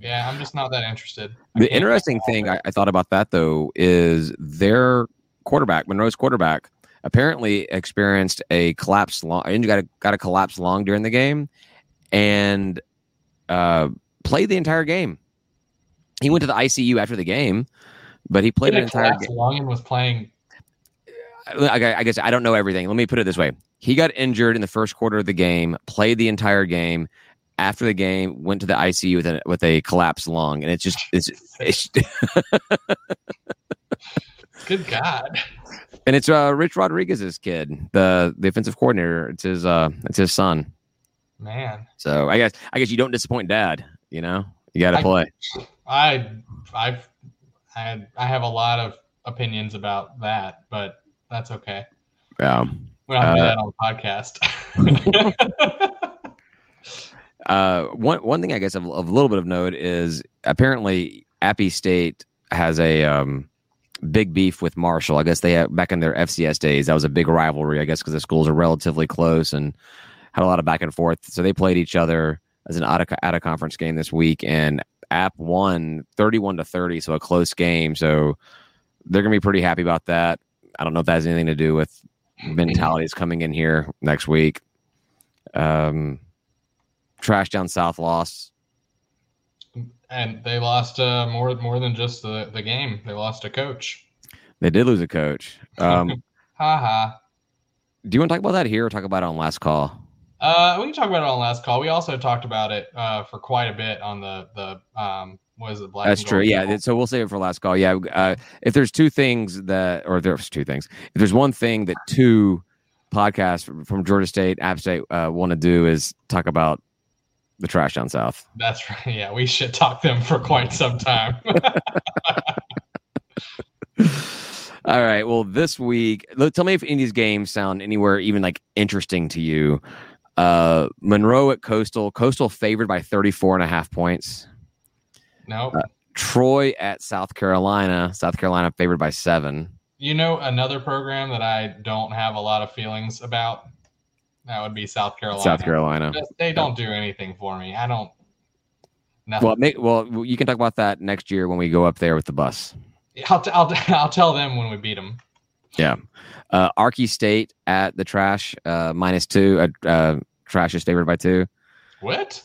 Yeah, 0.00 0.28
I'm 0.28 0.38
just 0.38 0.54
not 0.54 0.70
that 0.72 0.82
interested. 0.82 1.34
the 1.54 1.72
interesting 1.72 2.20
thing 2.26 2.48
I, 2.48 2.60
I 2.64 2.70
thought 2.72 2.88
about 2.88 3.10
that 3.10 3.30
though 3.30 3.70
is 3.74 4.32
their 4.38 5.06
quarterback, 5.44 5.86
Monroe's 5.86 6.16
quarterback, 6.16 6.70
apparently 7.04 7.62
experienced 7.70 8.42
a 8.50 8.74
collapse 8.74 9.24
lung 9.24 9.42
and 9.46 9.66
got 9.66 9.80
a 9.80 9.88
got 10.00 10.14
a 10.14 10.18
collapse 10.18 10.58
lung 10.58 10.84
during 10.84 11.02
the 11.02 11.10
game 11.10 11.48
and 12.10 12.80
uh, 13.48 13.88
played 14.24 14.48
the 14.48 14.56
entire 14.56 14.84
game. 14.84 15.18
He 16.20 16.30
went 16.30 16.42
to 16.42 16.46
the 16.46 16.52
ICU 16.52 17.00
after 17.00 17.16
the 17.16 17.24
game, 17.24 17.66
but 18.30 18.44
he 18.44 18.52
played 18.52 18.74
an 18.74 18.84
entire 18.84 19.16
game. 19.16 19.36
Long 19.36 19.58
and 19.58 19.66
was 19.66 19.80
playing. 19.80 20.30
I, 21.46 21.96
I 21.96 22.04
guess 22.04 22.18
I 22.18 22.30
don't 22.30 22.44
know 22.44 22.54
everything. 22.54 22.86
Let 22.86 22.96
me 22.96 23.06
put 23.06 23.18
it 23.18 23.24
this 23.24 23.36
way: 23.36 23.52
he 23.78 23.94
got 23.94 24.14
injured 24.14 24.54
in 24.54 24.60
the 24.62 24.68
first 24.68 24.94
quarter 24.94 25.18
of 25.18 25.26
the 25.26 25.32
game, 25.32 25.76
played 25.86 26.18
the 26.18 26.28
entire 26.28 26.64
game. 26.64 27.08
After 27.58 27.84
the 27.84 27.92
game, 27.94 28.42
went 28.42 28.62
to 28.62 28.66
the 28.66 28.74
ICU 28.74 29.16
with 29.16 29.26
a 29.26 29.42
with 29.44 29.62
a 29.62 29.82
collapsed 29.82 30.26
lung, 30.26 30.62
and 30.62 30.72
it's 30.72 30.82
just 30.82 30.98
it's. 31.12 31.28
it's 31.60 31.88
Good 34.66 34.86
God! 34.86 35.38
And 36.06 36.16
it's 36.16 36.28
uh, 36.28 36.52
Rich 36.54 36.76
Rodriguez's 36.76 37.38
kid, 37.38 37.88
the 37.92 38.34
the 38.36 38.48
offensive 38.48 38.76
coordinator. 38.76 39.28
It's 39.28 39.42
his 39.44 39.64
uh, 39.64 39.90
it's 40.04 40.18
his 40.18 40.32
son. 40.32 40.72
Man. 41.38 41.86
So 41.96 42.28
I 42.28 42.38
guess 42.38 42.52
I 42.72 42.78
guess 42.78 42.90
you 42.90 42.96
don't 42.96 43.10
disappoint 43.10 43.48
dad. 43.48 43.84
You 44.10 44.20
know, 44.20 44.44
you 44.74 44.80
got 44.80 44.92
to 44.92 45.02
play. 45.02 45.26
I 45.86 46.30
I've 46.74 47.08
I 47.76 48.06
I 48.16 48.26
have 48.26 48.42
a 48.42 48.48
lot 48.48 48.78
of 48.78 48.98
opinions 49.24 49.74
about 49.74 50.20
that, 50.20 50.64
but 50.70 51.02
that's 51.30 51.50
okay. 51.50 51.84
Yeah. 52.40 52.64
We 53.06 53.14
don't 53.14 53.24
have 53.24 53.36
to 53.36 53.40
do 53.40 53.46
that 53.46 53.58
on 53.58 53.72
the 53.72 53.84
podcast. 53.84 54.38
uh, 57.46 57.84
one 57.94 58.18
one 58.18 58.40
thing 58.40 58.52
I 58.52 58.58
guess 58.58 58.74
of, 58.74 58.86
of 58.86 59.08
a 59.08 59.10
little 59.12 59.28
bit 59.28 59.38
of 59.38 59.46
note 59.46 59.74
is 59.74 60.22
apparently 60.44 61.26
Appy 61.42 61.68
State 61.70 62.24
has 62.50 62.78
a 62.78 63.04
um, 63.04 63.48
big 64.10 64.32
beef 64.32 64.62
with 64.62 64.76
Marshall. 64.76 65.18
I 65.18 65.22
guess 65.22 65.40
they 65.40 65.52
have 65.52 65.74
back 65.74 65.92
in 65.92 66.00
their 66.00 66.14
FCS 66.14 66.58
days. 66.58 66.86
That 66.86 66.94
was 66.94 67.04
a 67.04 67.08
big 67.08 67.28
rivalry, 67.28 67.80
I 67.80 67.84
guess, 67.84 68.00
because 68.00 68.12
the 68.12 68.20
schools 68.20 68.48
are 68.48 68.54
relatively 68.54 69.06
close 69.06 69.52
and 69.52 69.76
had 70.32 70.44
a 70.44 70.46
lot 70.46 70.58
of 70.58 70.64
back 70.64 70.82
and 70.82 70.94
forth. 70.94 71.20
So 71.24 71.42
they 71.42 71.52
played 71.52 71.76
each 71.76 71.96
other 71.96 72.40
as 72.68 72.76
an 72.76 72.84
out 72.84 73.00
of, 73.00 73.08
out 73.22 73.34
of 73.34 73.42
conference 73.42 73.76
game 73.76 73.96
this 73.96 74.12
week, 74.12 74.44
and 74.44 74.82
App 75.10 75.34
won 75.36 76.04
31 76.16 76.56
to 76.56 76.64
30, 76.64 77.00
so 77.00 77.12
a 77.14 77.20
close 77.20 77.54
game. 77.54 77.94
So 77.94 78.38
they're 79.04 79.22
going 79.22 79.32
to 79.32 79.36
be 79.36 79.42
pretty 79.42 79.60
happy 79.60 79.82
about 79.82 80.06
that. 80.06 80.40
I 80.78 80.84
don't 80.84 80.94
know 80.94 81.00
if 81.00 81.06
that 81.06 81.14
has 81.14 81.26
anything 81.26 81.46
to 81.46 81.54
do 81.54 81.74
with 81.74 82.02
mentalities 82.44 83.14
coming 83.14 83.42
in 83.42 83.52
here 83.52 83.90
next 84.00 84.26
week. 84.26 84.60
Um, 85.54 86.20
Trash 87.20 87.50
down 87.50 87.68
South 87.68 87.98
lost, 87.98 88.51
and 90.10 90.44
they 90.44 90.58
lost 90.58 91.00
uh, 91.00 91.26
more 91.26 91.54
more 91.56 91.80
than 91.80 91.94
just 91.94 92.22
the 92.22 92.50
the 92.52 92.62
game. 92.62 93.00
They 93.06 93.12
lost 93.12 93.44
a 93.44 93.50
coach. 93.50 94.06
They 94.60 94.70
did 94.70 94.86
lose 94.86 95.00
a 95.00 95.08
coach. 95.08 95.58
Um, 95.78 96.22
ha 96.54 96.78
ha. 96.78 97.20
Do 98.08 98.16
you 98.16 98.20
want 98.20 98.30
to 98.30 98.34
talk 98.34 98.40
about 98.40 98.52
that 98.52 98.66
here 98.66 98.86
or 98.86 98.90
talk 98.90 99.04
about 99.04 99.22
it 99.22 99.26
on 99.26 99.36
last 99.36 99.60
call? 99.60 99.98
Uh, 100.40 100.76
we 100.78 100.86
can 100.86 100.92
talk 100.92 101.08
about 101.08 101.22
it 101.22 101.28
on 101.28 101.38
last 101.38 101.64
call. 101.64 101.80
We 101.80 101.88
also 101.88 102.16
talked 102.18 102.44
about 102.44 102.72
it 102.72 102.88
uh, 102.96 103.24
for 103.24 103.38
quite 103.38 103.66
a 103.66 103.74
bit 103.74 104.00
on 104.02 104.20
the 104.20 104.48
the 104.56 105.00
um, 105.00 105.38
what 105.56 105.72
is 105.72 105.80
it? 105.80 105.92
Black 105.92 106.08
That's 106.08 106.22
true. 106.22 106.40
Yeah. 106.40 106.76
So 106.78 106.96
we'll 106.96 107.06
save 107.06 107.26
it 107.26 107.28
for 107.28 107.38
last 107.38 107.60
call. 107.60 107.76
Yeah. 107.76 107.94
Uh, 108.12 108.36
if 108.62 108.74
there's 108.74 108.90
two 108.90 109.08
things 109.10 109.62
that, 109.62 110.02
or 110.06 110.20
there's 110.20 110.50
two 110.50 110.64
things, 110.64 110.88
if 111.14 111.20
there's 111.20 111.32
one 111.32 111.52
thing 111.52 111.84
that 111.84 111.96
two 112.08 112.62
podcasts 113.12 113.64
from, 113.64 113.84
from 113.84 114.04
Georgia 114.04 114.26
State, 114.26 114.58
App 114.60 114.80
State 114.80 115.02
uh, 115.10 115.28
want 115.30 115.50
to 115.50 115.56
do 115.56 115.86
is 115.86 116.14
talk 116.28 116.46
about 116.46 116.82
the 117.62 117.68
trash 117.68 117.94
down 117.94 118.10
south. 118.10 118.46
That's 118.56 118.90
right. 118.90 119.06
Yeah, 119.14 119.32
we 119.32 119.46
should 119.46 119.72
talk 119.72 120.02
them 120.02 120.20
for 120.20 120.38
quite 120.38 120.72
some 120.72 120.98
time. 120.98 121.36
All 124.84 125.00
right. 125.00 125.22
Well, 125.22 125.44
this 125.44 125.78
week, 125.78 126.26
tell 126.54 126.64
me 126.64 126.74
if 126.74 126.82
any 126.82 126.94
of 126.94 126.98
these 126.98 127.12
games 127.12 127.50
sound 127.52 127.80
anywhere 127.82 128.18
even 128.18 128.42
like 128.42 128.60
interesting 128.74 129.28
to 129.28 129.40
you. 129.40 129.80
Uh, 130.36 130.88
Monroe 131.00 131.52
at 131.52 131.62
Coastal, 131.62 132.10
Coastal 132.10 132.48
favored 132.48 132.88
by 132.88 133.00
34 133.00 133.54
and 133.56 133.62
a 133.62 133.66
half 133.66 133.90
points. 133.90 134.48
no, 135.46 135.72
Troy 136.14 136.72
at 136.80 137.00
South 137.00 137.34
Carolina, 137.34 138.12
South 138.12 138.36
Carolina 138.38 138.72
favored 138.76 138.98
by 138.98 139.10
seven. 139.10 139.68
you 139.98 140.14
know 140.14 140.38
another 140.38 140.80
program 140.80 141.28
that 141.30 141.42
I 141.42 141.76
don't 141.82 142.10
have 142.12 142.34
a 142.34 142.40
lot 142.40 142.60
of 142.62 142.72
feelings 142.72 143.22
about. 143.22 143.68
That 144.46 144.60
would 144.62 144.74
be 144.74 144.86
South 144.86 145.16
Carolina. 145.18 145.42
South 145.42 145.62
Carolina. 145.62 146.10
Just- 146.12 146.32
they 146.38 146.52
don't 146.52 146.76
do 146.76 146.90
anything 146.90 147.34
for 147.38 147.58
me. 147.58 147.74
I 147.76 147.86
don't. 147.86 148.10
Nothing. 149.26 149.46
Well, 149.46 149.56
make, 149.56 149.78
well, 149.78 150.24
you 150.26 150.36
can 150.36 150.46
talk 150.46 150.56
about 150.56 150.76
that 150.76 151.00
next 151.00 151.30
year 151.30 151.46
when 151.46 151.56
we 151.58 151.68
go 151.70 151.84
up 151.84 151.98
there 152.00 152.16
with 152.16 152.24
the 152.24 152.32
bus. 152.32 152.74
I'll, 153.28 153.40
t- 153.40 153.50
I'll, 153.52 153.68
t- 153.68 153.76
I'll 153.88 154.08
tell 154.08 154.32
them 154.32 154.56
when 154.56 154.70
we 154.70 154.76
beat 154.76 154.94
them. 154.94 155.18
Yeah. 155.78 155.96
Uh, 156.50 156.70
Arky 156.78 157.08
State 157.08 157.54
at 157.66 157.96
the 157.96 158.04
trash, 158.04 158.54
uh, 158.64 158.92
minus 158.94 159.26
two. 159.26 159.60
Uh, 159.84 159.88
uh, 159.88 160.20
trash 160.44 160.74
is 160.74 160.82
favored 160.82 161.06
by 161.06 161.16
two. 161.16 161.46
What? 162.00 162.42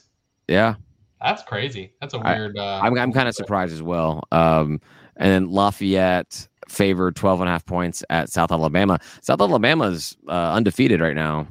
Yeah. 0.47 0.75
That's 1.21 1.41
crazy. 1.43 1.93
That's 1.99 2.13
a 2.13 2.19
weird. 2.19 2.57
uh, 2.57 2.79
I'm, 2.83 2.97
I'm 2.97 3.11
kind 3.11 3.27
of 3.27 3.33
surprised 3.33 3.73
as 3.73 3.81
well. 3.81 4.23
Um, 4.31 4.79
and 5.15 5.31
then 5.31 5.51
Lafayette 5.51 6.47
favored 6.69 7.15
12 7.15 7.41
and 7.41 7.49
a 7.49 7.51
half 7.51 7.65
points 7.65 8.03
at 8.11 8.29
South 8.29 8.51
Alabama. 8.51 8.99
South 9.21 9.41
Alabama 9.41 9.85
is 9.85 10.15
uh, 10.27 10.53
undefeated 10.53 11.01
right 11.01 11.15
now. 11.15 11.47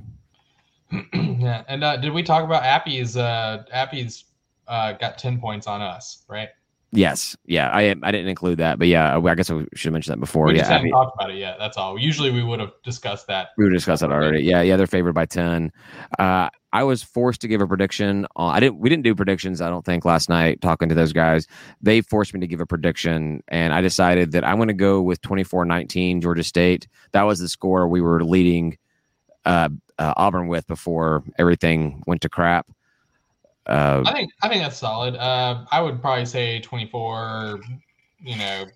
yeah, 1.13 1.65
and 1.69 1.83
uh, 1.83 1.97
did 1.97 2.13
we 2.13 2.23
talk 2.23 2.45
about 2.45 2.63
Appy's? 2.63 3.17
Uh, 3.17 3.65
Appy's 3.73 4.25
uh, 4.69 4.93
got 4.93 5.19
ten 5.19 5.41
points 5.41 5.67
on 5.67 5.83
us, 5.83 6.25
right? 6.29 6.49
Yes. 6.93 7.37
Yeah. 7.45 7.71
I 7.71 7.95
I 8.03 8.11
didn't 8.11 8.29
include 8.29 8.59
that, 8.59 8.79
but 8.79 8.89
yeah, 8.89 9.17
I 9.17 9.35
guess 9.35 9.51
I 9.51 9.65
should 9.75 9.89
have 9.89 9.93
mentioned 9.93 10.15
that 10.15 10.21
before. 10.21 10.47
we 10.47 10.53
yeah. 10.53 10.61
just 10.61 10.71
haven't 10.71 10.91
talked 10.91 11.17
about 11.17 11.31
it 11.31 11.37
yet. 11.37 11.57
That's 11.59 11.77
all. 11.77 11.99
Usually 11.99 12.31
we 12.31 12.43
would 12.43 12.61
have 12.61 12.73
discussed 12.85 13.27
that. 13.27 13.49
We 13.59 13.65
would 13.65 13.73
discussed 13.73 14.01
that 14.01 14.13
already. 14.13 14.43
Yeah, 14.45 14.63
yeah, 14.63 14.77
they're 14.77 14.87
favored 14.87 15.15
by 15.15 15.27
ten. 15.27 15.73
Uh, 16.19 16.49
I 16.73 16.85
was 16.85 17.03
forced 17.03 17.41
to 17.41 17.49
give 17.49 17.61
a 17.61 17.67
prediction. 17.67 18.27
On, 18.37 18.55
I 18.55 18.61
didn't. 18.61 18.79
We 18.79 18.89
didn't 18.89 19.05
do 19.05 19.15
predictions. 19.15 19.61
I 19.61 19.69
don't 19.69 19.85
think 19.85 20.05
last 20.05 20.29
night 20.29 20.61
talking 20.61 20.89
to 20.89 20.95
those 20.95 21.13
guys. 21.13 21.47
They 21.83 22.01
forced 22.01 22.33
me 22.33 22.41
to 22.41 22.47
give 22.47 22.61
a 22.61 22.67
prediction, 22.67 23.43
and 23.49 23.75
I 23.75 23.81
decided 23.81 24.33
that 24.33 24.45
I'm 24.45 24.57
going 24.57 24.69
to 24.69 24.75
go 24.75 25.03
with 25.03 25.21
24-19 25.23 26.23
Georgia 26.23 26.45
State. 26.45 26.87
That 27.13 27.23
was 27.23 27.41
the 27.41 27.49
score 27.49 27.89
we 27.89 28.01
were 28.01 28.25
leading 28.25 28.79
uh, 29.47 29.71
uh, 29.99 30.13
Auburn 30.17 30.49
with 30.49 30.67
before 30.67 31.25
everything 31.39 32.03
went 32.07 32.21
to 32.23 32.29
crap. 32.29 32.67
Uh, 33.67 34.03
I 34.05 34.13
think 34.13 34.31
I 34.43 34.49
think 34.49 34.63
that's 34.63 34.77
solid. 34.77 35.17
Uh, 35.17 35.65
I 35.73 35.81
would 35.81 36.01
probably 36.01 36.27
say 36.27 36.61
twenty 36.61 36.87
four. 36.87 37.61
You 38.21 38.37
know, 38.37 38.67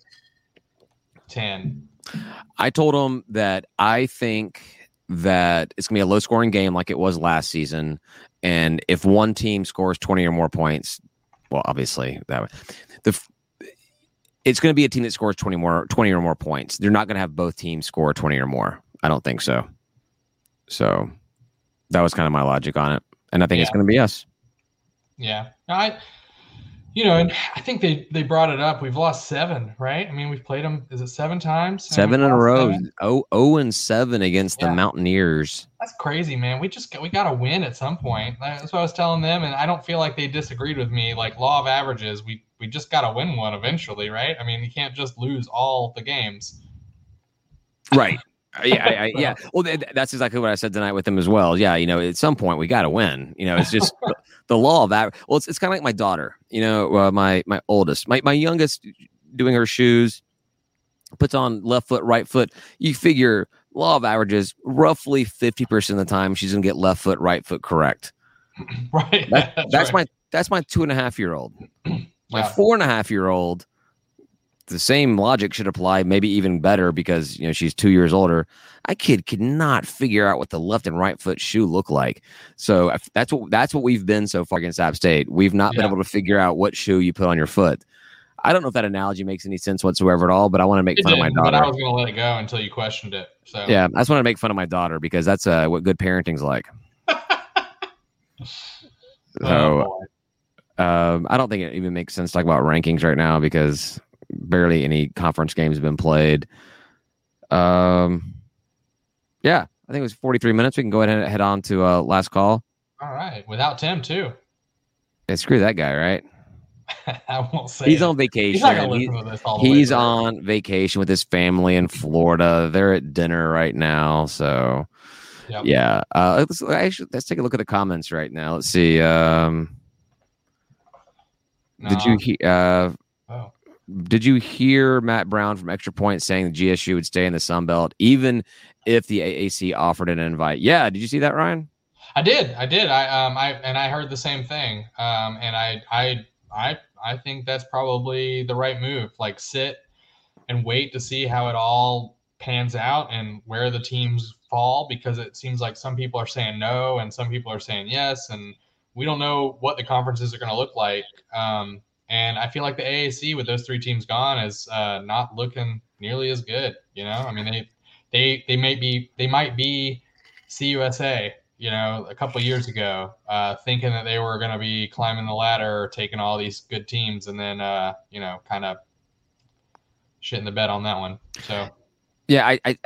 ten. 1.29 1.87
I 2.57 2.69
told 2.69 2.95
them 2.95 3.23
that 3.29 3.65
I 3.77 4.07
think 4.07 4.61
that 5.07 5.73
it's 5.77 5.87
going 5.87 5.95
to 5.95 5.99
be 5.99 6.01
a 6.01 6.05
low 6.05 6.19
scoring 6.19 6.51
game 6.51 6.73
like 6.73 6.89
it 6.89 6.97
was 6.97 7.17
last 7.17 7.49
season. 7.49 7.99
And 8.43 8.83
if 8.87 9.05
one 9.05 9.33
team 9.33 9.65
scores 9.65 9.97
20 9.99 10.25
or 10.25 10.31
more 10.31 10.49
points, 10.49 10.99
well, 11.51 11.61
obviously 11.65 12.19
that 12.27 12.51
the 13.03 13.19
it's 14.45 14.59
going 14.59 14.71
to 14.71 14.75
be 14.75 14.85
a 14.85 14.89
team 14.89 15.03
that 15.03 15.11
scores 15.11 15.35
20 15.35 15.57
more 15.57 15.85
20 15.89 16.11
or 16.11 16.21
more 16.21 16.35
points. 16.35 16.77
They're 16.77 16.89
not 16.89 17.07
going 17.07 17.15
to 17.15 17.19
have 17.21 17.35
both 17.35 17.55
teams 17.55 17.85
score 17.85 18.13
20 18.13 18.37
or 18.37 18.47
more. 18.47 18.81
I 19.03 19.09
don't 19.09 19.23
think 19.23 19.41
so. 19.41 19.67
So 20.71 21.11
that 21.89 22.01
was 22.01 22.13
kind 22.13 22.25
of 22.25 22.31
my 22.31 22.41
logic 22.41 22.77
on 22.77 22.93
it. 22.93 23.03
And 23.33 23.43
I 23.43 23.47
think 23.47 23.61
it's 23.61 23.69
going 23.69 23.85
to 23.85 23.89
be 23.89 23.99
us. 23.99 24.25
Yeah, 25.17 25.49
I. 25.69 25.97
You 26.93 27.05
know, 27.05 27.15
and 27.15 27.31
I 27.55 27.61
think 27.61 27.79
they 27.79 28.05
they 28.11 28.21
brought 28.21 28.49
it 28.49 28.59
up. 28.59 28.81
We've 28.81 28.97
lost 28.97 29.29
seven, 29.29 29.73
right? 29.79 30.09
I 30.09 30.11
mean, 30.11 30.29
we've 30.29 30.43
played 30.43 30.65
them. 30.65 30.85
Is 30.89 30.99
it 30.99 31.07
seven 31.07 31.39
times? 31.39 31.85
Seven 31.85 32.21
in 32.21 32.29
a 32.29 32.35
row. 32.35 32.71
seven? 32.71 32.91
Oh, 32.99 33.23
oh 33.31 33.57
and 33.57 33.73
seven 33.73 34.23
against 34.23 34.59
the 34.59 34.69
Mountaineers. 34.69 35.67
That's 35.79 35.93
crazy, 36.01 36.35
man. 36.35 36.59
We 36.59 36.67
just 36.67 36.93
we 37.01 37.07
got 37.07 37.29
to 37.29 37.33
win 37.33 37.63
at 37.63 37.77
some 37.77 37.97
point. 37.97 38.35
That's 38.41 38.73
what 38.73 38.79
I 38.79 38.81
was 38.81 38.91
telling 38.91 39.21
them, 39.21 39.43
and 39.43 39.55
I 39.55 39.65
don't 39.65 39.85
feel 39.85 39.99
like 39.99 40.17
they 40.17 40.27
disagreed 40.27 40.77
with 40.77 40.91
me. 40.91 41.13
Like 41.13 41.39
law 41.39 41.61
of 41.61 41.67
averages, 41.67 42.25
we 42.25 42.43
we 42.59 42.67
just 42.67 42.91
got 42.91 43.07
to 43.07 43.13
win 43.13 43.37
one 43.37 43.53
eventually, 43.53 44.09
right? 44.09 44.35
I 44.37 44.43
mean, 44.43 44.61
you 44.61 44.69
can't 44.69 44.93
just 44.93 45.17
lose 45.17 45.47
all 45.47 45.93
the 45.95 46.01
games. 46.01 46.61
Right. 47.95 48.19
Uh, 48.57 48.63
yeah, 48.65 48.85
I, 48.85 49.03
I, 49.03 49.13
yeah. 49.15 49.35
Well, 49.53 49.63
th- 49.63 49.79
th- 49.79 49.91
that's 49.93 50.13
exactly 50.13 50.39
what 50.39 50.49
I 50.49 50.55
said 50.55 50.73
tonight 50.73 50.91
with 50.91 51.07
him 51.07 51.17
as 51.17 51.29
well. 51.29 51.57
Yeah, 51.57 51.75
you 51.75 51.87
know, 51.87 51.99
at 51.99 52.17
some 52.17 52.35
point 52.35 52.57
we 52.57 52.67
got 52.67 52.83
to 52.83 52.89
win. 52.89 53.33
You 53.37 53.45
know, 53.45 53.57
it's 53.57 53.71
just 53.71 53.93
the, 54.47 54.57
law 54.57 54.83
of 54.83 54.89
that. 54.89 55.15
Well, 55.27 55.37
it's, 55.37 55.47
it's 55.47 55.59
kind 55.59 55.71
of 55.71 55.75
like 55.75 55.83
my 55.83 55.91
daughter. 55.91 56.35
You 56.49 56.61
know, 56.61 56.95
uh, 56.97 57.11
my 57.11 57.43
my 57.45 57.61
oldest, 57.67 58.07
my 58.07 58.21
my 58.23 58.33
youngest, 58.33 58.85
doing 59.35 59.55
her 59.55 59.65
shoes, 59.65 60.21
puts 61.19 61.33
on 61.33 61.63
left 61.63 61.87
foot, 61.87 62.03
right 62.03 62.27
foot. 62.27 62.51
You 62.79 62.93
figure 62.93 63.47
law 63.73 63.95
of 63.95 64.03
averages, 64.03 64.53
roughly 64.65 65.23
fifty 65.23 65.65
percent 65.65 65.99
of 65.99 66.05
the 66.05 66.09
time 66.09 66.35
she's 66.35 66.51
gonna 66.51 66.61
get 66.61 66.75
left 66.75 67.01
foot, 67.01 67.19
right 67.19 67.45
foot 67.45 67.61
correct. 67.61 68.13
right. 68.93 69.29
That, 69.29 69.53
that's, 69.69 69.93
right. 69.93 70.05
my 70.05 70.05
that's 70.31 70.49
my 70.49 70.61
two 70.61 70.83
and 70.83 70.91
a 70.91 70.95
half 70.95 71.17
year 71.17 71.33
old. 71.33 71.53
My 72.31 72.43
four 72.43 72.73
and 72.73 72.83
a 72.83 72.85
half 72.85 73.11
year 73.11 73.27
old, 73.27 73.65
the 74.71 74.79
same 74.79 75.17
logic 75.17 75.53
should 75.53 75.67
apply, 75.67 76.03
maybe 76.03 76.27
even 76.29 76.59
better 76.59 76.91
because 76.91 77.37
you 77.39 77.45
know 77.47 77.53
she's 77.53 77.73
two 77.73 77.89
years 77.89 78.13
older. 78.13 78.47
I 78.85 78.95
kid 78.95 79.25
could 79.27 79.41
not 79.41 79.85
figure 79.85 80.27
out 80.27 80.39
what 80.39 80.49
the 80.49 80.59
left 80.59 80.87
and 80.87 80.97
right 80.97 81.19
foot 81.21 81.39
shoe 81.39 81.65
look 81.65 81.89
like. 81.89 82.23
So 82.55 82.91
that's 83.13 83.31
what 83.31 83.51
that's 83.51 83.73
what 83.73 83.83
we've 83.83 84.05
been 84.05 84.27
so 84.27 84.43
far 84.45 84.57
against 84.59 84.79
App 84.79 84.95
State. 84.95 85.31
We've 85.31 85.53
not 85.53 85.75
been 85.75 85.85
able 85.85 85.97
to 85.97 86.03
figure 86.03 86.39
out 86.39 86.57
what 86.57 86.75
shoe 86.75 86.99
you 86.99 87.13
put 87.13 87.27
on 87.27 87.37
your 87.37 87.47
foot. 87.47 87.83
I 88.43 88.53
don't 88.53 88.63
know 88.63 88.69
if 88.69 88.73
that 88.73 88.85
analogy 88.85 89.23
makes 89.23 89.45
any 89.45 89.57
sense 89.57 89.83
whatsoever 89.83 90.27
at 90.29 90.33
all, 90.33 90.49
but 90.49 90.61
I 90.61 90.65
want 90.65 90.79
to 90.79 90.83
make 90.83 90.97
It 90.97 91.03
fun 91.03 91.13
of 91.13 91.19
my 91.19 91.29
but 91.29 91.53
I 91.53 91.59
daughter. 91.59 91.67
was 91.67 91.77
going 91.77 91.91
to 91.91 91.95
let 91.95 92.09
it 92.09 92.13
go 92.15 92.37
until 92.37 92.59
you 92.59 92.71
questioned 92.71 93.13
it. 93.13 93.29
So 93.45 93.63
Yeah, 93.69 93.87
I 93.95 93.99
just 93.99 94.09
want 94.09 94.19
to 94.19 94.23
make 94.23 94.39
fun 94.39 94.49
of 94.49 94.55
my 94.55 94.65
daughter 94.65 94.99
because 94.99 95.25
that's 95.25 95.45
uh, 95.45 95.67
what 95.67 95.83
good 95.83 95.99
parenting's 95.99 96.41
like. 96.41 96.65
Oh, 99.43 99.47
So 99.47 99.87
boy. 100.77 100.83
Um, 100.83 101.27
I 101.29 101.37
don't 101.37 101.49
think 101.49 101.63
it 101.63 101.73
even 101.75 101.93
makes 101.93 102.13
sense 102.13 102.31
to 102.31 102.37
talk 102.37 102.43
about 102.45 102.63
rankings 102.63 103.03
right 103.03 103.17
now 103.17 103.39
because 103.39 103.99
barely 104.33 104.83
any 104.83 105.09
conference 105.09 105.53
games 105.53 105.75
have 105.77 105.83
been 105.83 105.97
played. 105.97 106.47
Um, 107.49 108.35
yeah, 109.41 109.65
I 109.87 109.91
think 109.91 109.99
it 109.99 110.03
was 110.03 110.13
43 110.13 110.53
minutes. 110.53 110.77
We 110.77 110.83
can 110.83 110.89
go 110.89 111.01
ahead 111.01 111.17
and 111.17 111.27
head 111.27 111.41
on 111.41 111.61
to 111.63 111.85
uh, 111.85 112.01
last 112.01 112.29
call. 112.29 112.63
all 113.01 113.11
right, 113.13 113.45
without 113.47 113.77
Tim 113.77 114.01
too. 114.01 114.31
Yeah, 115.27 115.35
screw 115.35 115.59
that 115.59 115.73
guy, 115.75 115.95
right? 115.95 116.23
I 117.27 117.39
won't 117.53 117.69
say 117.69 117.85
He's 117.85 118.01
it. 118.01 118.05
on 118.05 118.17
vacation. 118.17 118.53
He's 118.53 118.61
not 118.61 118.75
going 118.75 118.89
to 119.07 119.17
He- 119.17 119.29
this 119.29 119.41
all 119.45 119.57
the 119.59 119.69
way 119.69 119.75
he's 119.77 119.89
through. 119.89 119.97
on 119.97 120.43
vacation 120.43 120.99
with 120.99 121.07
his 121.09 121.23
family 121.23 121.75
in 121.75 121.87
Florida. 121.87 122.69
They're 122.71 122.93
at 122.93 123.13
dinner 123.13 123.49
right 123.49 123.73
now. 123.75 124.25
So, 124.25 124.87
Yep. 125.49 125.61
yeah. 125.65 126.03
Uh, 126.13 126.45
let's, 126.47 126.61
actually, 126.61 127.09
let's 127.13 127.25
take 127.25 127.39
a 127.39 127.41
look 127.41 127.53
at 127.53 127.57
the 127.59 127.65
comments 127.65 128.11
right 128.11 128.31
now. 128.31 128.55
Let's 128.55 128.67
see. 128.67 129.01
Um, 129.01 129.75
Did 131.89 132.03
you 132.05 132.37
No. 132.41 132.49
uh. 132.49 132.93
Did 134.03 134.23
you 134.25 134.35
hear 134.35 135.01
Matt 135.01 135.29
Brown 135.29 135.57
from 135.57 135.69
Extra 135.69 135.93
Point 135.93 136.21
saying 136.21 136.51
the 136.51 136.69
GSU 136.69 136.95
would 136.95 137.05
stay 137.05 137.25
in 137.25 137.33
the 137.33 137.39
Sun 137.39 137.65
Belt 137.65 137.93
even 137.99 138.43
if 138.85 139.07
the 139.07 139.19
AAC 139.19 139.75
offered 139.75 140.09
an 140.09 140.19
invite? 140.19 140.59
Yeah, 140.59 140.89
did 140.89 140.99
you 140.99 141.07
see 141.07 141.19
that, 141.19 141.35
Ryan? 141.35 141.69
I 142.15 142.21
did. 142.21 142.53
I 142.55 142.65
did. 142.65 142.89
I 142.89 143.07
um 143.07 143.37
I 143.37 143.53
and 143.63 143.77
I 143.77 143.89
heard 143.89 144.09
the 144.09 144.17
same 144.17 144.43
thing. 144.43 144.85
Um 144.97 145.37
and 145.41 145.55
I 145.55 145.81
I 145.91 146.25
I 146.53 146.77
I 147.03 147.17
think 147.17 147.45
that's 147.45 147.63
probably 147.65 148.43
the 148.43 148.55
right 148.55 148.81
move. 148.81 149.11
Like 149.19 149.39
sit 149.39 149.77
and 150.49 150.65
wait 150.65 150.91
to 150.93 150.99
see 150.99 151.25
how 151.25 151.47
it 151.47 151.55
all 151.55 152.17
pans 152.39 152.75
out 152.75 153.07
and 153.11 153.41
where 153.45 153.69
the 153.69 153.79
teams 153.79 154.35
fall 154.49 154.87
because 154.89 155.19
it 155.19 155.37
seems 155.37 155.61
like 155.61 155.77
some 155.77 155.95
people 155.95 156.19
are 156.19 156.27
saying 156.27 156.59
no 156.59 156.99
and 156.99 157.13
some 157.13 157.29
people 157.29 157.51
are 157.51 157.59
saying 157.59 157.87
yes 157.87 158.29
and 158.29 158.55
we 158.93 159.05
don't 159.05 159.19
know 159.19 159.57
what 159.61 159.77
the 159.77 159.83
conferences 159.83 160.33
are 160.33 160.37
going 160.37 160.49
to 160.49 160.57
look 160.57 160.75
like. 160.75 161.05
Um 161.33 161.81
and 162.11 162.37
I 162.37 162.47
feel 162.47 162.61
like 162.61 162.77
the 162.77 162.83
AAC 162.83 163.35
with 163.35 163.47
those 163.47 163.65
three 163.65 163.79
teams 163.79 164.05
gone 164.05 164.37
is 164.37 164.67
uh, 164.71 165.01
not 165.03 165.35
looking 165.35 165.81
nearly 165.99 166.29
as 166.29 166.41
good. 166.41 166.75
You 166.93 167.05
know, 167.05 167.25
I 167.27 167.31
mean 167.31 167.45
they 167.45 167.69
they 168.11 168.43
they 168.47 168.57
may 168.57 168.75
be 168.75 169.09
they 169.17 169.27
might 169.27 169.57
be 169.57 170.03
CUSA 170.49 171.31
you 171.61 171.69
know, 171.69 172.07
a 172.09 172.15
couple 172.15 172.41
years 172.41 172.67
ago, 172.67 173.13
uh, 173.29 173.55
thinking 173.63 173.91
that 173.91 174.03
they 174.03 174.17
were 174.17 174.39
going 174.39 174.49
to 174.49 174.57
be 174.57 174.87
climbing 174.87 175.27
the 175.27 175.33
ladder, 175.33 175.91
taking 175.93 176.17
all 176.17 176.35
these 176.35 176.61
good 176.61 176.87
teams, 176.87 177.27
and 177.27 177.39
then, 177.39 177.61
uh, 177.61 177.93
you 178.09 178.19
know, 178.19 178.41
kind 178.49 178.65
of 178.65 178.77
shitting 180.23 180.43
the 180.43 180.51
bed 180.51 180.71
on 180.71 180.81
that 180.81 180.97
one. 180.97 181.19
So, 181.41 181.69
Yeah, 182.27 182.47
I, 182.47 182.59
I 182.65 182.77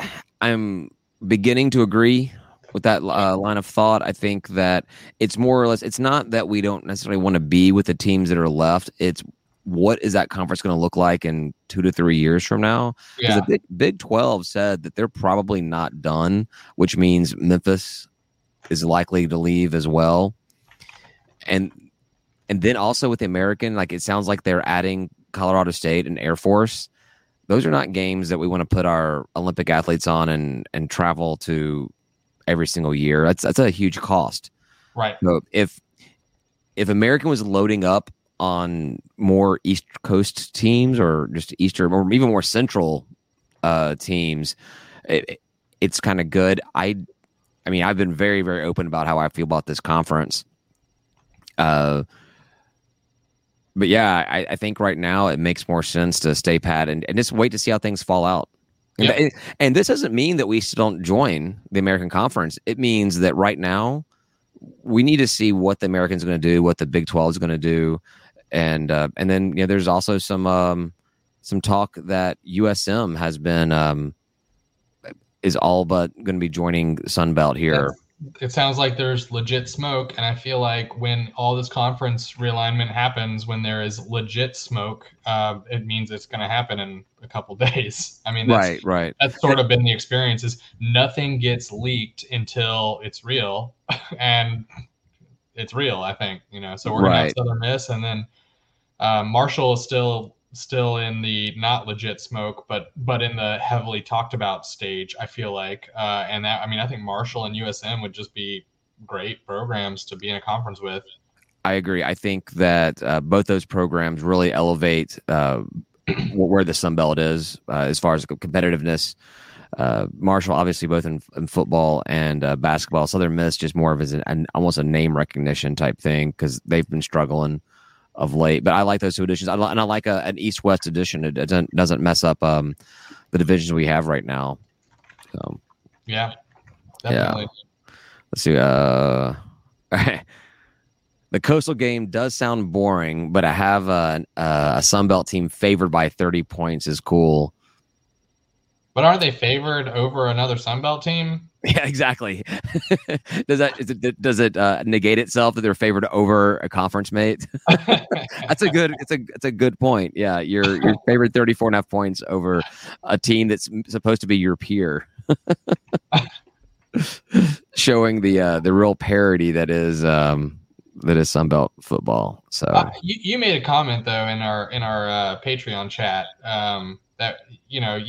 I'm 0.41 0.91
beginning 1.25 1.69
to 1.69 1.83
agree 1.83 2.33
with 2.75 2.83
that 2.83 3.01
uh, 3.01 3.37
line 3.37 3.57
of 3.57 3.65
thought. 3.65 4.01
I 4.01 4.11
think 4.11 4.49
that 4.49 4.85
it's 5.21 5.37
more 5.37 5.63
or 5.63 5.67
less. 5.69 5.81
It's 5.81 5.97
not 5.97 6.31
that 6.31 6.49
we 6.49 6.59
don't 6.59 6.85
necessarily 6.85 7.21
want 7.21 7.35
to 7.35 7.39
be 7.39 7.71
with 7.71 7.85
the 7.85 7.93
teams 7.95 8.27
that 8.27 8.37
are 8.37 8.49
left. 8.49 8.91
It's 8.99 9.23
what 9.63 9.97
is 10.03 10.11
that 10.11 10.27
conference 10.27 10.61
going 10.61 10.75
to 10.75 10.79
look 10.79 10.97
like 10.97 11.23
in 11.23 11.53
two 11.69 11.81
to 11.81 11.89
three 11.89 12.17
years 12.17 12.43
from 12.43 12.59
now? 12.59 12.93
Because 13.17 13.35
Yeah. 13.35 13.39
the 13.39 13.45
Big, 13.47 13.61
Big 13.77 13.99
Twelve 13.99 14.45
said 14.45 14.83
that 14.83 14.95
they're 14.95 15.07
probably 15.07 15.61
not 15.61 16.01
done, 16.01 16.49
which 16.75 16.97
means 16.97 17.33
Memphis 17.37 18.09
is 18.69 18.83
likely 18.83 19.25
to 19.25 19.37
leave 19.37 19.73
as 19.73 19.87
well, 19.87 20.35
and 21.47 21.71
and 22.49 22.61
then 22.61 22.75
also 22.75 23.09
with 23.09 23.19
the 23.19 23.25
American, 23.25 23.75
like 23.77 23.93
it 23.93 24.01
sounds 24.01 24.27
like 24.27 24.43
they're 24.43 24.67
adding 24.67 25.09
Colorado 25.31 25.71
State 25.71 26.07
and 26.07 26.19
Air 26.19 26.35
Force. 26.35 26.89
Those 27.47 27.65
are 27.65 27.71
not 27.71 27.93
games 27.93 28.27
that 28.27 28.37
we 28.37 28.47
want 28.49 28.61
to 28.61 28.75
put 28.75 28.85
our 28.85 29.27
Olympic 29.37 29.69
athletes 29.69 30.07
on 30.07 30.27
and 30.27 30.67
and 30.73 30.89
travel 30.89 31.37
to 31.37 31.89
every 32.47 32.67
single 32.67 32.93
year. 32.93 33.25
That's 33.25 33.43
that's 33.43 33.59
a 33.59 33.69
huge 33.69 33.97
cost. 33.99 34.51
Right. 34.95 35.17
So 35.23 35.41
if 35.51 35.79
if 36.75 36.89
American 36.89 37.29
was 37.29 37.41
loading 37.41 37.83
up 37.83 38.11
on 38.39 38.99
more 39.17 39.59
East 39.63 39.85
Coast 40.03 40.53
teams 40.53 40.99
or 40.99 41.29
just 41.33 41.53
Eastern 41.57 41.93
or 41.93 42.11
even 42.11 42.29
more 42.29 42.41
Central 42.41 43.07
uh, 43.63 43.95
teams, 43.95 44.55
it, 45.07 45.41
it's 45.81 45.99
kind 45.99 46.19
of 46.19 46.29
good. 46.29 46.61
I 46.73 46.97
I 47.65 47.69
mean, 47.69 47.83
I've 47.83 47.97
been 47.97 48.13
very 48.13 48.41
very 48.41 48.63
open 48.63 48.87
about 48.87 49.07
how 49.07 49.17
I 49.17 49.29
feel 49.29 49.43
about 49.43 49.65
this 49.65 49.79
conference. 49.79 50.45
Uh, 51.57 52.03
but 53.75 53.87
yeah, 53.87 54.25
I, 54.27 54.45
I 54.51 54.55
think 54.55 54.79
right 54.79 54.97
now 54.97 55.27
it 55.27 55.39
makes 55.39 55.67
more 55.67 55.83
sense 55.83 56.19
to 56.21 56.33
stay 56.35 56.59
pat 56.59 56.87
and, 56.87 57.05
and 57.07 57.17
just 57.17 57.31
wait 57.31 57.51
to 57.51 57.57
see 57.57 57.71
how 57.71 57.77
things 57.77 58.03
fall 58.03 58.25
out. 58.25 58.49
And, 58.97 59.07
Yeah. 59.07 59.13
and, 59.13 59.31
and 59.59 59.75
this 59.75 59.87
doesn't 59.87 60.13
mean 60.13 60.37
that 60.37 60.47
we 60.47 60.61
still 60.61 60.89
don't 60.89 61.03
join 61.03 61.59
the 61.71 61.79
American 61.79 62.09
Conference. 62.09 62.57
It 62.65 62.79
means 62.79 63.19
that 63.19 63.35
right 63.35 63.59
now 63.59 64.05
we 64.83 65.03
need 65.03 65.17
to 65.17 65.27
see 65.27 65.51
what 65.51 65.79
the 65.79 65.85
Americans 65.85 66.23
going 66.23 66.39
to 66.39 66.47
do, 66.47 66.63
what 66.63 66.77
the 66.77 66.85
Big 66.85 67.07
Twelve 67.07 67.31
is 67.31 67.37
going 67.37 67.49
to 67.49 67.57
do, 67.57 68.01
and 68.51 68.89
uh, 68.91 69.09
and 69.17 69.29
then 69.29 69.49
you 69.49 69.63
know 69.63 69.65
there's 69.65 69.87
also 69.87 70.17
some 70.17 70.47
um, 70.47 70.93
some 71.41 71.61
talk 71.61 71.95
that 71.95 72.37
USM 72.47 73.17
has 73.17 73.37
been 73.37 73.71
um, 73.71 74.15
is 75.43 75.55
all 75.55 75.85
but 75.85 76.11
going 76.23 76.35
to 76.35 76.39
be 76.39 76.49
joining 76.49 77.05
Sun 77.07 77.33
Belt 77.33 77.57
here. 77.57 77.93
It 78.41 78.51
sounds 78.51 78.77
like 78.77 78.97
there's 78.97 79.31
legit 79.31 79.67
smoke, 79.69 80.13
and 80.17 80.25
I 80.25 80.35
feel 80.35 80.59
like 80.59 80.97
when 80.99 81.31
all 81.35 81.55
this 81.55 81.69
conference 81.69 82.33
realignment 82.33 82.89
happens, 82.89 83.45
when 83.47 83.61
there 83.61 83.81
is 83.83 84.07
legit 84.07 84.55
smoke, 84.55 85.05
uh, 85.25 85.59
it 85.69 85.85
means 85.85 86.11
it's 86.11 86.25
going 86.25 86.39
to 86.41 86.47
happen 86.47 86.79
in 86.79 87.03
a 87.21 87.27
couple 87.27 87.55
days. 87.67 88.21
I 88.25 88.31
mean, 88.31 88.47
that's, 88.47 88.83
Right, 88.83 88.83
right. 88.83 89.15
that's 89.19 89.39
sort 89.41 89.59
of 89.59 89.67
been 89.67 89.83
the 89.83 89.91
experience. 89.91 90.43
Is 90.43 90.61
nothing 90.79 91.39
gets 91.39 91.71
leaked 91.71 92.25
until 92.31 92.99
it's 93.03 93.23
real, 93.25 93.75
and 94.19 94.65
it's 95.55 95.73
real. 95.73 96.01
I 96.01 96.13
think 96.13 96.41
you 96.51 96.59
know. 96.59 96.75
So 96.75 96.93
we're 96.93 97.03
gonna 97.03 97.15
have 97.15 97.23
Right. 97.25 97.37
Southern 97.37 97.59
Miss, 97.59 97.89
and 97.89 98.03
then 98.03 98.27
uh, 98.99 99.23
Marshall 99.23 99.73
is 99.73 99.83
still 99.83 100.34
still 100.55 100.97
in 100.97 101.21
the 101.21 101.53
not 101.57 101.85
legit 101.87 102.21
smoke, 102.21 102.65
but 102.67 102.91
but 102.97 103.21
in 103.21 103.35
the 103.35 103.57
heavily 103.59 104.01
talked 104.01 104.33
about 104.33 104.65
stage. 104.65 105.15
I 105.19 105.25
feel 105.25 105.53
like, 105.53 105.89
uh, 105.95 106.25
and 106.29 106.43
that 106.45 106.61
I 106.61 106.67
mean, 106.67 106.79
I 106.79 106.87
think 106.87 107.01
Marshall 107.01 107.45
and 107.45 107.55
USM 107.55 108.01
would 108.01 108.13
just 108.13 108.33
be 108.33 108.65
great 109.05 109.45
programs 109.45 110.05
to 110.05 110.15
be 110.15 110.29
in 110.29 110.35
a 110.35 110.41
conference 110.41 110.81
with. 110.81 111.03
I 111.65 111.73
agree. 111.73 112.03
I 112.03 112.13
think 112.13 112.51
that 112.51 113.01
uh, 113.03 113.21
both 113.21 113.47
those 113.47 113.65
programs 113.65 114.21
really 114.21 114.53
elevate 114.53 115.19
uh, 115.27 115.63
where 116.33 116.63
the 116.63 116.73
Sun 116.73 116.95
Belt 116.95 117.19
is 117.19 117.59
uh, 117.67 117.81
as 117.81 117.99
far 117.99 118.13
as 118.13 118.25
competitiveness. 118.25 119.15
Uh, 119.77 120.07
Marshall, 120.17 120.53
obviously, 120.53 120.87
both 120.87 121.05
in, 121.05 121.21
in 121.35 121.47
football 121.47 122.01
and 122.05 122.43
uh, 122.43 122.55
basketball. 122.55 123.07
Southern 123.07 123.35
Miss 123.35 123.57
just 123.57 123.75
more 123.75 123.91
of 123.91 123.99
as 123.99 124.13
an, 124.13 124.23
an 124.27 124.45
almost 124.55 124.77
a 124.77 124.83
name 124.83 125.17
recognition 125.17 125.75
type 125.75 125.99
thing 125.99 126.29
because 126.31 126.61
they've 126.65 126.87
been 126.87 127.01
struggling 127.01 127.61
of 128.15 128.33
late. 128.33 128.63
But 128.63 128.73
I 128.73 128.81
like 128.81 129.01
those 129.01 129.15
two 129.15 129.23
editions, 129.23 129.47
I 129.49 129.53
and 129.55 129.79
I 129.79 129.83
like 129.83 130.07
a, 130.07 130.23
an 130.25 130.37
East 130.39 130.63
West 130.63 130.87
edition. 130.87 131.23
It 131.25 131.33
doesn't 131.33 131.75
doesn't 131.75 132.01
mess 132.01 132.23
up 132.23 132.41
um, 132.43 132.75
the 133.31 133.37
divisions 133.37 133.73
we 133.73 133.85
have 133.85 134.07
right 134.07 134.25
now. 134.25 134.57
So 135.33 135.59
Yeah, 136.05 136.33
Yeah. 137.03 137.33
let's 137.33 138.41
see. 138.41 138.57
Uh, 138.57 139.33
the 141.31 141.39
coastal 141.41 141.73
game 141.73 142.07
does 142.07 142.35
sound 142.35 142.71
boring, 142.71 143.31
but 143.31 143.43
I 143.45 143.51
have 143.51 143.87
a, 143.89 144.23
a 144.37 144.81
Sun 144.81 145.07
Belt 145.07 145.27
team 145.27 145.49
favored 145.49 145.89
by 145.89 146.09
30 146.09 146.43
points 146.43 146.87
is 146.87 146.99
cool. 146.99 147.53
But 148.93 149.03
aren't 149.03 149.19
they 149.19 149.31
favored 149.31 149.89
over 149.89 150.27
another 150.27 150.55
Sun 150.57 150.81
Belt 150.81 151.01
team? 151.01 151.49
Yeah, 151.65 151.85
exactly. 151.85 152.43
does 153.47 153.59
that 153.59 153.73
it, 153.79 154.21
does 154.21 154.39
it 154.39 154.55
uh, 154.55 154.83
negate 154.85 155.17
itself 155.17 155.55
that 155.55 155.61
they're 155.61 155.73
favored 155.73 156.05
over 156.05 156.57
a 156.57 156.69
conference 156.69 157.11
mate? 157.11 157.47
that's 157.87 158.61
a 158.61 158.69
good. 158.69 158.93
It's 158.99 159.11
a 159.11 159.17
it's 159.33 159.45
a 159.45 159.51
good 159.51 159.79
point. 159.79 160.13
Yeah, 160.15 160.39
you're 160.39 160.81
you're 160.81 160.95
favored 161.05 161.33
34 161.33 161.69
and 161.69 161.75
a 161.75 161.77
half 161.79 161.89
points 161.89 162.21
over 162.27 162.61
a 163.03 163.17
team 163.17 163.47
that's 163.47 163.69
supposed 163.87 164.21
to 164.21 164.27
be 164.27 164.37
your 164.37 164.55
peer. 164.55 165.07
Showing 167.75 168.21
the 168.21 168.39
uh, 168.39 168.59
the 168.59 168.71
real 168.71 168.95
parity 168.95 169.51
that 169.51 169.69
is 169.69 170.05
um, 170.05 170.59
that 170.97 171.17
is 171.17 171.29
Sunbelt 171.29 171.69
football. 171.81 172.43
So 172.51 172.67
Uh, 172.67 172.91
you, 173.01 173.15
you 173.21 173.37
made 173.37 173.61
a 173.61 173.65
comment 173.65 174.05
though 174.05 174.27
in 174.27 174.41
our 174.41 174.69
in 174.69 174.83
our 174.83 175.09
uh, 175.09 175.41
Patreon 175.41 175.89
chat 175.89 176.27
um, 176.43 176.99
that 177.17 177.39
you 177.67 177.81
know 177.81 177.99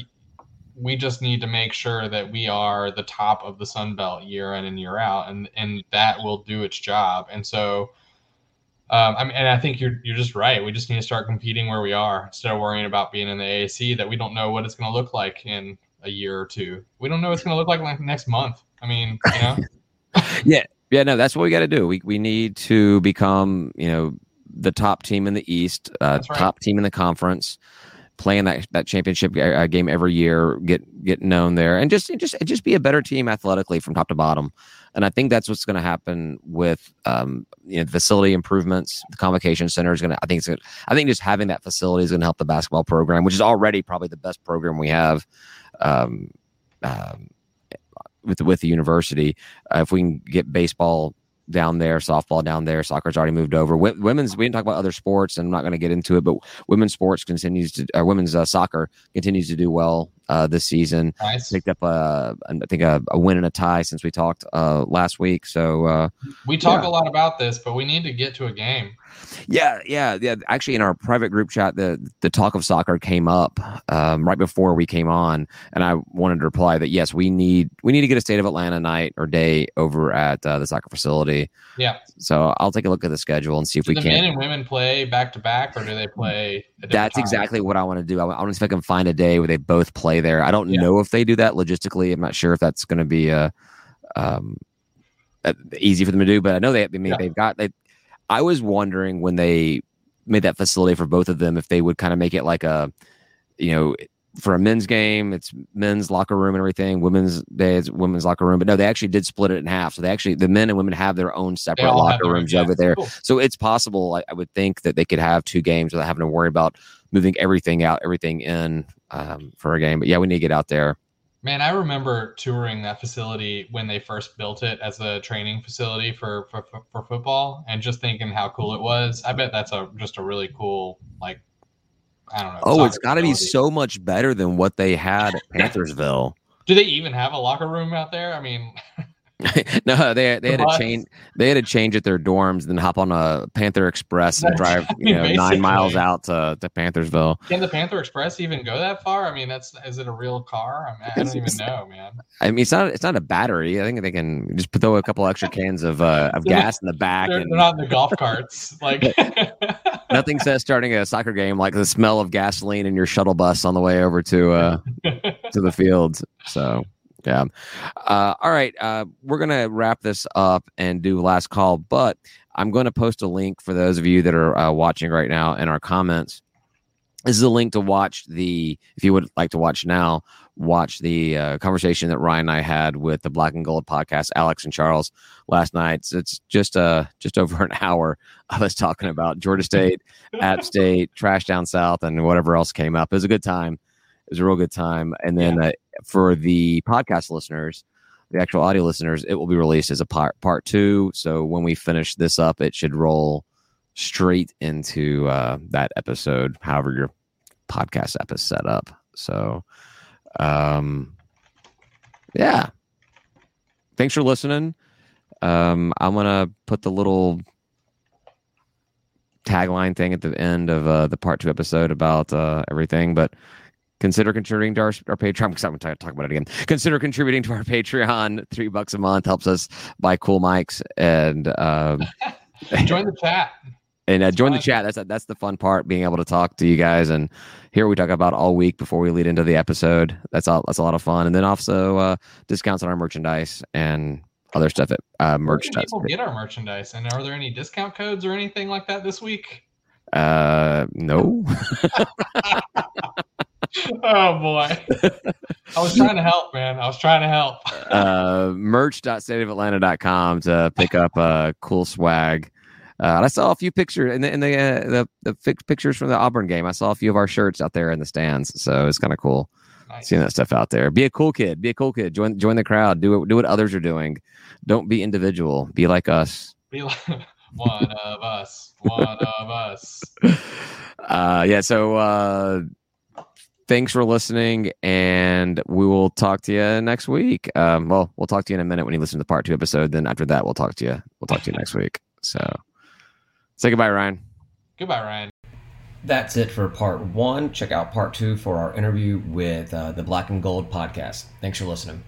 we 0.78 0.94
just 0.94 1.22
need 1.22 1.40
to 1.40 1.46
make 1.46 1.72
sure 1.72 2.08
that 2.08 2.30
we 2.30 2.48
are 2.48 2.90
the 2.90 3.02
top 3.04 3.42
of 3.42 3.58
the 3.58 3.66
Sun 3.66 3.96
Belt 3.96 4.24
year 4.24 4.54
in 4.54 4.64
and 4.64 4.78
year 4.78 4.98
out, 4.98 5.28
and 5.28 5.48
and 5.56 5.82
that 5.90 6.18
will 6.22 6.38
do 6.38 6.62
its 6.62 6.78
job. 6.78 7.26
And 7.30 7.46
so, 7.46 7.90
um, 8.90 9.16
I 9.16 9.24
mean, 9.24 9.32
and 9.32 9.48
I 9.48 9.58
think 9.58 9.80
you're 9.80 10.00
you're 10.04 10.16
just 10.16 10.34
right. 10.34 10.62
We 10.62 10.72
just 10.72 10.90
need 10.90 10.96
to 10.96 11.02
start 11.02 11.26
competing 11.26 11.68
where 11.68 11.80
we 11.80 11.92
are 11.92 12.26
instead 12.26 12.52
of 12.52 12.60
worrying 12.60 12.84
about 12.84 13.10
being 13.10 13.28
in 13.28 13.38
the 13.38 13.44
AAC 13.44 13.96
that 13.96 14.08
we 14.08 14.16
don't 14.16 14.34
know 14.34 14.50
what 14.50 14.64
it's 14.64 14.74
going 14.74 14.90
to 14.90 14.94
look 14.96 15.14
like 15.14 15.46
in 15.46 15.78
a 16.02 16.10
year 16.10 16.38
or 16.38 16.46
two. 16.46 16.84
We 16.98 17.08
don't 17.08 17.20
know 17.20 17.28
what 17.28 17.34
it's 17.34 17.42
going 17.42 17.54
to 17.54 17.58
look 17.58 17.68
like 17.68 17.80
like 17.80 18.00
next 18.00 18.28
month. 18.28 18.62
I 18.82 18.86
mean, 18.86 19.18
you 19.34 19.42
know. 19.42 19.56
Yeah, 20.46 20.64
yeah, 20.90 21.02
no, 21.02 21.18
that's 21.18 21.36
what 21.36 21.42
we 21.42 21.50
got 21.50 21.60
to 21.60 21.68
do. 21.68 21.86
We 21.86 22.00
we 22.02 22.18
need 22.18 22.56
to 22.56 23.02
become, 23.02 23.70
you 23.74 23.88
know, 23.88 24.14
the 24.48 24.72
top 24.72 25.02
team 25.02 25.26
in 25.26 25.34
the 25.34 25.52
East, 25.52 25.90
uh, 26.00 26.20
right. 26.30 26.38
top 26.38 26.60
team 26.60 26.78
in 26.78 26.84
the 26.84 26.90
conference, 26.90 27.58
playing 28.16 28.44
that 28.44 28.66
that 28.72 28.86
championship 28.86 29.36
uh, 29.36 29.66
game 29.66 29.88
every 29.88 30.12
year, 30.12 30.56
get 30.64 31.04
get 31.04 31.22
known 31.22 31.54
there, 31.54 31.78
and 31.78 31.90
just 31.90 32.10
just 32.18 32.36
just 32.44 32.64
be 32.64 32.74
a 32.74 32.80
better 32.80 33.02
team 33.02 33.28
athletically 33.28 33.80
from 33.80 33.94
top 33.94 34.08
to 34.08 34.14
bottom. 34.14 34.52
And 34.94 35.04
I 35.04 35.10
think 35.10 35.30
that's 35.30 35.48
what's 35.48 35.64
going 35.64 35.76
to 35.76 35.82
happen 35.82 36.38
with 36.42 36.92
um, 37.04 37.46
you 37.66 37.78
know 37.78 37.84
the 37.84 37.92
facility 37.92 38.32
improvements. 38.32 39.02
The 39.10 39.16
convocation 39.16 39.68
center 39.68 39.92
is 39.92 40.00
going 40.00 40.10
to. 40.10 40.18
I 40.22 40.26
think 40.26 40.38
it's. 40.38 40.48
Gonna, 40.48 40.58
I 40.88 40.94
think 40.94 41.08
just 41.08 41.20
having 41.20 41.48
that 41.48 41.62
facility 41.62 42.04
is 42.04 42.10
going 42.10 42.20
to 42.20 42.26
help 42.26 42.38
the 42.38 42.44
basketball 42.44 42.84
program, 42.84 43.24
which 43.24 43.34
is 43.34 43.40
already 43.40 43.82
probably 43.82 44.08
the 44.08 44.16
best 44.16 44.42
program 44.44 44.78
we 44.78 44.88
have. 44.88 45.26
Um, 45.80 46.30
um, 46.82 47.28
with 48.24 48.40
with 48.40 48.60
the 48.60 48.68
university, 48.68 49.36
uh, 49.74 49.80
if 49.80 49.92
we 49.92 50.00
can 50.00 50.18
get 50.18 50.52
baseball 50.52 51.14
down 51.50 51.78
there, 51.78 51.98
softball 51.98 52.42
down 52.42 52.64
there, 52.64 52.82
soccer's 52.82 53.16
already 53.16 53.32
moved 53.32 53.54
over. 53.54 53.76
Wo- 53.76 53.94
women's, 53.98 54.36
we 54.36 54.44
didn't 54.44 54.54
talk 54.54 54.62
about 54.62 54.76
other 54.76 54.92
sports, 54.92 55.36
and 55.36 55.46
I'm 55.46 55.50
not 55.50 55.62
going 55.62 55.72
to 55.72 55.78
get 55.78 55.90
into 55.90 56.16
it, 56.16 56.24
but 56.24 56.36
women's 56.68 56.92
sports 56.92 57.24
continues 57.24 57.72
to, 57.72 57.86
women's 57.96 58.34
uh, 58.34 58.44
soccer 58.44 58.90
continues 59.14 59.48
to 59.48 59.56
do 59.56 59.70
well 59.70 60.10
uh, 60.28 60.46
this 60.46 60.64
season. 60.64 61.14
Nice. 61.20 61.50
Picked 61.50 61.68
up 61.68 61.78
a, 61.82 62.36
I 62.48 62.66
think 62.68 62.82
a, 62.82 63.02
a 63.10 63.18
win 63.18 63.36
and 63.36 63.46
a 63.46 63.50
tie 63.50 63.82
since 63.82 64.02
we 64.04 64.10
talked 64.10 64.44
uh, 64.52 64.84
last 64.88 65.18
week. 65.18 65.46
So 65.46 65.86
uh, 65.86 66.08
We 66.46 66.56
talk 66.56 66.82
Yeah. 66.82 66.88
a 66.88 66.90
lot 66.90 67.06
about 67.08 67.38
this, 67.38 67.58
but 67.58 67.74
we 67.74 67.84
need 67.84 68.02
to 68.04 68.12
get 68.12 68.34
to 68.36 68.46
a 68.46 68.52
game. 68.52 68.90
yeah, 69.48 69.78
yeah, 69.86 70.18
yeah. 70.20 70.34
Actually, 70.48 70.74
in 70.74 70.82
our 70.82 70.94
private 70.94 71.30
group 71.30 71.50
chat, 71.50 71.76
the 71.76 71.98
the 72.20 72.28
talk 72.30 72.54
of 72.54 72.64
soccer 72.64 72.98
came 72.98 73.28
up 73.28 73.58
um, 73.90 74.26
right 74.26 74.36
before 74.38 74.74
we 74.74 74.84
came 74.84 75.08
on, 75.08 75.46
and 75.72 75.82
I 75.84 75.94
wanted 76.08 76.40
to 76.40 76.44
reply 76.44 76.76
that 76.78 76.88
yes, 76.88 77.14
we 77.14 77.30
need 77.30 77.70
we 77.82 77.92
need 77.92 78.00
to 78.02 78.08
get 78.08 78.18
a 78.18 78.20
state 78.20 78.38
of 78.40 78.46
Atlanta 78.46 78.78
night 78.80 79.14
or 79.16 79.26
day 79.26 79.68
over 79.76 80.12
at 80.12 80.44
uh, 80.44 80.58
the 80.58 80.66
soccer 80.66 80.90
facility. 80.90 81.50
Yeah. 81.78 81.96
So 82.18 82.52
I'll 82.58 82.72
take 82.72 82.84
a 82.84 82.90
look 82.90 83.04
at 83.04 83.10
the 83.10 83.18
schedule 83.18 83.58
and 83.58 83.66
see 83.66 83.78
if 83.78 83.86
we 83.86 83.94
the 83.94 84.02
can. 84.02 84.12
men 84.12 84.24
and 84.24 84.36
women 84.36 84.64
play 84.64 85.04
back 85.04 85.32
to 85.34 85.38
back, 85.38 85.76
or 85.76 85.84
do 85.84 85.94
they 85.94 86.08
play? 86.08 86.64
at 86.82 86.90
That's 86.90 87.14
times? 87.14 87.32
exactly 87.32 87.60
what 87.60 87.76
I 87.76 87.82
want 87.84 87.98
to 88.00 88.04
do. 88.04 88.20
I, 88.20 88.24
I 88.24 88.38
want 88.42 88.48
to 88.48 88.54
see 88.54 88.58
if 88.58 88.62
I 88.62 88.68
can 88.68 88.82
find 88.82 89.08
a 89.08 89.14
day 89.14 89.38
where 89.38 89.48
they 89.48 89.56
both 89.56 89.94
play 89.94 90.15
there. 90.20 90.42
I 90.42 90.50
don't 90.50 90.68
Yeah. 90.70 90.80
know 90.80 90.98
if 91.00 91.10
they 91.10 91.24
do 91.24 91.36
that 91.36 91.54
logistically. 91.54 92.12
I'm 92.12 92.20
not 92.20 92.34
sure 92.34 92.52
if 92.52 92.60
that's 92.60 92.84
going 92.84 92.98
to 92.98 93.04
be 93.04 93.30
uh, 93.30 93.50
um, 94.16 94.56
uh, 95.44 95.52
easy 95.78 96.04
for 96.04 96.10
them 96.10 96.20
to 96.20 96.26
do, 96.26 96.40
but 96.40 96.54
I 96.54 96.58
know 96.58 96.72
they. 96.72 96.84
I 96.84 96.88
mean, 96.88 97.06
Yeah. 97.06 97.16
they've 97.18 97.34
got. 97.34 97.56
They, 97.56 97.70
I 98.28 98.42
was 98.42 98.60
wondering 98.62 99.20
when 99.20 99.36
they 99.36 99.80
made 100.26 100.42
that 100.42 100.56
facility 100.56 100.94
for 100.96 101.06
both 101.06 101.28
of 101.28 101.38
them 101.38 101.56
if 101.56 101.68
they 101.68 101.80
would 101.80 101.98
kind 101.98 102.12
of 102.12 102.18
make 102.18 102.34
it 102.34 102.42
like 102.44 102.64
a, 102.64 102.92
you 103.58 103.70
know, 103.70 103.94
for 104.40 104.54
a 104.54 104.58
men's 104.58 104.86
game, 104.86 105.32
it's 105.32 105.50
men's 105.72 106.10
locker 106.10 106.36
room 106.36 106.54
and 106.54 106.60
everything. 106.60 107.00
Women's 107.00 107.42
day 107.44 107.76
is 107.76 107.90
women's 107.90 108.24
locker 108.26 108.44
room, 108.44 108.58
but 108.58 108.66
no, 108.66 108.76
they 108.76 108.84
actually 108.84 109.08
did 109.08 109.24
split 109.24 109.50
it 109.50 109.56
in 109.56 109.66
half. 109.66 109.94
So 109.94 110.02
they 110.02 110.10
actually 110.10 110.34
the 110.34 110.48
men 110.48 110.68
and 110.68 110.76
women 110.76 110.92
have 110.92 111.16
their 111.16 111.34
own 111.34 111.56
separate 111.56 111.90
locker 111.94 112.30
rooms 112.30 112.52
yeah, 112.52 112.60
over 112.60 112.74
there. 112.74 112.96
cool. 112.96 113.06
So 113.22 113.38
it's 113.38 113.56
possible. 113.56 114.14
I, 114.16 114.24
I 114.28 114.34
would 114.34 114.50
think 114.52 114.82
that 114.82 114.94
they 114.94 115.06
could 115.06 115.20
have 115.20 115.42
two 115.44 115.62
games 115.62 115.94
without 115.94 116.06
having 116.06 116.20
to 116.20 116.26
worry 116.26 116.48
about 116.48 116.76
moving 117.12 117.34
everything 117.38 117.82
out, 117.82 118.00
everything 118.04 118.40
in 118.42 118.84
um, 119.10 119.52
for 119.56 119.74
a 119.74 119.80
game. 119.80 119.98
But 119.98 120.08
yeah, 120.08 120.18
we 120.18 120.26
need 120.26 120.36
to 120.36 120.40
get 120.40 120.52
out 120.52 120.68
there. 120.68 120.96
Man, 121.42 121.62
I 121.62 121.70
remember 121.70 122.34
touring 122.34 122.82
that 122.82 122.98
facility 122.98 123.68
when 123.70 123.86
they 123.86 124.00
first 124.00 124.36
built 124.36 124.62
it 124.62 124.80
as 124.80 124.98
a 125.00 125.20
training 125.20 125.62
facility 125.62 126.12
for 126.12 126.48
for, 126.50 126.64
for, 126.70 126.82
for 126.90 127.04
football, 127.04 127.64
and 127.68 127.80
just 127.80 128.00
thinking 128.00 128.28
how 128.28 128.48
cool 128.48 128.74
it 128.74 128.80
was. 128.80 129.22
I 129.24 129.32
bet 129.32 129.52
that's 129.52 129.72
a 129.72 129.88
just 129.96 130.18
a 130.18 130.22
really 130.22 130.48
cool 130.56 130.98
like. 131.20 131.40
I 132.34 132.42
don't 132.42 132.54
know. 132.54 132.60
Oh, 132.64 132.84
it's 132.84 132.98
got 132.98 133.14
to 133.14 133.22
be 133.22 133.34
so 133.34 133.70
much 133.70 134.04
better 134.04 134.34
than 134.34 134.56
what 134.56 134.76
they 134.76 134.96
had 134.96 135.36
at 135.36 135.42
Panthersville. 135.54 136.34
Do 136.66 136.74
they 136.74 136.82
even 136.82 137.12
have 137.12 137.32
a 137.32 137.38
locker 137.38 137.68
room 137.68 137.94
out 137.94 138.10
there? 138.10 138.34
I 138.34 138.40
mean, 138.40 138.74
no, 139.86 140.14
they 140.14 140.38
they 140.38 140.50
had 140.50 140.60
to 140.60 140.78
change. 140.78 141.06
They 141.36 141.48
had 141.48 141.54
to 141.54 141.62
change 141.62 141.94
at 141.94 142.04
their 142.04 142.18
dorms, 142.18 142.64
then 142.64 142.78
hop 142.78 142.96
on 142.96 143.12
a 143.12 143.46
Panther 143.52 143.86
Express 143.86 144.42
and 144.42 144.56
drive 144.56 144.86
you 144.96 145.14
know 145.14 145.30
nine 145.30 145.60
miles 145.60 145.94
out 145.94 146.24
to, 146.24 146.56
to 146.58 146.68
Panthersville. 146.70 147.36
can 147.46 147.60
the 147.60 147.68
Panther 147.68 147.98
Express 147.98 148.40
even 148.40 148.64
go 148.64 148.78
that 148.78 149.02
far? 149.02 149.26
I 149.26 149.34
mean, 149.34 149.46
that's 149.46 149.74
is 149.84 149.98
it 149.98 150.06
a 150.06 150.12
real 150.12 150.40
car? 150.40 150.86
I, 150.88 150.92
mean, 150.92 151.12
I 151.14 151.22
don't 151.22 151.36
even 151.36 151.56
know, 151.58 151.86
man. 151.86 152.12
I 152.40 152.50
mean, 152.50 152.60
it's 152.60 152.72
not 152.72 152.88
it's 152.88 153.02
not 153.02 153.14
a 153.14 153.20
battery. 153.20 153.78
I 153.78 153.84
think 153.84 154.00
they 154.00 154.10
can 154.10 154.56
just 154.56 154.72
throw 154.72 154.96
a 154.96 155.02
couple 155.02 155.26
extra 155.26 155.50
cans 155.50 155.82
of 155.82 156.00
uh, 156.00 156.30
of 156.32 156.46
gas 156.46 156.80
in 156.80 156.86
the 156.86 156.94
back, 156.94 157.28
They're, 157.28 157.40
and 157.40 157.52
they're 157.52 157.58
not 157.58 157.74
in 157.74 157.80
the 157.80 157.88
golf 157.88 158.12
carts. 158.18 158.80
Like, 158.80 159.14
nothing 160.10 160.38
says 160.38 160.62
starting 160.62 160.94
a 160.94 161.04
soccer 161.04 161.32
game 161.32 161.58
like 161.58 161.74
the 161.74 161.84
smell 161.84 162.20
of 162.20 162.30
gasoline 162.30 162.86
in 162.86 162.94
your 162.94 163.06
shuttle 163.06 163.34
bus 163.34 163.66
on 163.66 163.74
the 163.74 163.80
way 163.80 164.02
over 164.02 164.22
to 164.22 164.52
uh, 164.52 164.78
to 165.52 165.60
the 165.60 165.72
fields. 165.72 166.24
So 166.46 166.84
yeah. 167.26 167.44
Uh, 167.96 168.34
all 168.40 168.50
right. 168.50 168.74
Uh, 168.80 169.04
we're 169.22 169.38
gonna 169.38 169.68
wrap 169.68 170.00
this 170.00 170.26
up 170.34 170.70
and 170.78 171.02
do 171.02 171.20
last 171.20 171.48
call, 171.48 171.78
but 171.78 172.16
I'm 172.56 172.70
going 172.70 172.86
to 172.86 172.92
post 172.92 173.22
a 173.22 173.28
link 173.28 173.60
for 173.60 173.74
those 173.74 173.98
of 173.98 174.06
you 174.06 174.22
that 174.22 174.34
are 174.34 174.56
uh, 174.56 174.72
watching 174.72 175.10
right 175.10 175.28
now 175.28 175.54
in 175.54 175.68
our 175.68 175.78
comments. 175.78 176.42
This 177.24 177.36
is 177.36 177.42
a 177.42 177.48
link 177.48 177.72
to 177.72 177.80
watch 177.80 178.24
the, 178.26 178.78
if 178.96 179.04
you 179.04 179.12
would 179.12 179.28
like 179.36 179.50
to 179.50 179.58
watch 179.58 179.84
now, 179.84 180.22
watch 180.56 181.00
the 181.00 181.36
uh, 181.36 181.58
conversation 181.58 182.08
that 182.08 182.18
Ryan 182.18 182.48
and 182.48 182.50
I 182.50 182.60
had 182.60 182.96
with 182.96 183.22
the 183.22 183.30
Black 183.30 183.52
and 183.52 183.64
Gold 183.64 183.84
podcast, 183.84 184.30
Alex 184.36 184.64
and 184.64 184.72
Charles 184.72 185.12
last 185.48 185.74
night. 185.74 186.04
So 186.04 186.18
it's 186.18 186.40
just 186.48 186.76
uh 186.76 187.04
just 187.18 187.36
over 187.38 187.62
an 187.62 187.72
hour 187.80 188.16
of 188.50 188.62
us 188.62 188.74
talking 188.74 189.08
about 189.08 189.38
Georgia 189.38 189.64
State, 189.64 190.02
App 190.40 190.64
State, 190.64 191.10
Trash 191.14 191.44
Down 191.44 191.66
South, 191.66 192.02
and 192.02 192.24
whatever 192.24 192.56
else 192.56 192.72
came 192.72 192.96
up. 192.96 193.12
It 193.12 193.16
was 193.16 193.24
a 193.24 193.28
good 193.28 193.42
time. 193.42 193.74
It 193.74 194.30
was 194.30 194.38
a 194.38 194.44
real 194.44 194.56
good 194.56 194.72
time. 194.72 195.14
And 195.22 195.38
then 195.38 195.62
uh, 195.62 195.72
for 196.04 196.34
the 196.34 196.82
podcast 196.82 197.30
listeners, 197.30 197.84
the 198.30 198.40
actual 198.40 198.62
audio 198.62 198.82
listeners, 198.82 199.24
it 199.24 199.34
will 199.34 199.46
be 199.46 199.56
released 199.56 199.90
as 199.90 200.00
a 200.00 200.06
part 200.06 200.40
part 200.40 200.64
two. 200.64 201.10
So 201.14 201.44
when 201.44 201.62
we 201.62 201.74
finish 201.74 202.14
this 202.16 202.38
up, 202.38 202.60
it 202.60 202.74
should 202.74 202.94
roll 202.94 203.44
straight 203.94 204.52
into 204.60 205.28
uh, 205.28 205.58
that 205.70 205.92
episode, 205.96 206.56
however 206.60 206.92
your 206.92 207.10
podcast 207.68 208.16
app 208.20 208.32
is 208.32 208.42
set 208.42 208.66
up. 208.66 208.90
So, 209.14 209.64
um, 210.38 211.16
yeah. 212.34 212.70
Thanks 213.96 214.12
for 214.12 214.22
listening. 214.22 214.74
Um, 215.40 215.92
I'm 216.00 216.14
gonna 216.14 216.50
put 216.66 216.82
the 216.82 216.90
little 216.90 217.40
tagline 219.46 219.96
thing 219.96 220.12
at 220.12 220.20
the 220.20 220.38
end 220.38 220.68
of 220.68 220.86
uh, 220.86 221.06
the 221.06 221.16
part 221.16 221.40
two 221.40 221.48
episode 221.48 221.90
about 221.90 222.32
uh, 222.32 222.64
everything, 222.70 223.14
but 223.14 223.34
consider 224.00 224.32
contributing 224.32 224.74
to 224.74 224.80
our, 224.82 224.92
our 225.08 225.16
Patreon. 225.16 225.50
Because 225.50 225.64
I'm 225.64 225.72
going 225.72 225.78
to 225.78 225.96
talk 225.96 226.12
about 226.12 226.26
it 226.26 226.32
again. 226.32 226.44
Consider 226.66 226.98
contributing 226.98 227.42
to 227.44 227.52
our 227.52 227.64
Patreon. 227.64 228.44
Three 228.50 228.68
bucks 228.68 228.94
a 228.94 228.98
month 228.98 229.26
helps 229.26 229.46
us 229.46 229.68
buy 230.00 230.16
cool 230.16 230.40
mics 230.40 230.82
and 230.96 231.48
um, 231.58 232.02
join 232.84 233.06
the 233.06 233.16
chat. 233.20 233.52
and 234.06 234.22
uh, 234.22 234.30
join 234.30 234.52
the 234.52 234.58
chat. 234.58 234.84
That's 234.84 235.08
that's 235.08 235.26
the 235.26 235.34
fun 235.34 235.56
part, 235.56 235.88
being 235.88 236.02
able 236.02 236.16
to 236.16 236.24
talk 236.24 236.56
to 236.56 236.66
you 236.66 236.76
guys 236.76 237.10
and 237.10 237.30
what 237.74 237.88
we 237.88 237.94
talk 237.94 238.08
about 238.08 238.32
all 238.32 238.56
week 238.56 238.78
before 238.78 239.00
we 239.00 239.10
lead 239.10 239.26
into 239.26 239.44
the 239.44 239.56
episode. 239.56 240.16
That's 240.32 240.48
all. 240.48 240.64
That's 240.66 240.78
a 240.78 240.82
lot 240.82 240.94
of 240.94 241.02
fun, 241.02 241.26
and 241.26 241.34
then 241.34 241.44
also 241.44 241.98
uh, 241.98 242.16
discounts 242.46 242.82
on 242.82 242.88
our 242.88 242.96
merchandise 242.96 243.62
and 243.74 244.22
other 244.54 244.70
stuff 244.70 244.90
at 244.90 245.00
uh, 245.20 245.38
merch. 245.38 245.68
people 245.72 246.00
get 246.00 246.20
our 246.20 246.32
merchandise? 246.32 246.94
And 246.94 247.06
are 247.12 247.22
there 247.22 247.34
any 247.34 247.50
discount 247.50 247.94
codes 247.94 248.24
or 248.24 248.32
anything 248.32 248.68
like 248.68 248.86
that 248.86 249.04
this 249.04 249.20
week? 249.20 249.64
Uh, 250.12 250.86
no. 250.94 251.44
Oh 254.02 254.38
boy, 254.38 254.78
I 255.76 255.82
was 255.82 255.94
trying 255.96 256.16
to 256.16 256.22
help, 256.22 256.54
man. 256.54 256.78
I 256.78 256.86
was 256.86 256.98
trying 256.98 257.20
to 257.22 257.28
help. 257.28 257.56
uh, 257.92 258.52
merch.stateofatlanta.com 258.56 260.40
to 260.42 260.72
pick 260.76 260.94
up 260.94 261.12
uh, 261.16 261.52
cool 261.60 261.84
swag. 261.84 262.50
Uh, 262.98 263.20
I 263.22 263.28
saw 263.28 263.50
a 263.52 263.54
few 263.56 263.70
pictures 263.70 264.14
in 264.14 264.22
the 264.22 264.32
in 264.32 264.40
the 264.40 264.56
uh, 264.56 264.80
the, 264.88 265.08
the 265.22 265.34
fi- 265.42 265.54
pictures 265.66 265.96
from 265.96 266.08
the 266.08 266.16
Auburn 266.16 266.46
game. 266.46 266.64
I 266.66 266.72
saw 266.72 266.90
a 266.90 266.94
few 266.94 267.10
of 267.10 267.16
our 267.16 267.26
shirts 267.26 267.60
out 267.60 267.72
there 267.74 267.90
in 267.90 267.98
the 267.98 268.06
stands, 268.06 268.58
so 268.60 268.86
it's 268.88 268.98
kind 268.98 269.12
of 269.12 269.18
cool 269.18 269.50
Nice. 269.88 270.08
seeing 270.08 270.20
that 270.22 270.30
stuff 270.30 270.52
out 270.52 270.70
there. 270.70 270.90
Be 270.90 271.04
a 271.04 271.10
cool 271.10 271.32
kid. 271.32 271.60
Be 271.60 271.68
a 271.68 271.74
cool 271.74 271.92
kid. 271.92 272.14
Join 272.14 272.38
join 272.38 272.56
the 272.56 272.64
crowd. 272.64 273.00
Do 273.00 273.22
it. 273.22 273.28
Do 273.28 273.36
what 273.36 273.44
others 273.44 273.74
are 273.74 273.80
doing. 273.80 274.16
Don't 274.66 274.88
be 274.88 275.02
individual. 275.02 275.68
Be 275.74 275.86
like 275.86 276.08
us. 276.08 276.54
Be 276.70 276.82
like 276.82 276.98
one 277.54 277.92
of 278.04 278.22
us. 278.22 278.72
One 278.80 279.02
of 279.18 279.50
us. 279.50 280.02
Uh, 280.98 281.44
yeah. 281.46 281.60
So 281.60 281.94
uh, 281.94 282.60
thanks 283.68 283.92
for 283.92 284.04
listening, 284.04 284.70
and 284.82 285.62
we 285.66 285.86
will 285.86 286.10
talk 286.10 286.40
to 286.42 286.52
you 286.52 286.80
next 286.80 287.08
week. 287.08 287.50
Um, 287.54 287.88
well, 287.88 288.12
we'll 288.16 288.26
talk 288.26 288.44
to 288.46 288.52
you 288.52 288.56
in 288.56 288.60
a 288.60 288.64
minute 288.64 288.84
when 288.84 288.94
you 288.94 289.00
listen 289.00 289.18
to 289.18 289.22
the 289.22 289.26
part 289.26 289.46
two 289.46 289.54
episode. 289.54 289.92
Then 289.92 290.06
after 290.06 290.24
that, 290.26 290.44
we'll 290.44 290.54
talk 290.54 290.74
to 290.76 290.84
you. 290.84 291.02
We'll 291.20 291.26
talk 291.26 291.42
to 291.42 291.50
you 291.50 291.56
next 291.56 291.74
week. 291.74 292.00
So 292.22 292.40
say 293.56 293.70
goodbye, 293.70 293.90
Ryan. 293.90 294.20
Goodbye, 294.78 295.02
Ryan. 295.02 295.30
That's 296.04 296.36
it 296.36 296.50
for 296.50 296.68
part 296.68 297.00
one. 297.00 297.52
Check 297.52 297.72
out 297.72 297.92
part 297.92 298.14
two 298.14 298.36
for 298.36 298.56
our 298.56 298.74
interview 298.74 299.18
with 299.26 299.74
uh, 299.74 299.92
the 299.92 300.02
Black 300.02 300.30
and 300.30 300.42
Gold 300.42 300.70
podcast. 300.70 301.24
Thanks 301.40 301.58
for 301.58 301.64
listening. 301.64 302.04